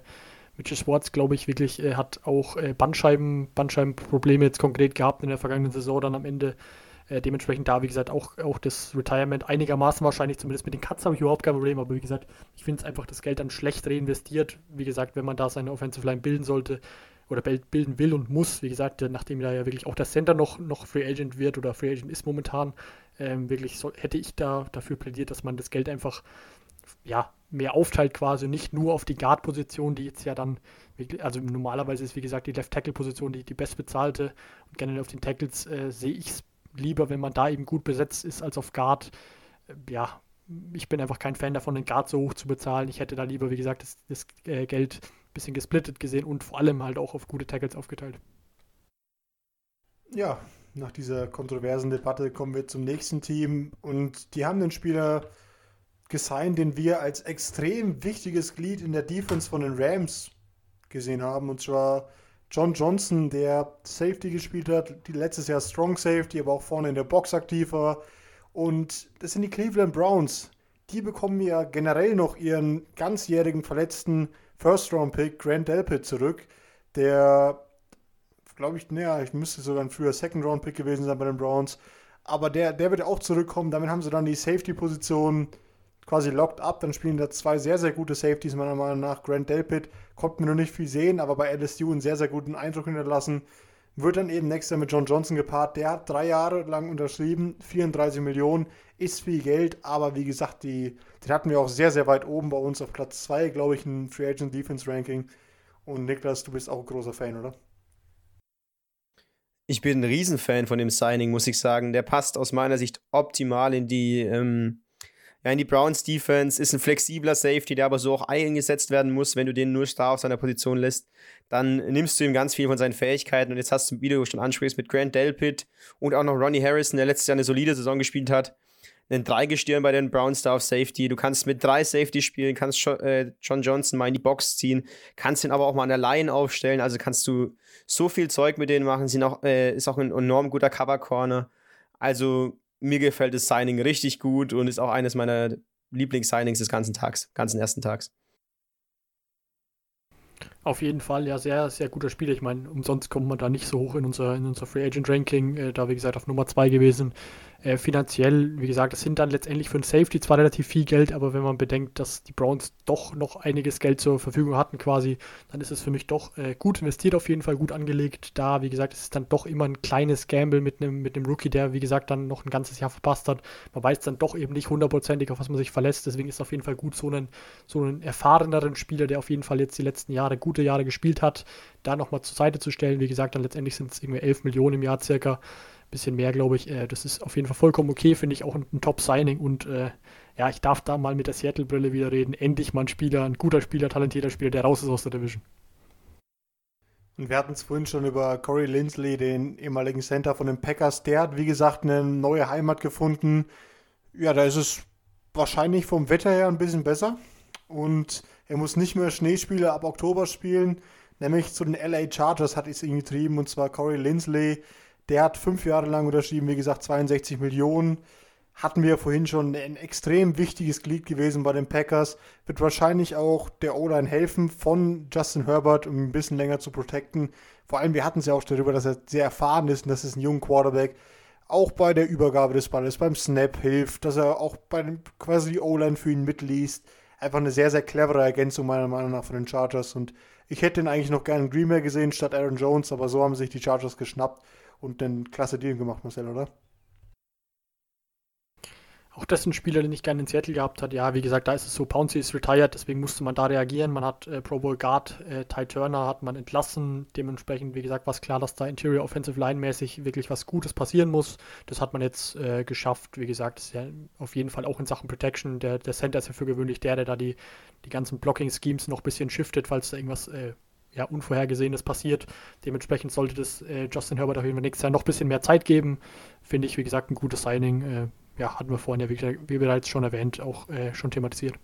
Mitchell 0.56 0.76
Schwartz, 0.76 1.12
glaube 1.12 1.34
ich, 1.34 1.48
wirklich 1.48 1.82
äh, 1.82 1.94
hat 1.94 2.20
auch 2.24 2.56
äh, 2.56 2.74
Bandscheiben, 2.74 3.48
Bandscheibenprobleme 3.54 4.44
jetzt 4.44 4.58
konkret 4.58 4.94
gehabt 4.94 5.22
in 5.22 5.28
der 5.28 5.38
vergangenen 5.38 5.72
Saison 5.72 6.00
dann 6.00 6.14
am 6.14 6.24
Ende. 6.24 6.56
Äh, 7.08 7.20
dementsprechend 7.20 7.68
da, 7.68 7.82
wie 7.82 7.86
gesagt, 7.86 8.10
auch, 8.10 8.38
auch 8.38 8.58
das 8.58 8.96
Retirement 8.96 9.48
einigermaßen 9.48 10.04
wahrscheinlich, 10.04 10.38
zumindest 10.38 10.64
mit 10.64 10.74
den 10.74 10.80
Cuts 10.80 11.04
habe 11.04 11.14
ich 11.14 11.20
überhaupt 11.20 11.42
kein 11.42 11.54
Problem, 11.54 11.78
aber 11.78 11.94
wie 11.94 12.00
gesagt, 12.00 12.26
ich 12.56 12.64
finde 12.64 12.80
es 12.80 12.84
einfach 12.86 13.04
das 13.04 13.20
Geld 13.20 13.40
dann 13.40 13.50
schlecht 13.50 13.86
reinvestiert. 13.86 14.58
Wie 14.70 14.84
gesagt, 14.84 15.16
wenn 15.16 15.24
man 15.24 15.36
da 15.36 15.50
seine 15.50 15.70
Offensive 15.70 16.06
Line 16.06 16.22
bilden 16.22 16.44
sollte 16.44 16.80
oder 17.28 17.42
bilden 17.42 17.98
will 17.98 18.14
und 18.14 18.30
muss, 18.30 18.62
wie 18.62 18.68
gesagt, 18.68 19.02
nachdem 19.02 19.40
da 19.40 19.52
ja 19.52 19.66
wirklich 19.66 19.86
auch 19.86 19.94
der 19.94 20.06
Center 20.06 20.34
noch, 20.34 20.58
noch 20.58 20.86
Free 20.86 21.06
Agent 21.06 21.38
wird 21.38 21.58
oder 21.58 21.74
Free 21.74 21.90
Agent 21.90 22.10
ist 22.10 22.26
momentan, 22.26 22.72
ähm, 23.18 23.48
wirklich 23.48 23.78
so, 23.78 23.92
hätte 23.96 24.18
ich 24.18 24.34
da 24.34 24.66
dafür 24.72 24.96
plädiert, 24.96 25.30
dass 25.30 25.44
man 25.44 25.56
das 25.56 25.70
Geld 25.70 25.88
einfach 25.88 26.22
ja, 27.04 27.32
mehr 27.50 27.74
aufteilt 27.74 28.14
quasi, 28.14 28.48
nicht 28.48 28.72
nur 28.72 28.92
auf 28.92 29.04
die 29.04 29.14
Guard-Position, 29.14 29.94
die 29.94 30.04
jetzt 30.04 30.24
ja 30.24 30.34
dann, 30.34 30.58
also 31.20 31.40
normalerweise 31.40 32.04
ist 32.04 32.16
wie 32.16 32.20
gesagt 32.20 32.46
die 32.46 32.52
Left-Tackle-Position 32.52 33.32
die, 33.32 33.44
die 33.44 33.54
bestbezahlte 33.54 34.34
und 34.68 34.78
generell 34.78 35.00
auf 35.00 35.06
den 35.06 35.20
Tackles 35.20 35.66
äh, 35.66 35.90
sehe 35.90 36.12
ich 36.12 36.30
es 36.30 36.44
lieber, 36.76 37.08
wenn 37.08 37.20
man 37.20 37.32
da 37.32 37.48
eben 37.48 37.64
gut 37.64 37.84
besetzt 37.84 38.24
ist, 38.24 38.42
als 38.42 38.58
auf 38.58 38.72
Guard. 38.72 39.10
Äh, 39.68 39.74
ja, 39.90 40.20
ich 40.72 40.88
bin 40.88 41.00
einfach 41.00 41.18
kein 41.18 41.36
Fan 41.36 41.54
davon, 41.54 41.74
den 41.74 41.84
Guard 41.84 42.08
so 42.08 42.18
hoch 42.18 42.34
zu 42.34 42.48
bezahlen. 42.48 42.88
Ich 42.88 43.00
hätte 43.00 43.14
da 43.14 43.22
lieber, 43.22 43.50
wie 43.50 43.56
gesagt, 43.56 43.82
das, 43.82 43.96
das 44.08 44.26
äh, 44.44 44.66
Geld 44.66 45.00
ein 45.02 45.32
bisschen 45.32 45.54
gesplittet 45.54 46.00
gesehen 46.00 46.24
und 46.24 46.44
vor 46.44 46.58
allem 46.58 46.82
halt 46.82 46.98
auch 46.98 47.14
auf 47.14 47.28
gute 47.28 47.46
Tackles 47.46 47.76
aufgeteilt. 47.76 48.18
Ja, 50.10 50.40
nach 50.74 50.92
dieser 50.92 51.26
kontroversen 51.26 51.90
Debatte 51.90 52.30
kommen 52.30 52.54
wir 52.54 52.68
zum 52.68 52.82
nächsten 52.82 53.20
Team 53.20 53.72
und 53.80 54.34
die 54.34 54.44
haben 54.44 54.60
den 54.60 54.70
Spieler 54.70 55.28
gesigned, 56.14 56.58
den 56.58 56.76
wir 56.76 57.00
als 57.00 57.22
extrem 57.22 58.04
wichtiges 58.04 58.54
Glied 58.54 58.80
in 58.80 58.92
der 58.92 59.02
Defense 59.02 59.50
von 59.50 59.62
den 59.62 59.74
Rams 59.76 60.30
gesehen 60.88 61.22
haben. 61.22 61.50
Und 61.50 61.60
zwar 61.60 62.08
John 62.52 62.72
Johnson, 62.72 63.30
der 63.30 63.76
Safety 63.82 64.30
gespielt 64.30 64.68
hat, 64.68 65.08
die 65.08 65.12
letztes 65.12 65.48
Jahr 65.48 65.60
Strong 65.60 65.96
Safety, 65.96 66.38
aber 66.38 66.52
auch 66.52 66.62
vorne 66.62 66.88
in 66.88 66.94
der 66.94 67.02
Box 67.02 67.34
aktiv 67.34 67.72
war. 67.72 68.02
Und 68.52 69.08
das 69.18 69.32
sind 69.32 69.42
die 69.42 69.50
Cleveland 69.50 69.92
Browns. 69.92 70.52
Die 70.90 71.02
bekommen 71.02 71.40
ja 71.40 71.64
generell 71.64 72.14
noch 72.14 72.36
ihren 72.36 72.86
ganzjährigen 72.94 73.64
verletzten 73.64 74.28
First-Round-Pick 74.58 75.40
Grant 75.40 75.66
Delpit 75.66 76.06
zurück, 76.06 76.46
der, 76.94 77.60
glaube 78.54 78.78
ich, 78.78 78.88
naja, 78.92 79.20
ich 79.20 79.32
müsste 79.32 79.62
sogar 79.62 79.82
ein 79.82 79.90
früher 79.90 80.12
Second-Round-Pick 80.12 80.76
gewesen 80.76 81.06
sein 81.06 81.18
bei 81.18 81.24
den 81.24 81.36
Browns. 81.36 81.76
Aber 82.22 82.50
der, 82.50 82.72
der 82.72 82.92
wird 82.92 83.02
auch 83.02 83.18
zurückkommen. 83.18 83.72
Damit 83.72 83.90
haben 83.90 84.02
sie 84.02 84.10
dann 84.10 84.26
die 84.26 84.36
Safety-Position 84.36 85.48
quasi 86.06 86.30
locked 86.30 86.60
up. 86.60 86.80
Dann 86.80 86.92
spielen 86.92 87.16
da 87.16 87.30
zwei 87.30 87.58
sehr, 87.58 87.78
sehr 87.78 87.92
gute 87.92 88.14
Safeties, 88.14 88.54
meiner 88.54 88.74
Meinung 88.74 89.00
nach. 89.00 89.22
Grant 89.22 89.48
Delpit 89.48 89.88
konnte 90.16 90.42
man 90.42 90.50
noch 90.50 90.60
nicht 90.60 90.72
viel 90.72 90.88
sehen, 90.88 91.20
aber 91.20 91.36
bei 91.36 91.52
LSU 91.54 91.92
einen 91.92 92.00
sehr, 92.00 92.16
sehr 92.16 92.28
guten 92.28 92.54
Eindruck 92.54 92.86
hinterlassen. 92.86 93.42
Wird 93.96 94.16
dann 94.16 94.28
eben 94.28 94.48
nächstes 94.48 94.70
Jahr 94.70 94.80
mit 94.80 94.90
John 94.90 95.04
Johnson 95.04 95.36
gepaart. 95.36 95.76
Der 95.76 95.90
hat 95.90 96.08
drei 96.08 96.26
Jahre 96.26 96.62
lang 96.62 96.90
unterschrieben, 96.90 97.56
34 97.60 98.20
Millionen, 98.20 98.66
ist 98.98 99.22
viel 99.22 99.40
Geld, 99.40 99.78
aber 99.82 100.16
wie 100.16 100.24
gesagt, 100.24 100.64
die, 100.64 100.96
den 101.24 101.32
hatten 101.32 101.50
wir 101.50 101.60
auch 101.60 101.68
sehr, 101.68 101.92
sehr 101.92 102.08
weit 102.08 102.26
oben 102.26 102.48
bei 102.48 102.56
uns 102.56 102.82
auf 102.82 102.92
Platz 102.92 103.22
2, 103.24 103.50
glaube 103.50 103.76
ich, 103.76 103.86
ein 103.86 104.08
Free 104.08 104.26
Agent 104.26 104.52
Defense 104.52 104.90
Ranking. 104.90 105.28
Und 105.84 106.06
Niklas, 106.06 106.42
du 106.42 106.52
bist 106.52 106.68
auch 106.68 106.80
ein 106.80 106.86
großer 106.86 107.12
Fan, 107.12 107.36
oder? 107.36 107.54
Ich 109.66 109.80
bin 109.80 110.00
ein 110.00 110.04
Riesenfan 110.04 110.66
von 110.66 110.78
dem 110.78 110.90
Signing, 110.90 111.30
muss 111.30 111.46
ich 111.46 111.58
sagen. 111.58 111.92
Der 111.92 112.02
passt 112.02 112.36
aus 112.36 112.52
meiner 112.52 112.78
Sicht 112.78 113.00
optimal 113.12 113.72
in 113.74 113.86
die, 113.86 114.20
ähm, 114.20 114.83
in 115.52 115.58
die 115.58 115.64
Browns 115.64 116.02
Defense. 116.02 116.60
Ist 116.60 116.72
ein 116.72 116.80
flexibler 116.80 117.34
Safety, 117.34 117.74
der 117.74 117.84
aber 117.86 117.98
so 117.98 118.14
auch 118.14 118.22
eingesetzt 118.22 118.90
werden 118.90 119.12
muss. 119.12 119.36
Wenn 119.36 119.46
du 119.46 119.52
den 119.52 119.72
nur 119.72 119.86
starr 119.86 120.12
auf 120.12 120.20
seiner 120.20 120.38
Position 120.38 120.78
lässt, 120.78 121.08
dann 121.50 121.76
nimmst 121.76 122.18
du 122.18 122.24
ihm 122.24 122.32
ganz 122.32 122.54
viel 122.54 122.66
von 122.66 122.78
seinen 122.78 122.94
Fähigkeiten. 122.94 123.52
Und 123.52 123.58
jetzt 123.58 123.70
hast 123.70 123.90
du, 123.90 124.00
wie 124.00 124.08
du 124.08 124.24
schon 124.24 124.40
ansprichst, 124.40 124.78
mit 124.78 124.88
Grant 124.88 125.14
Delpit 125.14 125.66
und 125.98 126.14
auch 126.14 126.22
noch 126.22 126.34
Ronnie 126.34 126.62
Harrison, 126.62 126.96
der 126.96 127.06
letztes 127.06 127.26
Jahr 127.26 127.34
eine 127.34 127.44
solide 127.44 127.74
Saison 127.74 127.98
gespielt 127.98 128.30
hat, 128.30 128.56
einen 129.10 129.24
Dreigestirn 129.24 129.82
bei 129.82 129.92
den 129.92 130.10
Browns 130.10 130.42
da 130.42 130.54
auf 130.54 130.62
Safety. 130.62 131.08
Du 131.08 131.16
kannst 131.16 131.46
mit 131.46 131.62
drei 131.62 131.84
Safety 131.84 132.22
spielen, 132.22 132.54
kannst 132.54 132.86
äh, 132.86 133.32
John 133.40 133.60
Johnson 133.60 133.98
mal 133.98 134.08
in 134.08 134.14
die 134.14 134.20
Box 134.20 134.56
ziehen, 134.56 134.88
kannst 135.16 135.44
ihn 135.44 135.50
aber 135.50 135.66
auch 135.66 135.74
mal 135.74 135.82
an 135.82 135.90
der 135.90 135.98
Line 135.98 136.32
aufstellen. 136.32 136.80
Also 136.80 136.96
kannst 136.96 137.26
du 137.26 137.54
so 137.86 138.08
viel 138.08 138.28
Zeug 138.28 138.56
mit 138.56 138.70
denen 138.70 138.86
machen. 138.86 139.08
Sind 139.08 139.22
auch, 139.22 139.42
äh, 139.42 139.74
ist 139.74 139.88
auch 139.88 139.98
ein 139.98 140.10
enorm 140.10 140.48
guter 140.48 140.70
Cover 140.70 140.98
Corner. 140.98 141.50
Also 141.98 142.58
mir 142.80 142.98
gefällt 142.98 143.34
das 143.34 143.46
Signing 143.46 143.80
richtig 143.80 144.18
gut 144.18 144.52
und 144.52 144.68
ist 144.68 144.78
auch 144.78 144.90
eines 144.90 145.14
meiner 145.14 145.56
Lieblings-Signings 145.90 146.58
des 146.58 146.68
ganzen 146.68 146.92
Tags, 146.92 147.32
ganzen 147.34 147.60
ersten 147.60 147.80
Tags. 147.80 148.12
Auf 150.64 150.80
jeden 150.80 151.00
Fall, 151.00 151.26
ja, 151.26 151.36
sehr, 151.36 151.68
sehr 151.68 151.90
guter 151.90 152.08
Spieler. 152.08 152.32
Ich 152.32 152.40
meine, 152.40 152.70
umsonst 152.70 153.10
kommt 153.10 153.26
man 153.26 153.36
da 153.36 153.50
nicht 153.50 153.66
so 153.66 153.78
hoch 153.78 153.94
in 153.96 154.06
unser, 154.06 154.34
in 154.34 154.46
unser 154.46 154.64
Free 154.64 154.84
Agent 154.84 155.08
Ranking, 155.10 155.56
äh, 155.56 155.72
da 155.74 155.88
wie 155.90 155.94
gesagt 155.94 156.16
auf 156.16 156.26
Nummer 156.26 156.46
2 156.46 156.70
gewesen. 156.70 157.12
Äh, 157.64 157.78
finanziell, 157.78 158.60
wie 158.60 158.66
gesagt, 158.66 158.92
das 158.92 159.00
sind 159.00 159.18
dann 159.18 159.30
letztendlich 159.30 159.70
für 159.70 159.78
ein 159.78 159.82
Safety 159.82 160.20
zwar 160.20 160.36
relativ 160.36 160.66
viel 160.66 160.84
Geld, 160.84 161.12
aber 161.12 161.32
wenn 161.32 161.40
man 161.40 161.56
bedenkt, 161.56 161.98
dass 161.98 162.22
die 162.22 162.34
Browns 162.34 162.74
doch 162.84 163.14
noch 163.14 163.36
einiges 163.36 163.80
Geld 163.80 164.02
zur 164.02 164.18
Verfügung 164.18 164.54
hatten 164.54 164.76
quasi, 164.76 165.16
dann 165.50 165.62
ist 165.62 165.70
es 165.70 165.80
für 165.80 165.90
mich 165.90 166.06
doch 166.06 166.36
äh, 166.36 166.54
gut 166.58 166.82
investiert, 166.82 167.14
auf 167.14 167.26
jeden 167.30 167.40
Fall 167.40 167.56
gut 167.56 167.72
angelegt. 167.72 168.38
Da, 168.38 168.60
wie 168.60 168.68
gesagt, 168.68 168.92
es 168.92 169.00
ist 169.04 169.16
dann 169.16 169.30
doch 169.30 169.46
immer 169.46 169.64
ein 169.64 169.80
kleines 169.80 170.26
Gamble 170.26 170.60
mit 170.60 170.82
einem 170.82 171.00
mit 171.00 171.16
Rookie, 171.26 171.48
der, 171.48 171.72
wie 171.72 171.80
gesagt, 171.80 172.10
dann 172.10 172.26
noch 172.26 172.44
ein 172.44 172.50
ganzes 172.50 172.80
Jahr 172.80 172.90
verpasst 172.90 173.28
hat. 173.28 173.40
Man 173.72 173.82
weiß 173.82 174.00
dann 174.00 174.18
doch 174.18 174.36
eben 174.36 174.52
nicht 174.52 174.68
hundertprozentig, 174.68 175.30
auf 175.30 175.40
was 175.40 175.48
man 175.48 175.56
sich 175.56 175.70
verlässt. 175.70 176.04
Deswegen 176.04 176.28
ist 176.28 176.34
es 176.34 176.40
auf 176.42 176.50
jeden 176.50 176.64
Fall 176.64 176.76
gut, 176.76 176.94
so 176.94 177.06
einen, 177.06 177.28
so 177.66 177.80
einen 177.80 178.02
erfahreneren 178.02 178.76
Spieler, 178.76 179.06
der 179.06 179.18
auf 179.18 179.30
jeden 179.30 179.42
Fall 179.42 179.58
jetzt 179.60 179.78
die 179.78 179.82
letzten 179.82 180.12
Jahre, 180.12 180.36
gute 180.36 180.60
Jahre 180.60 180.84
gespielt 180.84 181.22
hat, 181.22 181.46
da 181.82 181.96
nochmal 181.96 182.20
zur 182.20 182.36
Seite 182.36 182.58
zu 182.58 182.70
stellen. 182.70 183.00
Wie 183.00 183.08
gesagt, 183.08 183.34
dann 183.34 183.42
letztendlich 183.42 183.74
sind 183.74 183.90
es 183.90 184.02
irgendwie 184.02 184.20
11 184.20 184.44
Millionen 184.44 184.74
im 184.74 184.82
Jahr 184.82 185.00
circa 185.00 185.40
bisschen 185.90 186.16
mehr, 186.16 186.32
glaube 186.32 186.56
ich. 186.56 186.70
Äh, 186.70 186.86
das 186.86 187.04
ist 187.04 187.22
auf 187.22 187.36
jeden 187.36 187.46
Fall 187.46 187.56
vollkommen 187.56 187.90
okay, 187.90 188.14
finde 188.14 188.34
ich 188.34 188.44
auch 188.44 188.54
ein, 188.54 188.66
ein 188.72 188.80
Top-Signing 188.80 189.38
und 189.38 189.66
äh, 189.66 189.90
ja, 190.36 190.48
ich 190.48 190.60
darf 190.60 190.80
da 190.80 190.98
mal 190.98 191.14
mit 191.14 191.26
der 191.26 191.34
Seattle-Brille 191.34 191.92
wieder 191.92 192.10
reden. 192.10 192.34
Endlich 192.34 192.74
mal 192.74 192.82
ein 192.82 192.88
Spieler, 192.88 193.24
ein 193.24 193.34
guter 193.34 193.60
Spieler, 193.60 193.88
talentierter 193.88 194.30
Spieler, 194.30 194.50
der 194.50 194.62
raus 194.62 194.82
ist 194.82 194.88
aus 194.88 195.02
der 195.02 195.12
Division. 195.12 195.42
Und 197.16 197.28
wir 197.28 197.36
hatten 197.36 197.52
es 197.52 197.62
vorhin 197.62 197.86
schon 197.86 198.04
über 198.04 198.36
Corey 198.38 198.66
Lindsley, 198.66 199.16
den 199.16 199.56
ehemaligen 199.58 200.02
Center 200.02 200.34
von 200.34 200.48
den 200.48 200.60
Packers. 200.60 201.04
Der 201.04 201.20
hat, 201.20 201.36
wie 201.36 201.44
gesagt, 201.44 201.84
eine 201.84 202.02
neue 202.02 202.50
Heimat 202.50 202.80
gefunden. 202.80 203.46
Ja, 204.12 204.32
da 204.32 204.44
ist 204.44 204.56
es 204.56 204.82
wahrscheinlich 205.32 205.86
vom 205.86 206.08
Wetter 206.08 206.32
her 206.32 206.48
ein 206.48 206.58
bisschen 206.58 206.82
besser. 206.82 207.16
Und 207.68 208.24
er 208.48 208.56
muss 208.56 208.76
nicht 208.76 208.96
mehr 208.96 209.12
Schneespiele 209.12 209.72
ab 209.72 209.84
Oktober 209.84 210.26
spielen. 210.26 210.80
Nämlich 211.20 211.52
zu 211.52 211.64
den 211.64 211.74
LA 211.74 212.10
Chargers 212.10 212.56
hat 212.56 212.66
es 212.66 212.82
ihn 212.82 212.96
getrieben. 212.96 213.38
Und 213.38 213.48
zwar 213.48 213.70
Corey 213.70 213.96
Lindsley 213.96 214.64
der 215.08 215.22
hat 215.22 215.36
fünf 215.36 215.66
Jahre 215.66 215.86
lang 215.86 216.06
unterschrieben, 216.06 216.48
wie 216.48 216.56
gesagt, 216.56 216.82
62 216.82 217.38
Millionen. 217.40 217.98
Hatten 218.54 218.84
wir 218.84 218.98
vorhin 218.98 219.26
schon 219.26 219.56
ein 219.56 219.76
extrem 219.76 220.38
wichtiges 220.38 220.82
Glied 220.82 221.06
gewesen 221.06 221.42
bei 221.42 221.52
den 221.52 221.66
Packers. 221.66 222.16
Wird 222.46 222.60
wahrscheinlich 222.60 223.16
auch 223.16 223.48
der 223.48 223.76
O-Line 223.76 224.08
helfen 224.08 224.48
von 224.48 225.08
Justin 225.12 225.46
Herbert, 225.46 225.88
um 225.88 226.04
ein 226.04 226.12
bisschen 226.12 226.36
länger 226.36 226.60
zu 226.60 226.70
protecten. 226.70 227.30
Vor 227.66 227.80
allem, 227.80 227.94
wir 227.94 228.04
hatten 228.04 228.20
es 228.20 228.26
ja 228.26 228.34
auch 228.34 228.44
darüber, 228.44 228.72
dass 228.72 228.84
er 228.84 228.98
sehr 229.06 229.24
erfahren 229.24 229.66
ist 229.68 229.86
und 229.86 229.90
das 229.90 230.04
ist 230.04 230.16
ein 230.16 230.20
junger 230.20 230.40
Quarterback. 230.40 230.94
Auch 231.48 231.72
bei 231.72 231.94
der 231.94 232.08
Übergabe 232.08 232.54
des 232.54 232.68
Balles, 232.68 232.96
beim 232.96 233.16
Snap 233.16 233.60
hilft, 233.60 234.04
dass 234.04 234.16
er 234.16 234.40
auch 234.40 234.56
bei 234.56 234.82
dem, 234.82 235.00
quasi 235.18 235.52
die 235.52 235.60
O-Line 235.60 235.96
für 235.96 236.12
ihn 236.12 236.24
mitliest. 236.24 236.86
Einfach 237.18 237.38
eine 237.38 237.50
sehr, 237.50 237.70
sehr 237.70 237.82
clevere 237.82 238.22
Ergänzung 238.22 238.66
meiner 238.66 238.88
Meinung 238.88 239.10
nach 239.10 239.24
von 239.24 239.34
den 239.34 239.48
Chargers. 239.48 239.96
Und 239.96 240.14
ich 240.48 240.62
hätte 240.62 240.80
ihn 240.80 240.88
eigentlich 240.88 241.10
noch 241.10 241.24
gerne 241.24 241.44
in 241.44 241.50
Green 241.50 241.82
gesehen 241.82 242.12
statt 242.12 242.34
Aaron 242.34 242.56
Jones, 242.56 242.92
aber 242.92 243.08
so 243.08 243.22
haben 243.22 243.34
sich 243.34 243.50
die 243.50 243.60
Chargers 243.60 243.96
geschnappt 243.96 244.42
und 244.84 245.02
einen 245.02 245.30
klasse 245.30 245.58
Deal 245.58 245.76
gemacht, 245.76 246.04
Marcel, 246.04 246.28
oder? 246.28 246.48
Auch 249.16 249.24
das 249.24 249.40
ist 249.40 249.46
ein 249.46 249.52
Spieler, 249.52 249.80
den 249.80 249.92
ich 249.92 250.02
gerne 250.02 250.20
in 250.20 250.26
Seattle 250.26 250.54
gehabt 250.54 250.82
hat. 250.82 250.92
Ja, 250.92 251.14
wie 251.14 251.20
gesagt, 251.20 251.46
da 251.46 251.52
ist 251.52 251.64
es 251.64 251.74
so, 251.74 251.86
Pouncy 251.86 252.18
ist 252.18 252.34
retired, 252.34 252.74
deswegen 252.74 252.98
musste 252.98 253.22
man 253.22 253.36
da 253.36 253.46
reagieren. 253.46 253.92
Man 253.92 254.04
hat 254.04 254.26
äh, 254.26 254.42
Pro 254.42 254.58
Bowl 254.58 254.76
Guard 254.76 255.20
äh, 255.28 255.44
Ty 255.44 255.66
Turner 255.66 256.08
hat 256.08 256.24
man 256.24 256.34
entlassen. 256.34 257.06
Dementsprechend, 257.16 257.76
wie 257.76 257.82
gesagt, 257.82 258.08
war 258.08 258.12
es 258.12 258.20
klar, 258.20 258.40
dass 258.40 258.56
da 258.56 258.66
Interior 258.66 259.04
Offensive 259.04 259.38
Line 259.38 259.60
mäßig 259.60 260.04
wirklich 260.04 260.30
was 260.30 260.46
Gutes 260.46 260.72
passieren 260.72 261.10
muss. 261.10 261.38
Das 261.66 261.80
hat 261.80 261.92
man 261.92 262.02
jetzt 262.02 262.34
äh, 262.34 262.64
geschafft. 262.64 263.16
Wie 263.16 263.26
gesagt, 263.26 263.60
ist 263.60 263.74
ja 263.74 263.86
auf 264.18 264.34
jeden 264.34 264.50
Fall 264.50 264.64
auch 264.64 264.80
in 264.80 264.86
Sachen 264.86 265.06
Protection. 265.06 265.60
Der, 265.60 265.78
der 265.78 265.92
Center 265.92 266.18
ist 266.18 266.26
ja 266.26 266.32
für 266.32 266.46
gewöhnlich 266.46 266.80
der, 266.80 266.96
der 266.96 267.04
da 267.04 267.14
die, 267.14 267.36
die 267.84 267.90
ganzen 267.90 268.18
Blocking-Schemes 268.18 268.88
noch 268.88 268.98
ein 268.98 269.04
bisschen 269.04 269.30
shiftet, 269.30 269.68
falls 269.68 269.90
da 269.90 269.96
irgendwas 269.96 270.26
äh, 270.26 270.54
ja, 270.94 271.04
Unvorhergesehenes 271.04 271.82
passiert. 271.82 272.26
Dementsprechend 272.64 273.12
sollte 273.12 273.34
das 273.34 273.62
äh, 273.62 273.88
Justin 273.90 274.18
Herbert 274.18 274.38
auf 274.38 274.44
jeden 274.44 274.56
Fall 274.56 274.62
nächstes 274.62 274.82
Jahr 274.82 274.90
noch 274.90 275.02
ein 275.02 275.06
bisschen 275.06 275.28
mehr 275.28 275.42
Zeit 275.42 275.64
geben. 275.64 275.98
Finde 276.42 276.66
ich, 276.66 276.76
wie 276.76 276.84
gesagt, 276.84 277.10
ein 277.10 277.14
gutes 277.14 277.42
Signing. 277.42 277.82
Äh, 277.82 278.08
ja, 278.40 278.58
hatten 278.58 278.70
wir 278.70 278.78
vorhin 278.78 279.00
ja, 279.00 279.08
wie, 279.08 279.38
wie 279.48 279.58
bereits 279.58 279.88
schon 279.88 280.04
erwähnt, 280.04 280.40
auch 280.40 280.68
äh, 280.68 280.94
schon 280.94 281.10
thematisiert. 281.10 281.54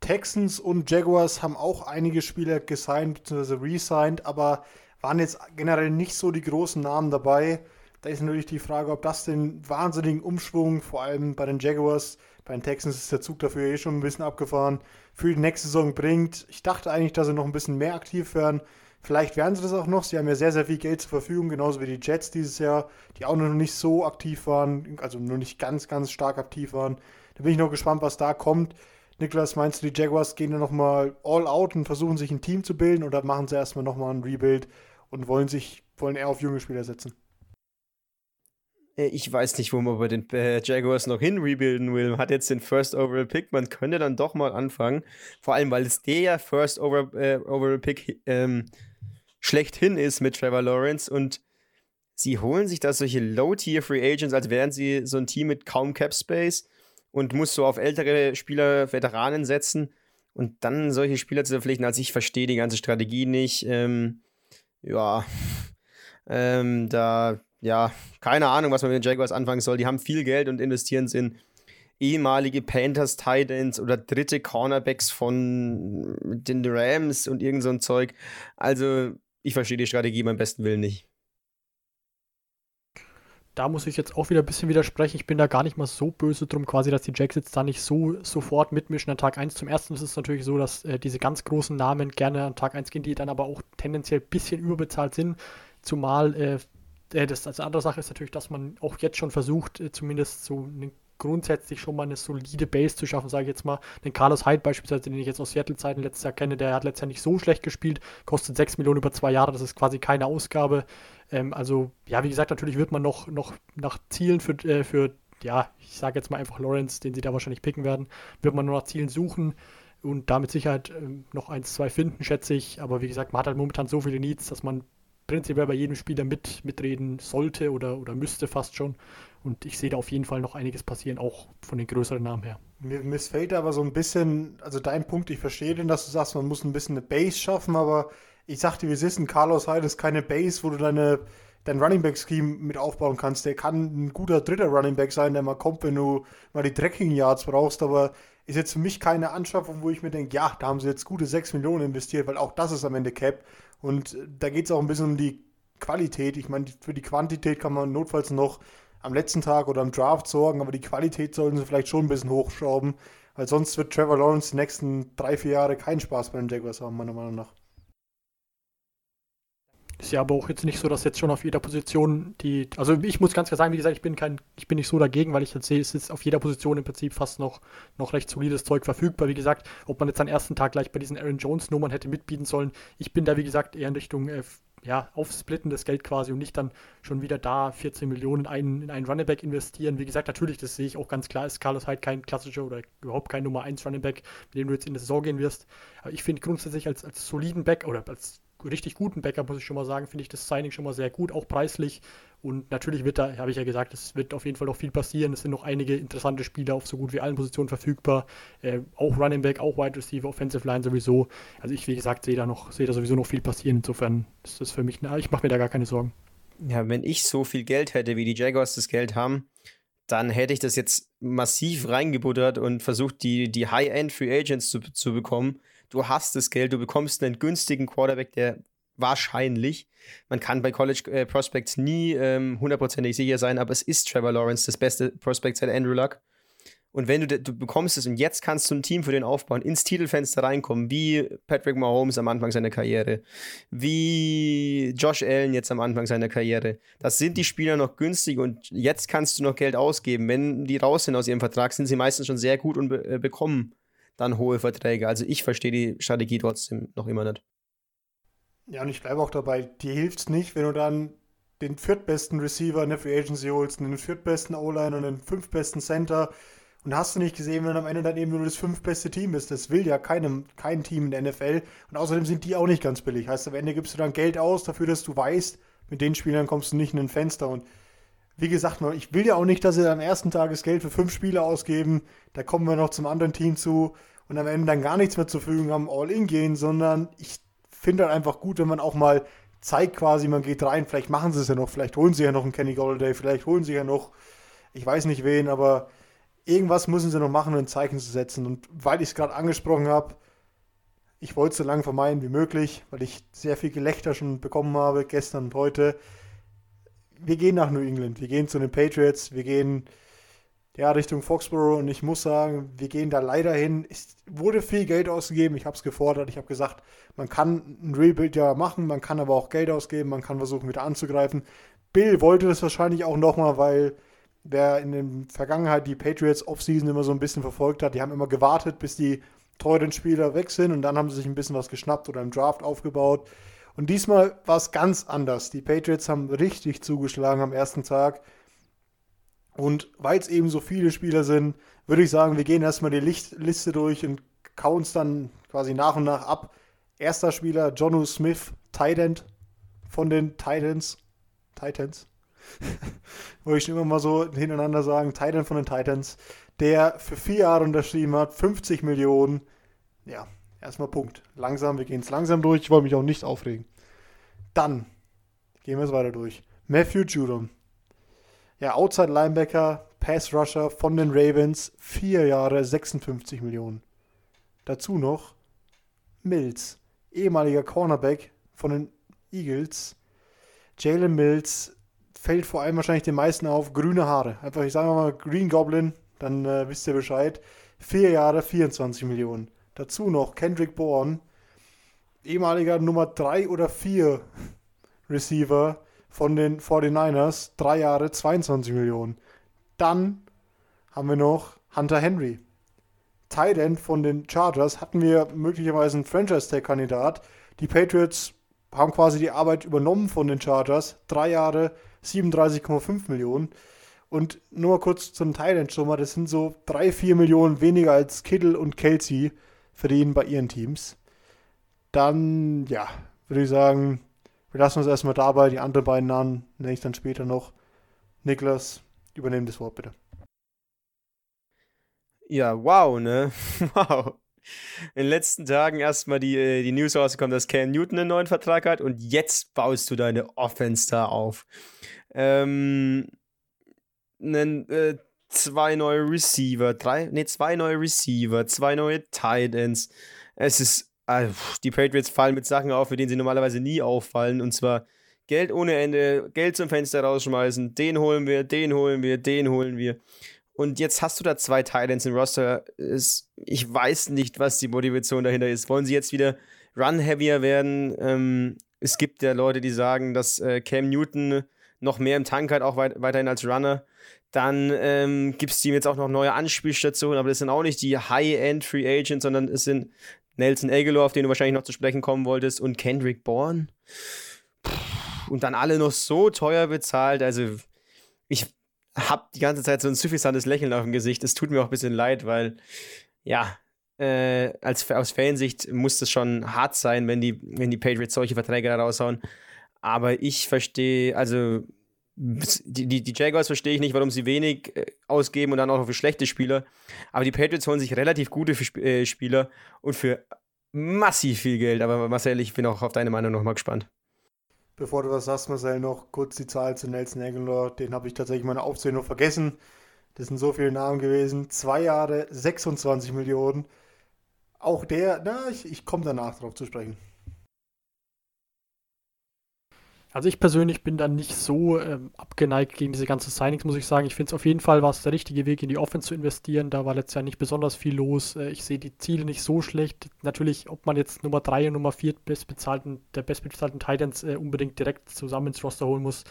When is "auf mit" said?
452.72-453.00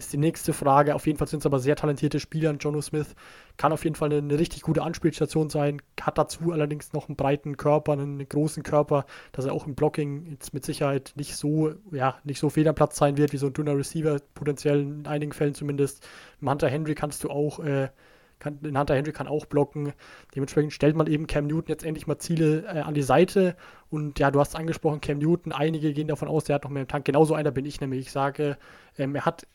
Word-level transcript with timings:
ist 0.00 0.12
die 0.12 0.18
nächste 0.18 0.52
Frage. 0.52 0.94
Auf 0.94 1.06
jeden 1.06 1.18
Fall 1.18 1.28
sind 1.28 1.40
es 1.40 1.46
aber 1.46 1.60
sehr 1.60 1.76
talentierte 1.76 2.20
Spieler. 2.20 2.52
Jono 2.52 2.80
Smith 2.80 3.14
kann 3.56 3.72
auf 3.72 3.84
jeden 3.84 3.96
Fall 3.96 4.08
eine, 4.10 4.18
eine, 4.18 4.38
richtig 4.38 4.62
gute 4.62 4.82
Anspielstation 4.82 5.50
sein, 5.50 5.82
hat 6.00 6.16
dazu 6.16 6.52
allerdings 6.52 6.92
noch 6.92 7.08
einen 7.08 7.16
breiten 7.16 7.56
Körper, 7.56 7.92
einen 7.92 8.26
großen 8.26 8.62
Körper, 8.62 9.04
dass 9.32 9.44
er 9.44 9.52
auch 9.52 9.66
im 9.66 9.74
Blocking 9.74 10.26
jetzt 10.26 10.54
mit 10.54 10.64
Sicherheit 10.64 11.12
nicht 11.16 11.36
so, 11.36 11.74
ja, 11.92 12.18
nicht 12.24 12.40
so 12.40 12.48
fehl 12.48 12.66
am 12.66 12.74
Platz 12.74 12.96
sein 12.96 13.18
wird, 13.18 13.32
wie 13.32 13.36
so 13.36 13.48
ein 13.48 13.52
dünner 13.52 13.76
Receiver, 13.76 14.16
potenziell 14.34 14.80
in 14.80 15.06
einigen 15.06 15.32
Fällen 15.32 15.54
zumindest. 15.54 16.06
Im 16.40 16.48
Hunter 16.48 16.68
Henry 16.68 16.94
kannst 16.94 17.22
du 17.22 17.30
auch, 17.30 17.60
äh, 17.60 17.90
kann, 18.38 18.58
in 18.62 18.78
Hunter 18.78 18.94
Henry 18.94 19.12
kann 19.12 19.28
auch 19.28 19.44
blocken. 19.44 19.92
Dementsprechend 20.34 20.72
stellt 20.72 20.96
man 20.96 21.06
eben 21.06 21.26
Cam 21.26 21.46
Newton 21.46 21.68
jetzt 21.68 21.84
endlich 21.84 22.06
mal 22.06 22.16
Ziele 22.16 22.64
äh, 22.64 22.80
an 22.80 22.94
die 22.94 23.02
Seite. 23.02 23.54
Und 23.90 24.18
ja, 24.18 24.30
du 24.30 24.40
hast 24.40 24.56
angesprochen, 24.56 25.02
Cam 25.02 25.18
Newton, 25.18 25.52
einige 25.52 25.92
gehen 25.92 26.08
davon 26.08 26.28
aus, 26.28 26.44
der 26.44 26.54
hat 26.54 26.64
noch 26.64 26.70
mehr 26.70 26.82
im 26.82 26.88
Tank. 26.88 27.04
Genauso 27.04 27.34
einer 27.34 27.50
bin 27.50 27.66
ich 27.66 27.82
nämlich. 27.82 28.06
Ich 28.06 28.12
sage, 28.12 28.56
ähm, 28.96 29.14
er 29.14 29.26
hat 29.26 29.46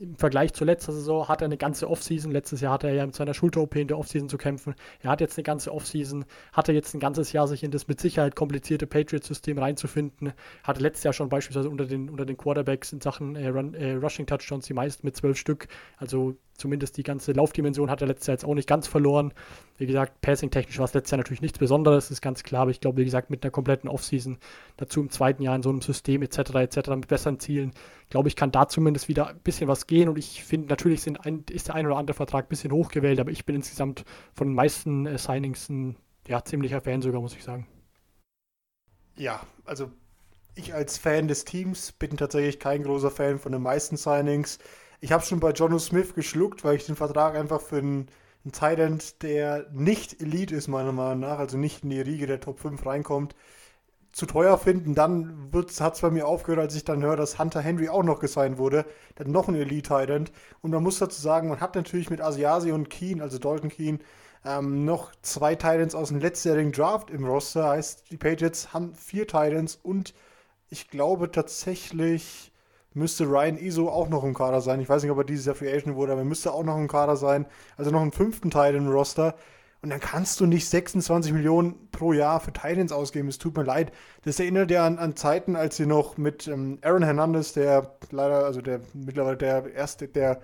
im 0.00 0.16
Vergleich 0.16 0.54
zur 0.54 0.66
letzten 0.66 0.92
Saison 0.92 1.28
hat 1.28 1.42
er 1.42 1.44
eine 1.44 1.58
ganze 1.58 1.88
Offseason. 1.88 2.32
Letztes 2.32 2.62
Jahr 2.62 2.72
hatte 2.72 2.88
er 2.88 2.94
ja 2.94 3.06
mit 3.06 3.14
seiner 3.14 3.34
Schulter-OP 3.34 3.76
in 3.76 3.86
der 3.86 3.98
Offseason 3.98 4.30
zu 4.30 4.38
kämpfen. 4.38 4.74
Er 5.00 5.10
hat 5.10 5.20
jetzt 5.20 5.36
eine 5.36 5.42
ganze 5.42 5.72
Offseason, 5.72 6.24
hatte 6.52 6.72
jetzt 6.72 6.94
ein 6.94 7.00
ganzes 7.00 7.32
Jahr, 7.32 7.46
sich 7.46 7.62
in 7.62 7.70
das 7.70 7.86
mit 7.86 8.00
Sicherheit 8.00 8.34
komplizierte 8.34 8.86
Patriot-System 8.86 9.58
reinzufinden. 9.58 10.32
Hatte 10.64 10.80
letztes 10.80 11.04
Jahr 11.04 11.12
schon 11.12 11.28
beispielsweise 11.28 11.68
unter 11.68 11.84
den, 11.84 12.08
unter 12.08 12.24
den 12.24 12.38
Quarterbacks 12.38 12.94
in 12.94 13.02
Sachen 13.02 13.36
äh, 13.36 13.48
Run, 13.48 13.74
äh, 13.74 13.92
Rushing 13.92 14.26
Touchdowns 14.26 14.64
die 14.66 14.74
meisten 14.74 15.06
mit 15.06 15.16
zwölf 15.16 15.36
Stück. 15.36 15.68
Also 15.98 16.36
zumindest 16.60 16.96
die 16.96 17.02
ganze 17.02 17.32
Laufdimension 17.32 17.90
hat 17.90 18.00
er 18.00 18.06
letztes 18.06 18.28
Jahr 18.28 18.34
jetzt 18.34 18.44
auch 18.44 18.54
nicht 18.54 18.68
ganz 18.68 18.86
verloren. 18.86 19.32
Wie 19.78 19.86
gesagt, 19.86 20.20
passing-technisch 20.20 20.78
war 20.78 20.84
es 20.84 20.94
letztes 20.94 21.10
Jahr 21.10 21.18
natürlich 21.18 21.40
nichts 21.40 21.58
Besonderes, 21.58 22.10
ist 22.10 22.20
ganz 22.20 22.42
klar, 22.42 22.62
aber 22.62 22.70
ich 22.70 22.80
glaube, 22.80 22.98
wie 22.98 23.04
gesagt, 23.04 23.30
mit 23.30 23.42
einer 23.42 23.50
kompletten 23.50 23.88
Offseason, 23.88 24.38
dazu 24.76 25.00
im 25.00 25.10
zweiten 25.10 25.42
Jahr 25.42 25.56
in 25.56 25.62
so 25.62 25.70
einem 25.70 25.80
System 25.80 26.22
etc. 26.22 26.38
etc. 26.54 26.90
mit 26.90 27.08
besseren 27.08 27.40
Zielen, 27.40 27.72
glaube 28.10 28.28
ich, 28.28 28.36
kann 28.36 28.52
da 28.52 28.68
zumindest 28.68 29.08
wieder 29.08 29.28
ein 29.28 29.40
bisschen 29.40 29.68
was 29.68 29.86
gehen 29.86 30.08
und 30.08 30.18
ich 30.18 30.44
finde, 30.44 30.68
natürlich 30.68 31.04
ein, 31.06 31.44
ist 31.50 31.68
der 31.68 31.74
ein 31.74 31.86
oder 31.86 31.96
andere 31.96 32.14
Vertrag 32.14 32.46
ein 32.46 32.48
bisschen 32.48 32.72
hochgewählt, 32.72 33.18
aber 33.18 33.30
ich 33.30 33.44
bin 33.44 33.56
insgesamt 33.56 34.04
von 34.34 34.48
den 34.48 34.54
meisten 34.54 35.06
äh, 35.06 35.18
Signings 35.18 35.68
ein 35.68 35.96
ja, 36.28 36.44
ziemlicher 36.44 36.80
Fan 36.80 37.02
sogar, 37.02 37.20
muss 37.20 37.34
ich 37.34 37.42
sagen. 37.42 37.66
Ja, 39.16 39.40
also 39.64 39.90
ich 40.54 40.74
als 40.74 40.98
Fan 40.98 41.28
des 41.28 41.44
Teams 41.44 41.92
bin 41.92 42.16
tatsächlich 42.16 42.58
kein 42.58 42.82
großer 42.82 43.10
Fan 43.10 43.38
von 43.38 43.52
den 43.52 43.62
meisten 43.62 43.96
Signings. 43.96 44.58
Ich 45.02 45.12
habe 45.12 45.24
schon 45.24 45.40
bei 45.40 45.52
Jono 45.52 45.78
Smith 45.78 46.14
geschluckt, 46.14 46.62
weil 46.62 46.76
ich 46.76 46.84
den 46.84 46.96
Vertrag 46.96 47.34
einfach 47.34 47.62
für 47.62 47.78
einen, 47.78 48.08
einen 48.44 48.52
Thailand, 48.52 49.22
der 49.22 49.66
nicht 49.72 50.20
Elite 50.20 50.54
ist, 50.54 50.68
meiner 50.68 50.92
Meinung 50.92 51.20
nach, 51.20 51.38
also 51.38 51.56
nicht 51.56 51.84
in 51.84 51.90
die 51.90 52.00
Riege 52.02 52.26
der 52.26 52.40
Top 52.40 52.60
5 52.60 52.84
reinkommt, 52.84 53.34
zu 54.12 54.26
teuer 54.26 54.58
finden. 54.58 54.94
Dann 54.94 55.50
hat 55.80 55.94
es 55.94 56.00
bei 56.00 56.10
mir 56.10 56.26
aufgehört, 56.26 56.60
als 56.60 56.74
ich 56.74 56.84
dann 56.84 57.02
höre, 57.02 57.16
dass 57.16 57.38
Hunter 57.38 57.60
Henry 57.62 57.88
auch 57.88 58.02
noch 58.02 58.20
gesigned 58.20 58.58
wurde. 58.58 58.84
Dann 59.14 59.30
noch 59.30 59.48
ein 59.48 59.54
Elite-Thailand. 59.54 60.32
Und 60.60 60.72
man 60.72 60.82
muss 60.82 60.98
dazu 60.98 61.20
sagen, 61.20 61.48
man 61.48 61.60
hat 61.60 61.76
natürlich 61.76 62.10
mit 62.10 62.20
Asiasi 62.20 62.70
und 62.70 62.90
Keen, 62.90 63.22
also 63.22 63.38
Dalton 63.38 63.70
Keen, 63.70 64.00
ähm, 64.44 64.84
noch 64.84 65.12
zwei 65.22 65.54
Titans 65.54 65.94
aus 65.94 66.08
dem 66.08 66.18
letztjährigen 66.18 66.72
Draft 66.72 67.08
im 67.08 67.24
Roster. 67.24 67.68
Heißt, 67.68 68.10
die 68.10 68.18
Patriots 68.18 68.74
haben 68.74 68.94
vier 68.94 69.26
Titans 69.26 69.78
und 69.82 70.12
ich 70.68 70.88
glaube 70.88 71.30
tatsächlich 71.30 72.49
müsste 72.94 73.24
Ryan 73.24 73.56
Iso 73.58 73.88
auch 73.88 74.08
noch 74.08 74.24
im 74.24 74.34
Kader 74.34 74.60
sein. 74.60 74.80
Ich 74.80 74.88
weiß 74.88 75.02
nicht, 75.02 75.12
ob 75.12 75.18
er 75.18 75.24
dieses 75.24 75.46
Jahr 75.46 75.54
Free 75.54 75.72
Agent 75.72 75.94
wurde, 75.94 76.12
aber 76.12 76.22
er 76.22 76.26
müsste 76.26 76.52
auch 76.52 76.64
noch 76.64 76.76
im 76.76 76.88
Kader 76.88 77.16
sein. 77.16 77.46
Also 77.76 77.90
noch 77.90 78.02
einen 78.02 78.12
fünften 78.12 78.50
Teil 78.50 78.74
im 78.74 78.88
Roster. 78.88 79.36
Und 79.82 79.90
dann 79.90 80.00
kannst 80.00 80.40
du 80.40 80.46
nicht 80.46 80.68
26 80.68 81.32
Millionen 81.32 81.90
pro 81.90 82.12
Jahr 82.12 82.40
für 82.40 82.52
Titans 82.52 82.92
ausgeben. 82.92 83.28
Es 83.28 83.38
tut 83.38 83.56
mir 83.56 83.62
leid. 83.62 83.92
Das 84.24 84.38
erinnert 84.38 84.70
ja 84.70 84.86
an, 84.86 84.98
an 84.98 85.16
Zeiten, 85.16 85.56
als 85.56 85.76
sie 85.76 85.86
noch 85.86 86.18
mit 86.18 86.48
ähm, 86.48 86.78
Aaron 86.82 87.02
Hernandez, 87.02 87.54
der 87.54 87.96
leider, 88.10 88.44
also 88.44 88.60
der 88.60 88.80
mittlerweile 88.92 89.38
der 89.38 89.72
erste, 89.72 90.06
der 90.08 90.40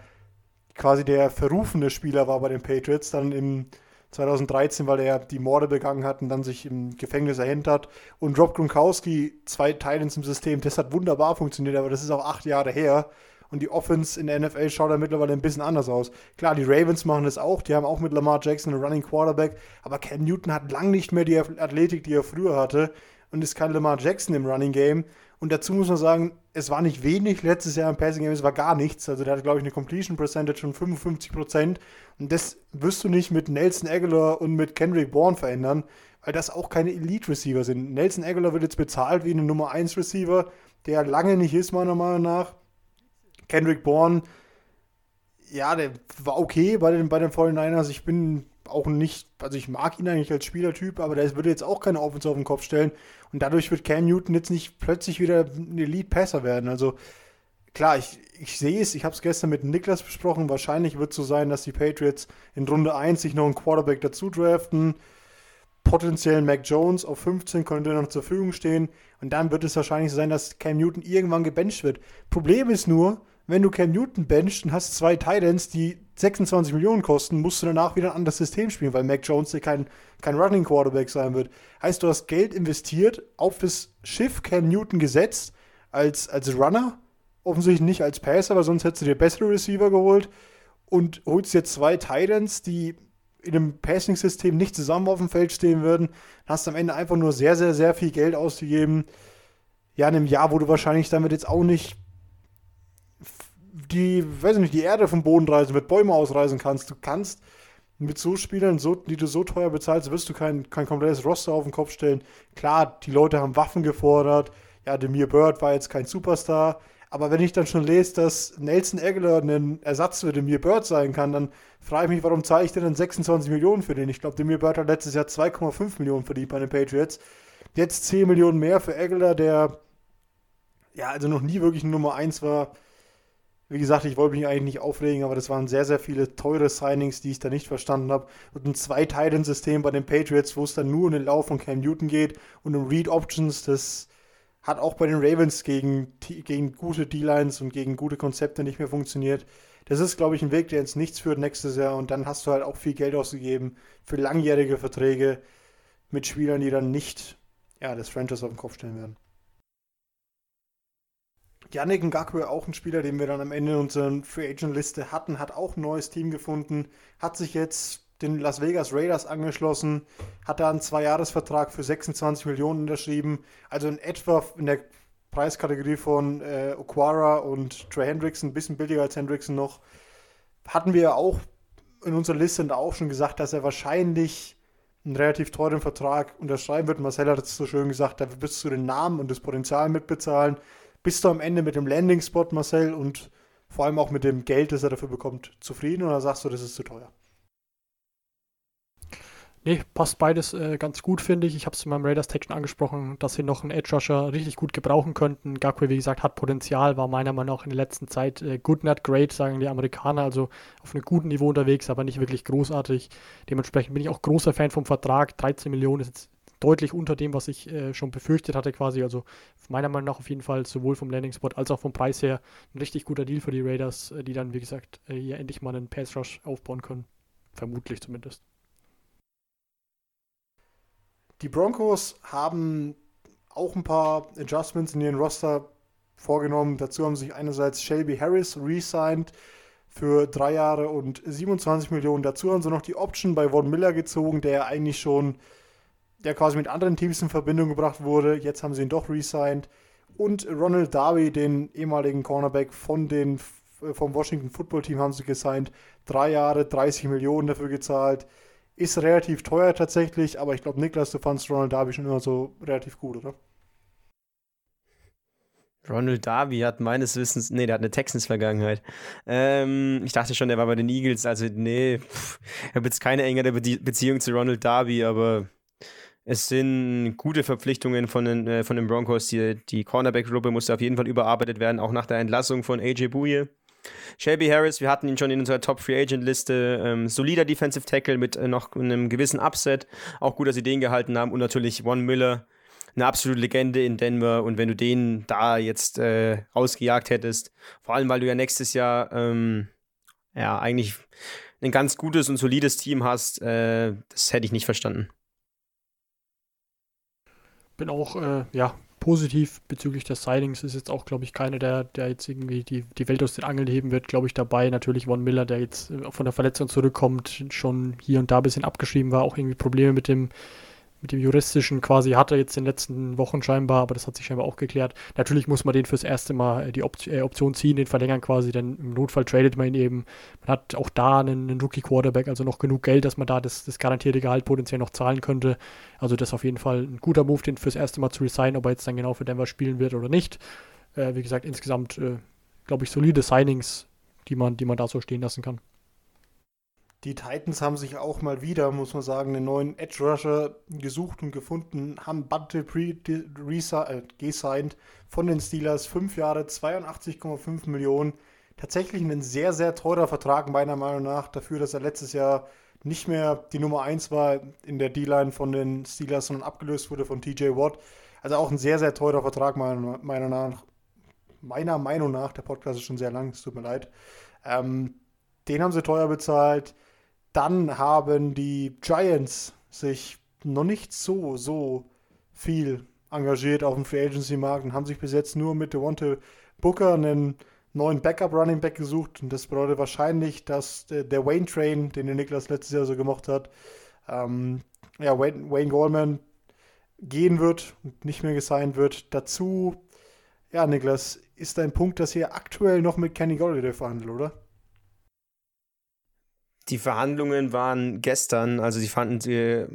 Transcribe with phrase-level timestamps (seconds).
[0.74, 3.66] quasi der verrufene Spieler war bei den Patriots, dann im
[4.12, 7.88] 2013, weil er die Morde begangen hat und dann sich im Gefängnis erhängt hat.
[8.18, 12.24] Und Rob Gronkowski, zwei Titans im System, das hat wunderbar funktioniert, aber das ist auch
[12.24, 13.10] acht Jahre her.
[13.50, 16.10] Und die Offense in der NFL schaut da mittlerweile ein bisschen anders aus.
[16.36, 17.62] Klar, die Ravens machen das auch.
[17.62, 19.56] Die haben auch mit Lamar Jackson einen Running Quarterback.
[19.82, 22.92] Aber Cam Newton hat lang nicht mehr die Athletik, die er früher hatte.
[23.30, 25.04] Und ist kein Lamar Jackson im Running Game.
[25.38, 28.42] Und dazu muss man sagen, es war nicht wenig letztes Jahr im Passing Game, es
[28.42, 29.08] war gar nichts.
[29.08, 31.76] Also der hat, glaube ich, eine Completion Percentage von 55%
[32.18, 35.84] Und das wirst du nicht mit Nelson Aguilar und mit Kendrick Bourne verändern,
[36.24, 37.92] weil das auch keine Elite Receiver sind.
[37.92, 40.50] Nelson Aguilar wird jetzt bezahlt wie eine Nummer 1 Receiver,
[40.86, 42.54] der lange nicht ist, meiner Meinung nach.
[43.48, 44.22] Kendrick Bourne,
[45.52, 45.92] ja, der
[46.24, 47.90] war okay bei den, bei den 49ers.
[47.90, 51.62] Ich bin auch nicht, also ich mag ihn eigentlich als Spielertyp, aber der würde jetzt
[51.62, 52.92] auch keine Offense auf den Kopf stellen.
[53.32, 56.68] Und dadurch wird Cam Newton jetzt nicht plötzlich wieder ein Elite-Passer werden.
[56.68, 56.94] Also
[57.74, 60.48] klar, ich, ich sehe es, ich habe es gestern mit Niklas besprochen.
[60.48, 64.00] Wahrscheinlich wird es so sein, dass die Patriots in Runde 1 sich noch einen Quarterback
[64.00, 64.94] dazu draften.
[65.84, 68.88] Potenziell Mac Jones auf 15 könnte noch zur Verfügung stehen.
[69.20, 72.00] Und dann wird es wahrscheinlich so sein, dass Cam Newton irgendwann gebencht wird.
[72.30, 77.02] Problem ist nur, wenn du Cam Newton benchst und hast zwei Titans, die 26 Millionen
[77.02, 79.86] kosten, musst du danach wieder ein anderes System spielen, weil Mac Jones dir kein,
[80.22, 81.50] kein Running Quarterback sein wird.
[81.82, 85.52] Heißt, du hast Geld investiert, auf das Schiff Cam Newton gesetzt,
[85.90, 86.98] als, als Runner,
[87.44, 90.28] offensichtlich nicht als Passer, weil sonst hättest du dir bessere Receiver geholt
[90.86, 92.96] und holst dir zwei Titans, die
[93.42, 96.08] in einem Passing-System nicht zusammen auf dem Feld stehen würden,
[96.46, 99.04] hast am Ende einfach nur sehr, sehr, sehr viel Geld ausgegeben.
[99.94, 101.96] Ja, in einem Jahr, wo du wahrscheinlich damit jetzt auch nicht
[103.90, 106.90] die, weiß ich nicht, die Erde vom Boden reißen, mit Bäume ausreißen kannst.
[106.90, 107.40] Du kannst
[107.98, 111.52] mit so Spielern, so, die du so teuer bezahlst, wirst du kein, kein komplettes Roster
[111.52, 112.22] auf den Kopf stellen.
[112.54, 114.50] Klar, die Leute haben Waffen gefordert.
[114.86, 116.80] Ja, Demir Bird war jetzt kein Superstar.
[117.10, 121.12] Aber wenn ich dann schon lese, dass Nelson Aguilar ein Ersatz für Demir Bird sein
[121.12, 121.50] kann, dann
[121.80, 124.08] frage ich mich, warum zahle ich denn dann 26 Millionen für den?
[124.08, 127.18] Ich glaube, Demir Bird hat letztes Jahr 2,5 Millionen verdient bei den Patriots.
[127.74, 129.80] Jetzt 10 Millionen mehr für Aguilar, der
[130.94, 132.72] ja also noch nie wirklich Nummer 1 war.
[133.68, 136.68] Wie gesagt, ich wollte mich eigentlich nicht aufregen, aber das waren sehr, sehr viele teure
[136.68, 138.28] Signings, die ich da nicht verstanden habe.
[138.54, 141.80] Und ein Zwei-Titan-System bei den Patriots, wo es dann nur um den Lauf von Cam
[141.80, 144.08] Newton geht und um Read-Options, das
[144.62, 148.88] hat auch bei den Ravens gegen, gegen gute D-Lines und gegen gute Konzepte nicht mehr
[148.88, 149.46] funktioniert.
[149.86, 151.96] Das ist, glaube ich, ein Weg, der ins Nichts führt nächstes Jahr.
[151.96, 155.42] Und dann hast du halt auch viel Geld ausgegeben für langjährige Verträge
[156.10, 157.36] mit Spielern, die dann nicht
[157.80, 159.16] ja, das Franchise auf den Kopf stellen werden.
[161.72, 165.38] Yannick Ngakwe, auch ein Spieler, den wir dann am Ende unserer Free Agent Liste hatten,
[165.38, 166.88] hat auch ein neues Team gefunden,
[167.18, 170.06] hat sich jetzt den Las Vegas Raiders angeschlossen,
[170.46, 174.80] hat da einen Zweijahresvertrag für 26 Millionen unterschrieben, also in etwa in der
[175.30, 179.80] Preiskategorie von äh, Oquara und Trey Hendrickson, ein bisschen billiger als Hendrickson noch.
[180.66, 181.40] Hatten wir auch
[182.04, 184.56] in unserer Liste auch schon gesagt, dass er wahrscheinlich
[185.04, 187.00] einen relativ teuren Vertrag unterschreiben wird.
[187.00, 190.56] Marcel hat es so schön gesagt, da wirst du den Namen und das Potenzial mitbezahlen.
[191.06, 193.30] Bist du am Ende mit dem Landing-Spot, Marcel, und
[193.68, 196.62] vor allem auch mit dem Geld, das er dafür bekommt, zufrieden oder sagst du, das
[196.62, 197.12] ist zu teuer?
[199.64, 201.54] Nee, passt beides äh, ganz gut, finde ich.
[201.54, 204.32] Ich habe es in meinem Raiders Tech schon angesprochen, dass sie noch einen Edge Rusher
[204.32, 205.60] richtig gut gebrauchen könnten.
[205.60, 208.82] Gakwe, wie gesagt, hat Potenzial, war meiner Meinung nach in der letzten Zeit äh, good,
[208.82, 210.48] not great, sagen die Amerikaner, also
[210.82, 213.10] auf einem guten Niveau unterwegs, aber nicht wirklich großartig.
[213.48, 215.38] Dementsprechend bin ich auch großer Fan vom Vertrag.
[215.38, 219.02] 13 Millionen ist jetzt deutlich unter dem, was ich äh, schon befürchtet hatte quasi.
[219.02, 219.24] Also
[219.68, 222.40] meiner Meinung nach auf jeden Fall sowohl vom Landing-Spot als auch vom Preis her
[222.74, 225.62] ein richtig guter Deal für die Raiders, äh, die dann, wie gesagt, äh, hier endlich
[225.62, 227.04] mal einen Pass-Rush aufbauen können.
[227.52, 228.42] Vermutlich zumindest.
[231.42, 232.94] Die Broncos haben
[233.50, 235.68] auch ein paar Adjustments in ihren Roster
[236.16, 236.78] vorgenommen.
[236.78, 239.32] Dazu haben sich einerseits Shelby Harris re-signed
[239.88, 242.22] für drei Jahre und 27 Millionen.
[242.22, 245.36] Dazu haben sie noch die Option bei Von Miller gezogen, der eigentlich schon
[246.26, 248.34] der quasi mit anderen Teams in Verbindung gebracht wurde.
[248.34, 249.68] Jetzt haben sie ihn doch resigned.
[250.16, 255.70] Und Ronald Darby, den ehemaligen Cornerback von den, vom Washington Football Team, haben sie gesigned.
[256.04, 258.26] Drei Jahre, 30 Millionen dafür gezahlt.
[258.74, 262.56] Ist relativ teuer tatsächlich, aber ich glaube, Niklas, du fandst Ronald Darby schon immer so
[262.60, 263.34] relativ gut, oder?
[265.88, 268.82] Ronald Darby hat meines Wissens, nee, der hat eine Texans-Vergangenheit.
[269.26, 272.00] Ähm, ich dachte schon, der war bei den Eagles, also nee,
[272.68, 275.46] ich habe jetzt keine engere Beziehung zu Ronald Darby, aber
[276.28, 279.28] es sind gute Verpflichtungen von den, äh, von den Broncos.
[279.28, 283.08] Die, die Cornerback-Gruppe musste auf jeden Fall überarbeitet werden, auch nach der Entlassung von AJ
[283.08, 283.48] Bouye.
[284.18, 286.82] Shelby Harris, wir hatten ihn schon in unserer Top Free Agent Liste.
[286.84, 289.86] Ähm, solider Defensive Tackle mit äh, noch einem gewissen Upset.
[290.18, 291.30] Auch gut, dass sie den gehalten haben.
[291.30, 292.48] Und natürlich Von Miller,
[292.96, 294.42] eine absolute Legende in Denver.
[294.42, 297.52] Und wenn du den da jetzt äh, ausgejagt hättest,
[297.82, 299.68] vor allem weil du ja nächstes Jahr ähm,
[300.34, 300.94] ja eigentlich
[301.62, 305.08] ein ganz gutes und solides Team hast, äh, das hätte ich nicht verstanden
[307.76, 310.64] bin auch äh, ja, positiv bezüglich des Signings.
[310.64, 313.44] Ist jetzt auch, glaube ich, keiner, der, der jetzt irgendwie die, die Welt aus den
[313.44, 314.68] Angeln heben wird, glaube ich, dabei.
[314.70, 318.42] Natürlich Von Miller, der jetzt äh, von der Verletzung zurückkommt, schon hier und da ein
[318.42, 320.30] bisschen abgeschrieben war, auch irgendwie Probleme mit dem
[321.02, 324.16] mit dem juristischen quasi hat er jetzt in den letzten Wochen scheinbar, aber das hat
[324.16, 324.94] sich scheinbar auch geklärt.
[325.16, 328.20] Natürlich muss man den fürs erste Mal äh, die Op äh, Option ziehen, den verlängern
[328.20, 330.04] quasi, denn im Notfall tradet man ihn eben.
[330.40, 333.64] Man hat auch da einen, einen Rookie-Quarterback, also noch genug Geld, dass man da das,
[333.64, 335.58] das garantierte Gehalt potenziell noch zahlen könnte.
[335.98, 338.56] Also das ist auf jeden Fall ein guter Move, den fürs erste Mal zu resignen,
[338.56, 340.38] ob er jetzt dann genau für Denver spielen wird oder nicht.
[340.94, 342.16] Äh, wie gesagt, insgesamt, äh,
[342.66, 343.86] glaube ich, solide Signings,
[344.28, 345.60] die man, die man da so stehen lassen kann.
[347.06, 351.22] Die Titans haben sich auch mal wieder, muss man sagen, einen neuen Edge Rusher gesucht
[351.22, 354.76] und gefunden, haben Bunte äh, gesigned
[355.06, 355.86] von den Steelers.
[355.86, 358.14] Fünf Jahre, 82,5 Millionen.
[358.56, 362.48] Tatsächlich ein sehr, sehr teurer Vertrag, meiner Meinung nach, dafür, dass er letztes Jahr
[362.82, 367.04] nicht mehr die Nummer 1 war in der D-Line von den Steelers, sondern abgelöst wurde
[367.04, 367.78] von TJ Watt.
[368.20, 370.64] Also auch ein sehr, sehr teurer Vertrag, meiner, meiner, nach,
[371.40, 372.32] meiner Meinung nach.
[372.32, 373.92] Der Podcast ist schon sehr lang, es tut mir leid.
[374.44, 374.94] Ähm,
[375.46, 376.74] den haben sie teuer bezahlt.
[377.36, 381.84] Dann haben die Giants sich noch nicht so, so
[382.32, 386.18] viel engagiert auf dem Free Agency Markt und haben sich bis jetzt nur mit Devonte
[386.62, 387.36] Booker einen
[387.74, 389.22] neuen Backup Running Back gesucht.
[389.22, 393.28] Und das bedeutet wahrscheinlich, dass der Wayne Train, den der Niklas letztes Jahr so gemocht
[393.28, 393.50] hat,
[394.08, 394.62] ähm,
[394.98, 396.20] ja, Wayne, Wayne Goldman
[397.02, 399.12] gehen wird und nicht mehr gesigned wird.
[399.12, 399.76] Dazu,
[400.52, 404.45] ja, Niklas, ist dein Punkt, dass ihr aktuell noch mit Kenny Golladay verhandelt, oder?
[406.68, 409.66] Die Verhandlungen waren gestern, also die fanden, die,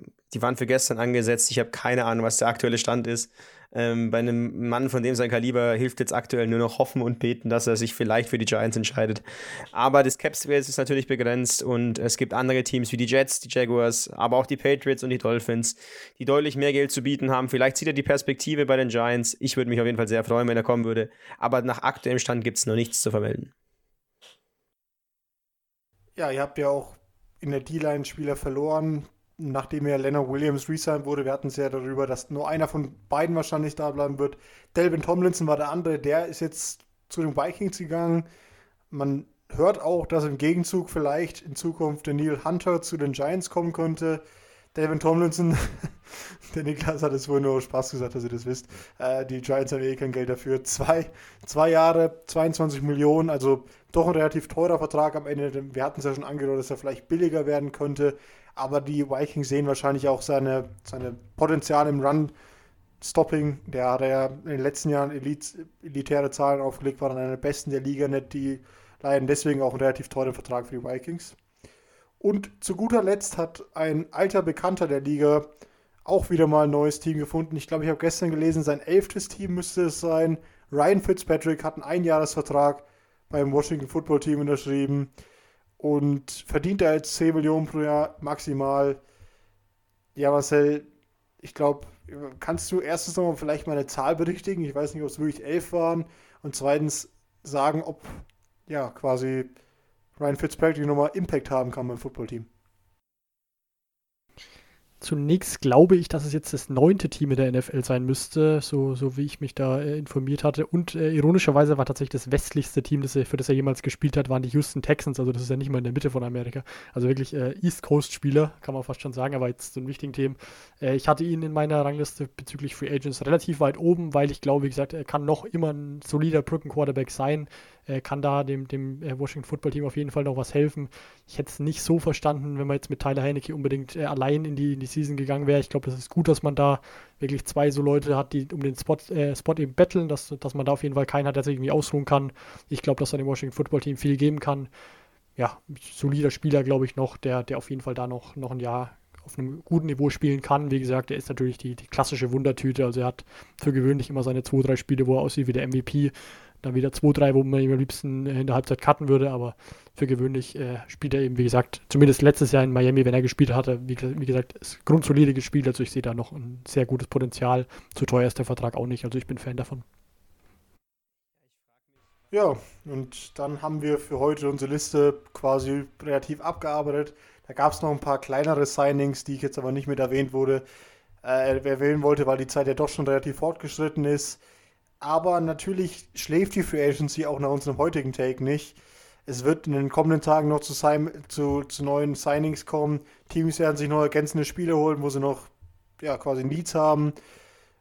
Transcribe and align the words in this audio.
waren 0.41 0.57
für 0.57 0.65
gestern 0.65 0.99
angesetzt. 0.99 1.51
Ich 1.51 1.59
habe 1.59 1.69
keine 1.69 2.05
Ahnung, 2.05 2.25
was 2.25 2.37
der 2.37 2.47
aktuelle 2.47 2.77
Stand 2.77 3.07
ist. 3.07 3.31
Ähm, 3.73 4.11
bei 4.11 4.19
einem 4.19 4.67
Mann 4.67 4.89
von 4.89 5.01
dem 5.01 5.15
sein 5.15 5.29
Kaliber 5.29 5.73
hilft 5.75 6.01
jetzt 6.01 6.11
aktuell 6.13 6.47
nur 6.47 6.59
noch 6.59 6.77
hoffen 6.77 7.01
und 7.01 7.19
beten, 7.19 7.49
dass 7.49 7.67
er 7.67 7.77
sich 7.77 7.93
vielleicht 7.93 8.27
für 8.27 8.37
die 8.37 8.45
Giants 8.45 8.75
entscheidet. 8.75 9.23
Aber 9.71 10.03
das 10.03 10.17
Cap 10.17 10.35
Space 10.35 10.67
ist 10.67 10.77
natürlich 10.77 11.07
begrenzt 11.07 11.63
und 11.63 11.97
es 11.97 12.17
gibt 12.17 12.33
andere 12.33 12.63
Teams 12.63 12.91
wie 12.91 12.97
die 12.97 13.05
Jets, 13.05 13.39
die 13.39 13.47
Jaguars, 13.49 14.09
aber 14.09 14.37
auch 14.37 14.45
die 14.45 14.57
Patriots 14.57 15.03
und 15.03 15.09
die 15.09 15.17
Dolphins, 15.17 15.77
die 16.19 16.25
deutlich 16.25 16.57
mehr 16.57 16.73
Geld 16.73 16.91
zu 16.91 17.01
bieten 17.01 17.31
haben. 17.31 17.47
Vielleicht 17.47 17.77
sieht 17.77 17.87
er 17.87 17.93
die 17.93 18.03
Perspektive 18.03 18.65
bei 18.65 18.75
den 18.75 18.89
Giants. 18.89 19.37
Ich 19.39 19.55
würde 19.55 19.69
mich 19.69 19.79
auf 19.79 19.85
jeden 19.85 19.97
Fall 19.97 20.09
sehr 20.09 20.25
freuen, 20.25 20.49
wenn 20.49 20.57
er 20.57 20.63
kommen 20.63 20.83
würde. 20.83 21.09
Aber 21.37 21.61
nach 21.61 21.81
aktuellem 21.83 22.19
Stand 22.19 22.43
gibt 22.43 22.57
es 22.57 22.65
noch 22.65 22.75
nichts 22.75 23.01
zu 23.01 23.09
vermelden. 23.09 23.53
Ja, 26.21 26.29
ihr 26.29 26.41
habt 26.41 26.59
ja 26.59 26.69
auch 26.69 26.97
in 27.39 27.49
der 27.49 27.61
D-Line 27.61 28.05
Spieler 28.05 28.35
verloren, 28.35 29.07
nachdem 29.39 29.87
ja 29.87 29.95
Leonard 29.95 30.29
Williams 30.29 30.69
resigned 30.69 31.03
wurde. 31.07 31.25
Wir 31.25 31.31
hatten 31.31 31.47
es 31.47 31.55
ja 31.55 31.67
darüber, 31.67 32.05
dass 32.05 32.29
nur 32.29 32.47
einer 32.47 32.67
von 32.67 32.93
beiden 33.09 33.35
wahrscheinlich 33.35 33.73
da 33.73 33.89
bleiben 33.89 34.19
wird. 34.19 34.37
Delvin 34.75 35.01
Tomlinson 35.01 35.47
war 35.47 35.57
der 35.57 35.71
andere, 35.71 35.97
der 35.97 36.27
ist 36.27 36.39
jetzt 36.39 36.85
zu 37.09 37.23
den 37.23 37.35
Vikings 37.35 37.79
gegangen. 37.79 38.25
Man 38.91 39.25
hört 39.49 39.81
auch, 39.81 40.05
dass 40.05 40.23
im 40.23 40.37
Gegenzug 40.37 40.91
vielleicht 40.91 41.41
in 41.41 41.55
Zukunft 41.55 42.05
der 42.05 42.13
Neil 42.13 42.43
Hunter 42.45 42.83
zu 42.83 42.97
den 42.97 43.13
Giants 43.13 43.49
kommen 43.49 43.73
könnte. 43.73 44.21
Delvin 44.77 45.01
Tomlinson, 45.01 45.57
der 46.55 46.63
Niklas 46.63 47.03
hat 47.03 47.11
es 47.11 47.27
wohl 47.27 47.41
nur 47.41 47.61
Spaß 47.61 47.91
gesagt, 47.91 48.15
dass 48.15 48.23
ihr 48.23 48.29
das 48.29 48.45
wisst. 48.45 48.67
Äh, 48.99 49.25
die 49.25 49.41
Giants 49.41 49.73
haben 49.73 49.83
eh 49.83 49.97
kein 49.97 50.13
Geld 50.13 50.29
dafür. 50.29 50.63
Zwei, 50.63 51.11
zwei 51.45 51.69
Jahre, 51.69 52.23
22 52.27 52.81
Millionen, 52.81 53.29
also 53.29 53.65
doch 53.91 54.07
ein 54.07 54.13
relativ 54.13 54.47
teurer 54.47 54.77
Vertrag 54.77 55.17
am 55.17 55.27
Ende. 55.27 55.75
Wir 55.75 55.83
hatten 55.83 55.99
es 55.99 56.05
ja 56.05 56.13
schon 56.13 56.23
angedeutet, 56.23 56.59
dass 56.59 56.71
er 56.71 56.77
vielleicht 56.77 57.09
billiger 57.09 57.45
werden 57.45 57.73
könnte. 57.73 58.17
Aber 58.55 58.79
die 58.79 59.09
Vikings 59.09 59.49
sehen 59.49 59.67
wahrscheinlich 59.67 60.07
auch 60.07 60.21
seine, 60.21 60.69
seine 60.83 61.17
Potenziale 61.35 61.89
im 61.89 61.99
Run. 61.99 62.31
Stopping, 63.03 63.59
der 63.65 63.91
hat 63.91 64.01
ja 64.01 64.27
in 64.27 64.45
den 64.45 64.61
letzten 64.61 64.89
Jahren 64.89 65.11
Elite, 65.11 65.65
elitäre 65.81 66.29
Zahlen 66.29 66.61
aufgelegt, 66.61 67.01
war 67.01 67.09
dann 67.09 67.17
einer 67.17 67.31
der 67.31 67.37
besten 67.37 67.71
der 67.71 67.81
Liga, 67.81 68.07
nicht 68.07 68.33
die 68.33 68.61
leiden 69.01 69.27
deswegen 69.27 69.61
auch 69.63 69.71
einen 69.71 69.79
relativ 69.79 70.07
teuren 70.07 70.33
Vertrag 70.33 70.67
für 70.67 70.79
die 70.79 70.85
Vikings. 70.85 71.35
Und 72.21 72.51
zu 72.63 72.75
guter 72.75 73.01
Letzt 73.01 73.39
hat 73.39 73.65
ein 73.73 74.05
alter 74.13 74.43
Bekannter 74.43 74.87
der 74.87 75.01
Liga 75.01 75.47
auch 76.03 76.29
wieder 76.29 76.45
mal 76.45 76.65
ein 76.65 76.69
neues 76.69 76.99
Team 76.99 77.17
gefunden. 77.17 77.55
Ich 77.55 77.65
glaube, 77.65 77.83
ich 77.83 77.89
habe 77.89 77.99
gestern 77.99 78.29
gelesen, 78.29 78.61
sein 78.61 78.79
elftes 78.79 79.27
Team 79.27 79.55
müsste 79.55 79.85
es 79.85 79.99
sein. 79.99 80.37
Ryan 80.71 81.01
Fitzpatrick 81.01 81.63
hat 81.63 81.75
einen 81.75 81.83
Einjahresvertrag 81.83 82.83
beim 83.29 83.51
Washington 83.51 83.87
Football 83.87 84.19
Team 84.19 84.39
unterschrieben 84.39 85.09
und 85.77 86.29
verdient 86.45 86.83
er 86.83 86.93
jetzt 86.93 87.15
10 87.15 87.33
Millionen 87.33 87.65
pro 87.65 87.81
Jahr 87.81 88.15
maximal. 88.21 89.01
Ja, 90.13 90.29
Marcel, 90.29 90.85
ich 91.39 91.55
glaube, 91.55 91.87
kannst 92.39 92.71
du 92.71 92.81
erstens 92.81 93.17
nochmal 93.17 93.35
vielleicht 93.35 93.65
mal 93.65 93.73
eine 93.73 93.87
Zahl 93.87 94.15
berichtigen? 94.15 94.63
Ich 94.63 94.75
weiß 94.75 94.93
nicht, 94.93 95.01
ob 95.01 95.09
es 95.09 95.17
wirklich 95.17 95.43
elf 95.43 95.73
waren. 95.73 96.05
Und 96.43 96.55
zweitens 96.55 97.09
sagen, 97.41 97.81
ob 97.81 97.99
ja 98.67 98.89
quasi 98.89 99.49
Ryan 100.21 100.35
Fitzpatrick 100.35 100.85
nochmal 100.85 101.11
Impact 101.13 101.49
haben 101.49 101.71
kann 101.71 101.87
beim 101.87 101.97
Footballteam. 101.97 102.45
Zunächst 105.01 105.61
glaube 105.61 105.95
ich, 105.95 106.09
dass 106.09 106.25
es 106.25 106.31
jetzt 106.31 106.53
das 106.53 106.69
neunte 106.69 107.09
Team 107.09 107.31
in 107.31 107.37
der 107.37 107.51
NFL 107.51 107.83
sein 107.83 108.05
müsste, 108.05 108.61
so, 108.61 108.93
so 108.93 109.17
wie 109.17 109.25
ich 109.25 109.41
mich 109.41 109.55
da 109.55 109.81
äh, 109.81 109.97
informiert 109.97 110.43
hatte. 110.43 110.67
Und 110.67 110.93
äh, 110.93 111.09
ironischerweise 111.09 111.79
war 111.79 111.85
tatsächlich 111.87 112.11
das 112.21 112.31
westlichste 112.31 112.83
Team, 112.83 113.01
das 113.01 113.15
er, 113.15 113.25
für 113.25 113.35
das 113.35 113.49
er 113.49 113.55
jemals 113.55 113.81
gespielt 113.81 114.15
hat, 114.15 114.29
waren 114.29 114.43
die 114.43 114.49
Houston 114.49 114.83
Texans. 114.83 115.19
Also 115.19 115.31
das 115.31 115.41
ist 115.41 115.49
ja 115.49 115.57
nicht 115.57 115.71
mal 115.71 115.79
in 115.79 115.85
der 115.85 115.93
Mitte 115.93 116.11
von 116.11 116.23
Amerika. 116.23 116.63
Also 116.93 117.07
wirklich 117.07 117.33
äh, 117.33 117.55
East 117.63 117.81
Coast-Spieler, 117.81 118.53
kann 118.61 118.75
man 118.75 118.83
fast 118.83 119.01
schon 119.01 119.11
sagen, 119.11 119.33
aber 119.33 119.47
jetzt 119.47 119.73
zu 119.73 119.79
einem 119.79 119.87
wichtigen 119.87 120.13
Themen. 120.13 120.35
Äh, 120.79 120.95
ich 120.95 121.07
hatte 121.07 121.23
ihn 121.23 121.41
in 121.41 121.51
meiner 121.51 121.83
Rangliste 121.83 122.29
bezüglich 122.37 122.75
Free 122.75 122.91
Agents 122.91 123.25
relativ 123.25 123.59
weit 123.59 123.79
oben, 123.79 124.13
weil 124.13 124.29
ich 124.29 124.39
glaube, 124.39 124.65
wie 124.65 124.69
gesagt, 124.69 124.93
er 124.93 125.03
kann 125.03 125.25
noch 125.25 125.45
immer 125.45 125.73
ein 125.73 126.01
solider 126.05 126.43
Brückenquarterback 126.43 127.09
sein 127.09 127.49
äh, 127.91 128.01
kann 128.01 128.21
da 128.21 128.43
dem, 128.43 128.67
dem 128.67 129.03
äh, 129.03 129.19
Washington 129.19 129.47
Football 129.47 129.71
Team 129.71 129.85
auf 129.85 129.97
jeden 129.97 130.11
Fall 130.11 130.23
noch 130.23 130.37
was 130.37 130.53
helfen. 130.53 130.89
Ich 131.27 131.37
hätte 131.37 131.49
es 131.49 131.59
nicht 131.59 131.81
so 131.81 131.99
verstanden, 131.99 132.57
wenn 132.57 132.67
man 132.67 132.75
jetzt 132.75 132.89
mit 132.89 132.99
Tyler 132.99 133.21
Heinecke 133.21 133.53
unbedingt 133.53 133.95
äh, 133.95 134.05
allein 134.05 134.45
in 134.45 134.55
die, 134.55 134.73
in 134.73 134.79
die 134.79 134.85
Season 134.85 135.17
gegangen 135.17 135.47
wäre. 135.47 135.59
Ich 135.59 135.69
glaube, 135.69 135.89
das 135.89 135.99
ist 135.99 136.09
gut, 136.09 136.27
dass 136.27 136.43
man 136.43 136.55
da 136.55 136.81
wirklich 137.19 137.45
zwei 137.45 137.69
so 137.71 137.81
Leute 137.81 138.15
hat, 138.15 138.33
die 138.33 138.47
um 138.53 138.61
den 138.61 138.75
Spot, 138.75 138.97
äh, 139.09 139.35
Spot 139.35 139.55
eben 139.55 139.73
betteln, 139.73 140.07
dass, 140.07 140.33
dass 140.39 140.53
man 140.53 140.65
da 140.65 140.71
auf 140.71 140.83
jeden 140.83 140.95
Fall 140.95 141.05
keinen 141.05 141.27
hat, 141.27 141.35
der 141.35 141.43
sich 141.43 141.55
irgendwie 141.55 141.71
ausruhen 141.71 142.05
kann. 142.05 142.31
Ich 142.69 142.81
glaube, 142.81 142.99
dass 142.99 143.13
er 143.13 143.17
dem 143.17 143.27
Washington 143.27 143.55
Football 143.55 143.81
Team 143.81 143.97
viel 143.97 144.17
geben 144.17 144.39
kann. 144.39 144.69
Ja, 145.35 145.59
solider 145.79 146.31
Spieler, 146.31 146.63
glaube 146.63 146.85
ich, 146.85 146.95
noch, 146.95 147.17
der, 147.17 147.43
der 147.43 147.57
auf 147.57 147.69
jeden 147.69 147.81
Fall 147.81 147.93
da 147.93 148.07
noch, 148.07 148.35
noch 148.35 148.51
ein 148.51 148.59
Jahr 148.59 148.97
auf 149.23 149.37
einem 149.37 149.61
guten 149.63 149.87
Niveau 149.87 150.09
spielen 150.09 150.41
kann. 150.41 150.71
Wie 150.71 150.79
gesagt, 150.79 151.11
er 151.11 151.17
ist 151.17 151.29
natürlich 151.29 151.57
die, 151.57 151.75
die 151.75 151.87
klassische 151.87 152.31
Wundertüte. 152.31 152.85
Also 152.85 153.01
er 153.01 153.07
hat 153.07 153.23
für 153.61 153.71
gewöhnlich 153.71 154.09
immer 154.09 154.23
seine 154.23 154.43
zwei, 154.43 154.61
drei 154.61 154.75
Spiele, 154.75 155.07
wo 155.07 155.15
er 155.15 155.21
aussieht 155.21 155.47
wie 155.47 155.53
der 155.53 155.67
MVP. 155.67 156.11
Dann 156.61 156.75
wieder 156.75 156.89
2-3, 156.89 157.33
wo 157.33 157.43
man 157.43 157.59
ihm 157.61 157.71
am 157.71 157.79
liebsten 157.79 158.25
in 158.25 158.47
der 158.47 158.55
Halbzeit 158.55 158.81
cutten 158.81 159.07
würde, 159.07 159.31
aber 159.31 159.55
für 159.95 160.07
gewöhnlich 160.07 160.55
äh, 160.55 160.77
spielt 160.87 161.13
er 161.13 161.21
eben, 161.21 161.37
wie 161.37 161.43
gesagt, 161.43 161.81
zumindest 161.89 162.21
letztes 162.21 162.51
Jahr 162.51 162.63
in 162.63 162.71
Miami, 162.71 163.03
wenn 163.05 163.13
er 163.13 163.21
gespielt 163.21 163.53
hatte, 163.53 163.79
wie, 163.87 163.97
wie 163.99 164.25
gesagt, 164.25 164.53
ist 164.53 164.85
grundsolide 164.85 165.33
gespielt, 165.33 165.67
also 165.67 165.81
ich 165.83 165.91
sehe 165.91 166.01
da 166.01 166.13
noch 166.13 166.31
ein 166.31 166.61
sehr 166.67 166.85
gutes 166.85 167.07
Potenzial. 167.07 167.65
Zu 167.95 168.05
teuer 168.05 168.27
ist 168.27 168.37
der 168.37 168.45
Vertrag 168.45 168.75
auch 168.75 168.87
nicht, 168.87 169.05
also 169.05 169.17
ich 169.17 169.27
bin 169.27 169.37
Fan 169.37 169.57
davon. 169.57 169.83
Ja, 172.31 172.55
und 172.85 173.37
dann 173.37 173.61
haben 173.61 173.81
wir 173.81 173.97
für 173.99 174.17
heute 174.19 174.49
unsere 174.49 174.71
Liste 174.71 175.21
quasi 175.33 175.83
relativ 176.01 176.39
abgearbeitet. 176.39 177.13
Da 177.45 177.53
gab 177.53 177.73
es 177.73 177.81
noch 177.81 177.91
ein 177.91 177.99
paar 177.99 178.21
kleinere 178.21 178.65
Signings, 178.65 179.25
die 179.25 179.35
ich 179.35 179.41
jetzt 179.41 179.57
aber 179.57 179.73
nicht 179.73 179.87
mit 179.87 179.99
erwähnt 179.99 180.31
wurde, 180.31 180.63
äh, 181.23 181.57
erwähnen 181.57 182.01
wollte, 182.03 182.25
weil 182.27 182.37
die 182.37 182.47
Zeit 182.47 182.67
ja 182.67 182.73
doch 182.73 182.87
schon 182.87 183.05
relativ 183.05 183.37
fortgeschritten 183.37 184.05
ist. 184.05 184.39
Aber 185.01 185.41
natürlich 185.41 186.07
schläft 186.13 186.53
die 186.53 186.61
Free 186.61 186.87
Agency 186.87 187.25
auch 187.25 187.39
nach 187.39 187.49
unserem 187.49 187.79
heutigen 187.79 188.13
Take 188.13 188.43
nicht. 188.43 188.77
Es 189.25 189.43
wird 189.43 189.65
in 189.65 189.73
den 189.73 189.89
kommenden 189.89 190.21
Tagen 190.21 190.47
noch 190.47 190.59
zu, 190.59 190.73
zu, 191.27 191.63
zu 191.63 191.83
neuen 191.83 192.13
Signings 192.13 192.67
kommen. 192.67 193.01
Teams 193.27 193.57
werden 193.57 193.77
sich 193.77 193.89
noch 193.89 194.01
ergänzende 194.03 194.45
Spiele 194.45 194.77
holen, 194.77 195.01
wo 195.01 195.09
sie 195.09 195.19
noch 195.19 195.47
ja, 196.01 196.17
quasi 196.17 196.43
Needs 196.43 196.75
haben. 196.75 197.13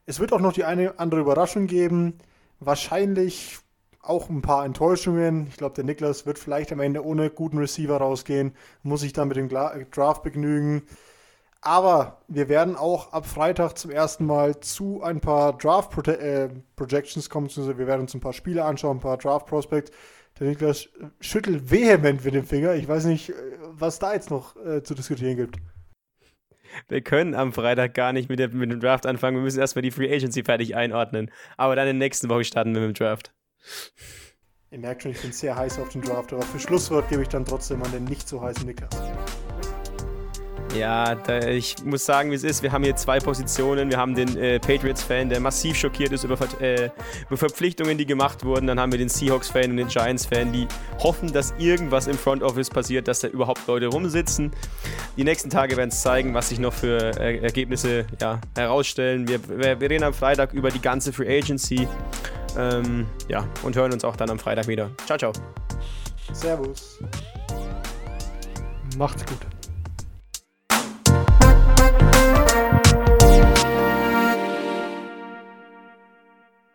Es 0.07 0.19
wird 0.19 0.33
auch 0.33 0.41
noch 0.41 0.55
die 0.55 0.65
eine 0.65 0.99
andere 0.99 1.21
Überraschung 1.21 1.67
geben. 1.67 2.15
Wahrscheinlich 2.59 3.59
auch 4.01 4.31
ein 4.31 4.41
paar 4.41 4.65
Enttäuschungen. 4.65 5.47
Ich 5.49 5.59
glaube, 5.59 5.75
der 5.75 5.85
Niklas 5.85 6.25
wird 6.25 6.39
vielleicht 6.39 6.73
am 6.73 6.81
Ende 6.81 7.05
ohne 7.05 7.29
guten 7.29 7.59
Receiver 7.59 7.99
rausgehen, 7.99 8.55
muss 8.83 9.03
sich 9.03 9.13
dann 9.13 9.29
mit 9.29 9.37
dem 9.37 9.51
Draft 9.51 10.23
begnügen. 10.23 10.85
Aber 11.63 12.23
wir 12.29 12.49
werden 12.49 12.75
auch 12.75 13.13
ab 13.13 13.27
Freitag 13.27 13.77
zum 13.77 13.91
ersten 13.91 14.25
Mal 14.25 14.61
zu 14.61 15.03
ein 15.03 15.21
paar 15.21 15.59
Draft 15.59 15.91
Prote 15.91 16.19
äh, 16.19 16.49
Projections 16.77 17.29
kommen. 17.29 17.49
Wir 17.49 17.87
werden 17.87 18.01
uns 18.01 18.15
ein 18.15 18.21
paar 18.21 18.33
Spiele 18.33 18.65
anschauen, 18.65 18.97
ein 18.97 19.01
paar 19.01 19.19
Draft 19.19 19.47
Prospects. 19.47 19.91
Der 20.39 20.49
Niklas 20.49 20.89
schüttelt 21.21 21.71
vehement 21.71 22.25
mit 22.25 22.35
dem 22.35 22.45
Finger. 22.45 22.75
Ich 22.75 22.89
weiß 22.89 23.05
nicht, 23.05 23.31
äh, 23.31 23.35
was 23.73 23.99
da 23.99 24.15
jetzt 24.15 24.31
noch 24.31 24.57
äh, 24.57 24.83
zu 24.83 24.95
diskutieren 24.95 25.37
gibt. 25.37 25.59
Wir 26.89 27.03
können 27.03 27.35
am 27.35 27.53
Freitag 27.53 27.95
gar 27.95 28.13
nicht 28.13 28.31
mit, 28.31 28.39
der, 28.39 28.49
mit 28.49 28.71
dem 28.71 28.81
Draft 28.81 29.05
anfangen. 29.05 29.37
Wir 29.37 29.43
müssen 29.43 29.61
erstmal 29.61 29.83
die 29.83 29.91
Free 29.91 30.11
Agency 30.11 30.45
fertig 30.45 30.77
einordnen. 30.77 31.31
Aber 31.59 31.77
dann 31.77 31.89
in 31.89 31.99
der 31.99 32.07
nächsten 32.07 32.31
Woche 32.31 32.45
starten 32.45 32.75
wir 32.75 32.81
mit 32.81 32.97
dem 32.97 33.05
Draft. 33.05 33.35
Ihr 34.71 34.79
merkt 34.79 35.03
schon, 35.03 35.11
ich 35.11 35.21
bin 35.21 35.33
sehr 35.33 35.57
heiß 35.57 35.79
auf 35.79 35.91
den 35.91 36.01
Draft. 36.01 36.33
Aber 36.33 36.43
für 36.43 36.61
Schlusswort 36.61 37.09
gebe 37.09 37.23
ich 37.23 37.29
dann 37.29 37.45
trotzdem 37.45 37.83
an 37.83 37.91
den 37.91 38.05
nicht 38.05 38.29
so 38.29 38.41
heißen 38.41 38.65
Niklas. 38.65 38.97
Ja, 40.75 41.17
da, 41.17 41.41
ich 41.49 41.77
muss 41.85 42.05
sagen, 42.05 42.31
wie 42.31 42.37
es 42.37 42.45
ist. 42.45 42.63
Wir 42.63 42.71
haben 42.71 42.85
hier 42.85 42.95
zwei 42.95 43.19
Positionen. 43.19 43.91
Wir 43.91 43.99
haben 43.99 44.15
den 44.15 44.37
äh, 44.37 44.61
Patriots-Fan, 44.61 45.29
der 45.29 45.41
massiv 45.41 45.77
schockiert 45.77 46.13
ist 46.13 46.23
über, 46.23 46.39
äh, 46.61 46.91
über, 47.27 47.37
Verpflichtungen, 47.37 47.99
die 47.99 48.07
gemacht 48.07 48.45
wurden. 48.45 48.69
Dann 48.69 48.79
haben 48.79 48.93
wir 48.93 48.99
den 48.99 49.09
Seahawks-Fan 49.09 49.73
und 49.73 49.77
den 49.79 49.89
Giants-Fan, 49.89 50.53
die 50.53 50.69
hoffen, 51.01 51.33
dass 51.33 51.53
irgendwas 51.59 52.07
im 52.07 52.17
Front 52.17 52.45
Office 52.45 52.71
passiert, 52.71 53.09
dass 53.09 53.21
da 53.21 53.29
überhaupt 53.29 53.67
Leute 53.67 53.89
rumsitzen. 53.89 54.53
Die 55.17 55.25
nächsten 55.25 55.51
Tage 55.51 55.77
werden 55.77 55.91
es 55.91 56.03
zeigen, 56.03 56.35
was 56.35 56.51
sich 56.51 56.61
noch 56.61 56.73
für 56.73 57.19
äh, 57.19 57.39
Ergebnisse 57.39 58.07
ja, 58.21 58.41
herausstellen. 58.55 59.27
Wir, 59.27 59.41
wir, 59.49 59.81
wir, 59.81 59.91
reden 59.91 60.05
am 60.05 60.15
Freitag 60.15 60.53
über 60.53 60.71
die 60.71 60.81
ganze 60.81 61.13
Free 61.13 61.39
Agency. 61.39 61.89
Ähm, 62.57 63.07
ja, 63.29 63.45
und 63.63 63.75
hören 63.77 63.93
uns 63.93 64.05
auch 64.05 64.17
dann 64.17 64.31
am 64.31 64.39
Freitag 64.39 64.69
wieder. 64.69 64.91
Ciao, 65.07 65.19
ciao. 65.19 65.33
Servus. 66.33 67.01
Macht's 68.97 69.25
gut. 69.27 69.60